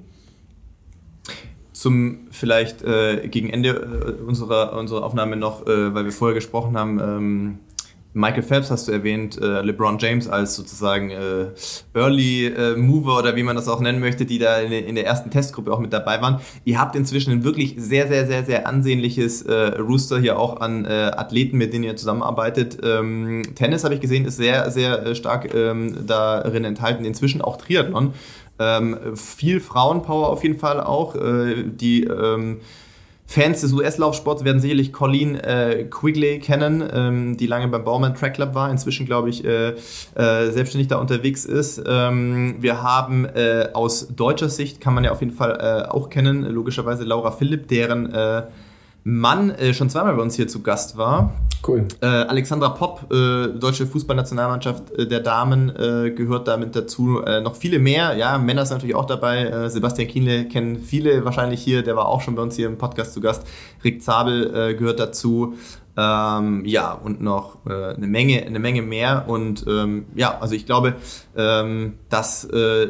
[1.79, 6.77] zum vielleicht äh, gegen Ende äh, unserer, unserer Aufnahme noch, äh, weil wir vorher gesprochen
[6.77, 7.59] haben, ähm,
[8.13, 11.47] Michael Phelps hast du erwähnt, äh, LeBron James als sozusagen äh,
[11.93, 15.05] Early äh, Mover oder wie man das auch nennen möchte, die da in, in, der
[15.05, 16.39] ersten Testgruppe auch mit dabei waren.
[16.65, 20.85] Ihr habt inzwischen ein wirklich sehr, sehr, sehr, sehr ansehnliches äh, Rooster hier auch an
[20.85, 22.79] äh, Athleten, mit denen ihr zusammenarbeitet.
[22.83, 27.05] Ähm, Tennis habe ich gesehen, ist sehr, sehr äh, stark ähm, darin enthalten.
[27.05, 28.13] Inzwischen auch Triathlon.
[28.57, 32.59] Ähm, viel Frauenpower auf jeden Fall auch, äh, die ähm,
[33.31, 38.33] Fans des US-Laufsports werden sicherlich Colleen äh, Quigley kennen, ähm, die lange beim Baumann Track
[38.33, 39.75] Club war, inzwischen glaube ich äh,
[40.15, 41.79] äh, selbstständig da unterwegs ist.
[41.85, 46.09] Ähm, wir haben äh, aus deutscher Sicht, kann man ja auf jeden Fall äh, auch
[46.09, 48.41] kennen, logischerweise Laura Philipp, deren äh,
[49.03, 51.33] Mann äh, schon zweimal bei uns hier zu Gast war.
[51.67, 51.85] Cool.
[52.01, 57.21] Äh, Alexandra Popp, äh, deutsche Fußballnationalmannschaft äh, der Damen, äh, gehört damit dazu.
[57.21, 58.15] Äh, noch viele mehr.
[58.15, 59.69] Ja, Männer sind natürlich auch dabei.
[59.69, 61.83] Sebastian Kienle kennen viele wahrscheinlich hier.
[61.83, 63.45] Der war auch schon bei uns hier im Podcast zu Gast.
[63.83, 65.55] Rick Zabel gehört dazu.
[65.99, 69.25] Ähm, ja, und noch äh, eine, Menge, eine Menge mehr.
[69.27, 70.95] Und ähm, ja, also ich glaube,
[71.35, 72.87] ähm, das äh,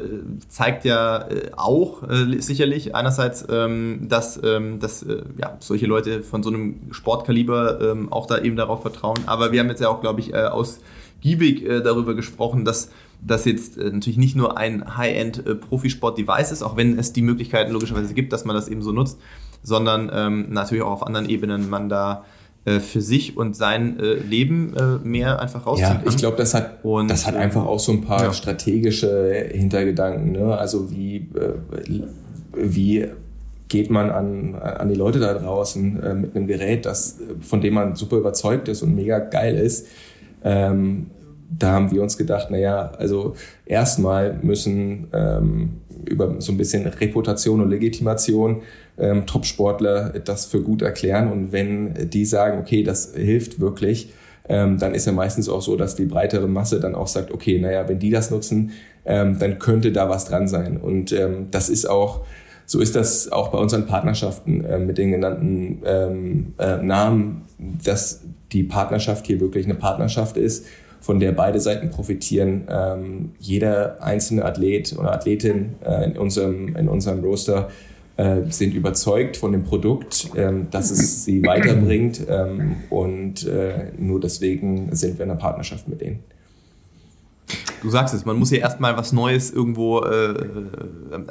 [0.47, 6.21] zeigt ja äh, auch äh, sicherlich einerseits, ähm, dass, ähm, dass äh, ja, solche Leute
[6.21, 9.17] von so einem Sportkaliber ähm, auch da eben darauf vertrauen.
[9.25, 12.91] Aber wir haben jetzt ja auch, glaube ich, äh, ausgiebig darüber gesprochen, dass
[13.21, 18.31] das jetzt natürlich nicht nur ein High-End-Profisport-Device ist, auch wenn es die Möglichkeiten logischerweise gibt,
[18.31, 19.19] dass man das eben so nutzt,
[19.61, 22.23] sondern natürlich auch auf anderen Ebenen man da
[22.79, 26.83] für sich und sein äh, Leben äh, mehr einfach rausziehen Ja, ich glaube, das hat,
[26.83, 28.33] und, das hat einfach auch so ein paar ja.
[28.33, 30.31] strategische Hintergedanken.
[30.33, 30.57] Ne?
[30.57, 31.27] Also wie,
[32.53, 33.07] wie
[33.69, 37.75] geht man an, an die Leute da draußen äh, mit einem Gerät, das, von dem
[37.75, 39.87] man super überzeugt ist und mega geil ist.
[40.43, 41.11] Ähm,
[41.57, 43.35] da haben wir uns gedacht, naja, also
[43.65, 48.61] erstmal müssen ähm, über so ein bisschen Reputation und Legitimation
[48.99, 51.31] ähm, Top-Sportler das für gut erklären.
[51.31, 54.13] Und wenn die sagen, okay, das hilft wirklich,
[54.47, 57.59] ähm, dann ist ja meistens auch so, dass die breitere Masse dann auch sagt, okay,
[57.59, 58.71] naja, wenn die das nutzen,
[59.05, 60.77] ähm, dann könnte da was dran sein.
[60.77, 62.25] Und ähm, das ist auch,
[62.65, 67.43] so ist das auch bei unseren Partnerschaften äh, mit den genannten ähm, äh, Namen,
[67.83, 68.21] dass
[68.51, 70.65] die Partnerschaft hier wirklich eine Partnerschaft ist,
[70.99, 72.63] von der beide Seiten profitieren.
[72.69, 77.69] Ähm, jeder einzelne Athlet oder Athletin äh, in, unserem, in unserem Roster
[78.19, 84.19] äh, sind überzeugt von dem Produkt, ähm, dass es sie weiterbringt ähm, und äh, nur
[84.19, 86.19] deswegen sind wir in einer Partnerschaft mit denen.
[87.81, 91.25] Du sagst es, man muss ja erstmal was Neues irgendwo äh, äh,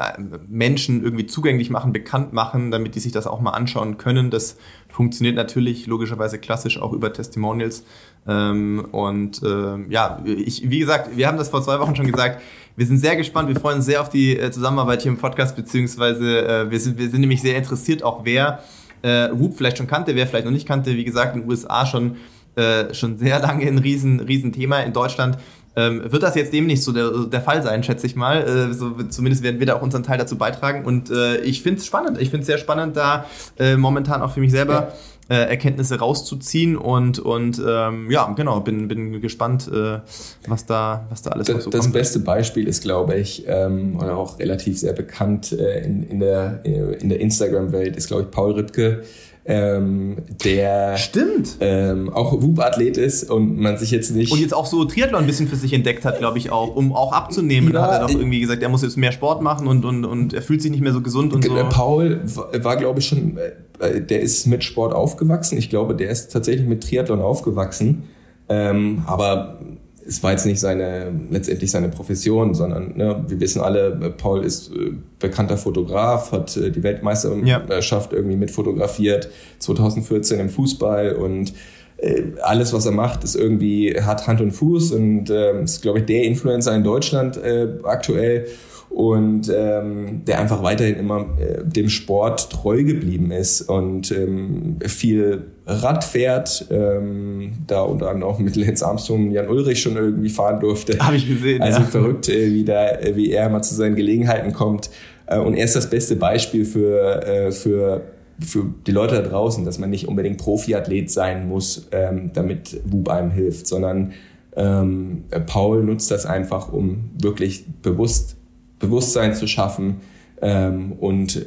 [0.48, 4.31] Menschen irgendwie zugänglich machen, bekannt machen, damit die sich das auch mal anschauen können.
[4.31, 4.56] Das
[4.89, 7.85] funktioniert natürlich logischerweise klassisch auch über Testimonials.
[8.27, 12.40] Ähm, und äh, ja, ich, wie gesagt, wir haben das vor zwei Wochen schon gesagt,
[12.78, 15.56] wir sind sehr gespannt, wir freuen uns sehr auf die äh, Zusammenarbeit hier im Podcast,
[15.56, 18.60] beziehungsweise äh, wir, sind, wir sind nämlich sehr interessiert, auch wer
[19.02, 20.94] äh, Whoop vielleicht schon kannte, wer vielleicht noch nicht kannte.
[20.94, 22.18] Wie gesagt, in den USA schon,
[22.55, 24.78] äh, schon sehr lange ein riesen, riesen Thema.
[24.78, 25.38] In Deutschland
[25.74, 28.42] ähm, wird das jetzt demnächst so der, der Fall sein, schätze ich mal.
[28.42, 30.84] Äh, so, zumindest werden wir da auch unseren Teil dazu beitragen.
[30.84, 32.20] Und äh, ich finde es spannend.
[32.20, 33.26] Ich finde es sehr spannend, da
[33.59, 34.92] äh, momentan auch für mich selber
[35.28, 40.00] äh, Erkenntnisse rauszuziehen und, und ähm, ja, genau, bin, bin gespannt, äh,
[40.46, 41.92] was, da, was da alles das, so Das kommt.
[41.92, 46.64] beste Beispiel ist, glaube ich, ähm, oder auch relativ sehr bekannt äh, in, in der,
[46.64, 49.02] in der Instagram-Welt, ist, glaube ich, Paul Rüttke,
[49.50, 51.56] ähm, der Stimmt.
[51.60, 54.30] Ähm, auch Wub-Athlet ist und man sich jetzt nicht.
[54.30, 56.92] Und jetzt auch so Triathlon ein bisschen für sich entdeckt hat, glaube ich auch, um
[56.92, 57.72] auch abzunehmen.
[57.72, 60.34] Ja, hat er doch irgendwie gesagt, er muss jetzt mehr Sport machen und, und, und
[60.34, 61.54] er fühlt sich nicht mehr so gesund und so.
[61.70, 62.20] Paul
[62.60, 63.38] war, glaube ich, schon,
[63.78, 65.56] äh, der ist mit Sport aufgewachsen.
[65.56, 68.02] Ich glaube, der ist tatsächlich mit Triathlon aufgewachsen.
[68.50, 69.60] Ähm, aber
[70.09, 74.72] es war jetzt nicht seine, letztendlich seine Profession, sondern ne, wir wissen alle, Paul ist
[74.72, 78.18] äh, bekannter Fotograf, hat äh, die Weltmeisterschaft ja.
[78.18, 79.28] irgendwie mitfotografiert,
[79.59, 81.52] 2014 im Fußball und
[81.98, 85.98] äh, alles, was er macht, ist irgendwie, hat Hand und Fuß und äh, ist, glaube
[85.98, 88.47] ich, der Influencer in Deutschland äh, aktuell
[88.89, 95.44] und ähm, der einfach weiterhin immer äh, dem Sport treu geblieben ist und ähm, viel
[95.70, 100.60] Rad fährt, ähm, da unter anderem auch mit Lenz Armstrong Jan Ulrich schon irgendwie fahren
[100.60, 100.98] durfte.
[100.98, 101.60] Habe ich gesehen.
[101.60, 101.84] Also ja.
[101.84, 104.88] verrückt, äh, wie, da, äh, wie er mal zu seinen Gelegenheiten kommt.
[105.26, 108.02] Äh, und er ist das beste Beispiel für, äh, für
[108.40, 113.08] für die Leute da draußen, dass man nicht unbedingt Profiathlet sein muss, ähm, damit Wub
[113.08, 114.12] einem hilft, sondern
[114.54, 118.36] ähm, Paul nutzt das einfach, um wirklich bewusst
[118.78, 119.96] Bewusstsein zu schaffen
[120.40, 121.46] ähm, und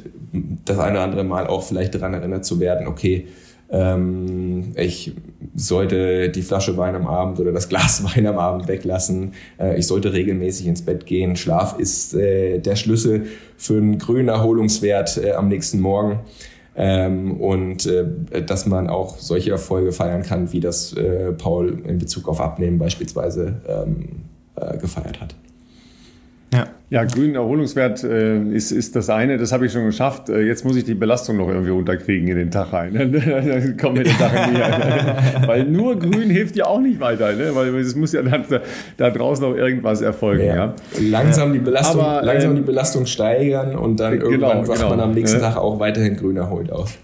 [0.66, 3.26] das eine oder andere Mal auch vielleicht daran erinnert zu werden, okay,
[3.72, 5.12] ähm, ich
[5.54, 9.86] sollte die Flasche Wein am Abend oder das Glas Wein am Abend weglassen, äh, ich
[9.86, 13.26] sollte regelmäßig ins Bett gehen, Schlaf ist äh, der Schlüssel
[13.56, 16.20] für einen grünen Erholungswert äh, am nächsten Morgen.
[16.74, 21.98] Ähm, und äh, dass man auch solche Erfolge feiern kann, wie das äh, Paul in
[21.98, 24.22] Bezug auf Abnehmen beispielsweise ähm,
[24.56, 25.34] äh, gefeiert hat.
[26.52, 26.66] Ja.
[26.90, 30.28] Ja, grünen Erholungswert äh, ist, ist das eine, das habe ich schon geschafft.
[30.28, 32.92] Äh, jetzt muss ich die Belastung noch irgendwie runterkriegen in den Tag rein.
[32.94, 35.16] Dann kommen wir den Tag näher.
[35.46, 37.54] Weil nur grün hilft ja auch nicht weiter, ne?
[37.54, 38.44] weil es muss ja dann
[38.98, 40.44] da draußen noch irgendwas erfolgen.
[40.44, 40.54] Ja.
[40.54, 40.74] ja.
[41.00, 44.90] Langsam, die Belastung, Aber, langsam ähm, die Belastung steigern und dann genau, irgendwann wacht genau,
[44.90, 46.98] man am nächsten Tag auch weiterhin grün erholt auf.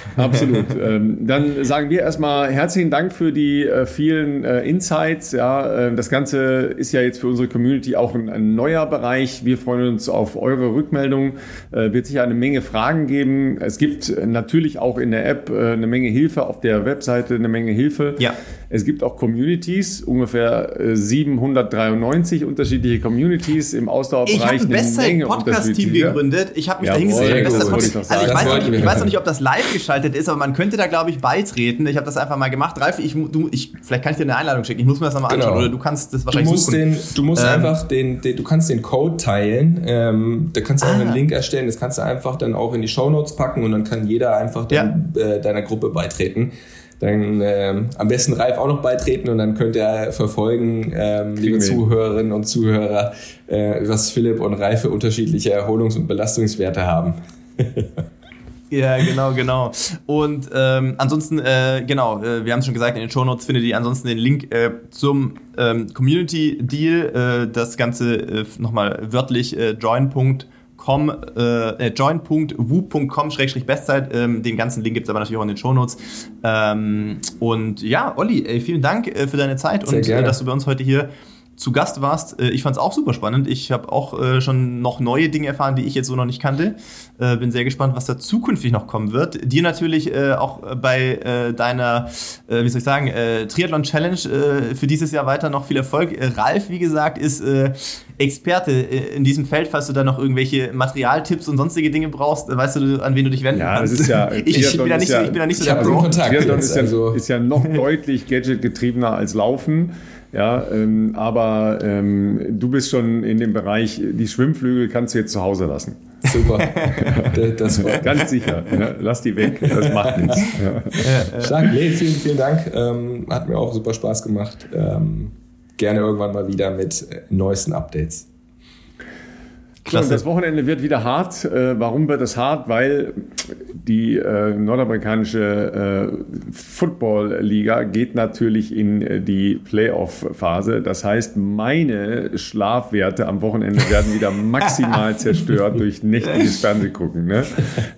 [0.16, 0.66] Absolut.
[0.80, 5.32] ähm, dann sagen wir erstmal herzlichen Dank für die äh, vielen äh, Insights.
[5.32, 9.44] Ja, äh, das Ganze ist ja jetzt für unsere Community auch ein, ein neuer Bereich.
[9.44, 11.34] Wir freuen uns auf eure Rückmeldungen.
[11.70, 13.58] Äh, wird sicher eine Menge Fragen geben.
[13.60, 17.48] Es gibt natürlich auch in der App äh, eine Menge Hilfe, auf der Webseite eine
[17.48, 18.14] Menge Hilfe.
[18.18, 18.34] Ja.
[18.74, 24.34] Es gibt auch Communities, ungefähr 793 äh, unterschiedliche Communities im Ausdauerbereich.
[24.34, 26.52] Ich habe ein Bestzeit-Podcast-Team gegründet.
[26.54, 27.70] Ich habe mich ja, da hingesetzt.
[27.70, 30.76] Also ich, weiß ich weiß noch nicht, ob das live geschaltet ist, aber man könnte
[30.76, 31.86] da, glaube ich, beitreten.
[31.86, 32.80] Ich habe das einfach mal gemacht.
[32.80, 34.80] Ralf, ich, du, ich, vielleicht kann ich dir eine Einladung schicken.
[34.80, 35.46] Ich muss mir das nochmal genau.
[35.46, 35.58] anschauen.
[35.58, 36.78] Oder du kannst das wahrscheinlich du musst suchen.
[36.78, 39.82] Den, du musst ähm, einfach den, den, du kannst den Code teilen.
[39.86, 41.00] Ähm, da kannst du auch ah.
[41.00, 41.66] einen Link erstellen.
[41.66, 44.36] Das kannst du einfach dann auch in die Show Notes packen und dann kann jeder
[44.36, 45.22] einfach dann, ja.
[45.22, 46.52] äh, deiner Gruppe beitreten
[47.00, 51.58] dann ähm, am besten Ralf auch noch beitreten und dann könnt ihr verfolgen, ähm, liebe
[51.58, 53.12] Zuhörerinnen und Zuhörer,
[53.48, 57.14] äh, was Philipp und Ralf für unterschiedliche Erholungs- und Belastungswerte haben.
[58.72, 59.70] Ja, genau, genau.
[60.06, 63.44] Und ähm, ansonsten, äh, genau, äh, wir haben es schon gesagt, in den Show Notes
[63.44, 67.48] findet ihr ansonsten den Link äh, zum ähm, Community Deal.
[67.48, 74.14] Äh, das Ganze äh, nochmal wörtlich äh, join.com äh, join.wu.com-bestzeit.
[74.14, 75.98] Ähm, den ganzen Link gibt es aber natürlich auch in den Shownotes.
[76.42, 80.38] Ähm, und ja, Olli, ey, vielen Dank äh, für deine Zeit Sehr und äh, dass
[80.38, 81.10] du bei uns heute hier
[81.62, 82.40] zu Gast warst.
[82.40, 83.48] Äh, ich fand es auch super spannend.
[83.48, 86.42] Ich habe auch äh, schon noch neue Dinge erfahren, die ich jetzt so noch nicht
[86.42, 86.74] kannte.
[87.18, 89.52] Äh, bin sehr gespannt, was da zukünftig noch kommen wird.
[89.52, 92.08] Dir natürlich auch bei deiner,
[92.48, 93.10] wie soll ich sagen,
[93.48, 94.16] Triathlon Challenge
[94.74, 96.16] für dieses Jahr weiter noch viel Erfolg.
[96.36, 97.42] Ralf, wie gesagt, ist
[98.18, 99.68] Experte in diesem Feld.
[99.68, 103.30] Falls du da noch irgendwelche Materialtipps und sonstige Dinge brauchst, weißt du, an wen du
[103.30, 103.94] dich wenden ja, kannst.
[103.94, 105.74] Das ist ja, ich, ich, bin da nicht so, ich bin da nicht so der
[105.76, 106.08] Pro.
[106.08, 107.10] Triathlon ist ja, also.
[107.12, 109.92] ist ja noch deutlich gadgetgetriebener als Laufen.
[110.32, 115.32] Ja, ähm, aber ähm, du bist schon in dem Bereich, die Schwimmflügel kannst du jetzt
[115.32, 115.96] zu Hause lassen.
[116.22, 116.58] Super.
[117.56, 118.64] das war Ganz sicher.
[118.72, 120.40] Ja, lass die weg, das macht nichts.
[120.62, 121.40] Ja.
[121.40, 121.72] Stark.
[121.72, 122.70] Nee, vielen, vielen Dank.
[122.74, 124.68] Ähm, hat mir auch super Spaß gemacht.
[124.72, 125.32] Ähm,
[125.76, 128.31] gerne irgendwann mal wieder mit neuesten Updates.
[129.84, 130.10] Klasse.
[130.10, 131.44] das Wochenende wird wieder hart.
[131.44, 132.68] Äh, warum wird es hart?
[132.68, 133.14] Weil
[133.72, 140.82] die äh, nordamerikanische äh, Football-Liga geht natürlich in äh, die Playoff-Phase.
[140.82, 147.26] Das heißt, meine Schlafwerte am Wochenende werden wieder maximal zerstört durch nächtliches Fernsehgucken.
[147.26, 147.44] Ne?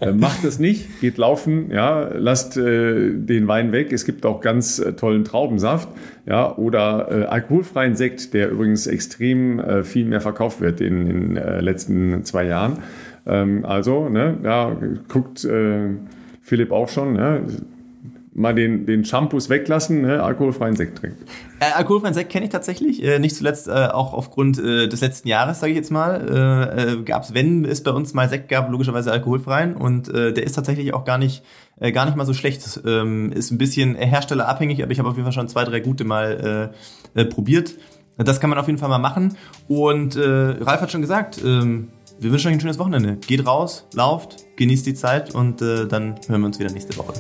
[0.01, 3.93] Äh, macht das nicht, geht laufen, ja, lasst den Wein weg.
[3.93, 5.89] Es gibt auch ganz tollen Traubensaft
[6.27, 11.37] ja, oder äh, alkoholfreien Sekt, der übrigens extrem äh, viel mehr verkauft wird in den
[11.37, 12.79] äh, letzten zwei Jahren.
[13.27, 14.77] Ähm, also, ne, ja,
[15.09, 15.91] guckt äh,
[16.41, 17.43] Philipp auch schon, ne?
[18.35, 21.19] mal den, den Shampoos weglassen, ne, alkoholfreien Sekt trinkt.
[21.61, 25.29] Äh, alkoholfreien Sekt kenne ich tatsächlich, äh, nicht zuletzt äh, auch aufgrund äh, des letzten
[25.29, 26.27] Jahres, sage ich jetzt mal,
[26.77, 30.43] äh, äh, gab es, wenn es bei uns mal Sekt gab, logischerweise alkoholfreien und der
[30.43, 31.45] ist tatsächlich auch gar nicht
[31.81, 32.81] äh, gar nicht mal so schlecht.
[32.87, 36.05] Ähm, ist ein bisschen herstellerabhängig, aber ich habe auf jeden Fall schon zwei, drei gute
[36.05, 36.73] mal
[37.15, 37.75] äh, äh, probiert.
[38.17, 39.37] Das kann man auf jeden Fall mal machen.
[39.67, 41.89] Und äh, Ralf hat schon gesagt, ähm,
[42.21, 43.17] wir wünschen euch ein schönes Wochenende.
[43.17, 47.15] Geht raus, lauft, genießt die Zeit und äh, dann hören wir uns wieder nächste Woche.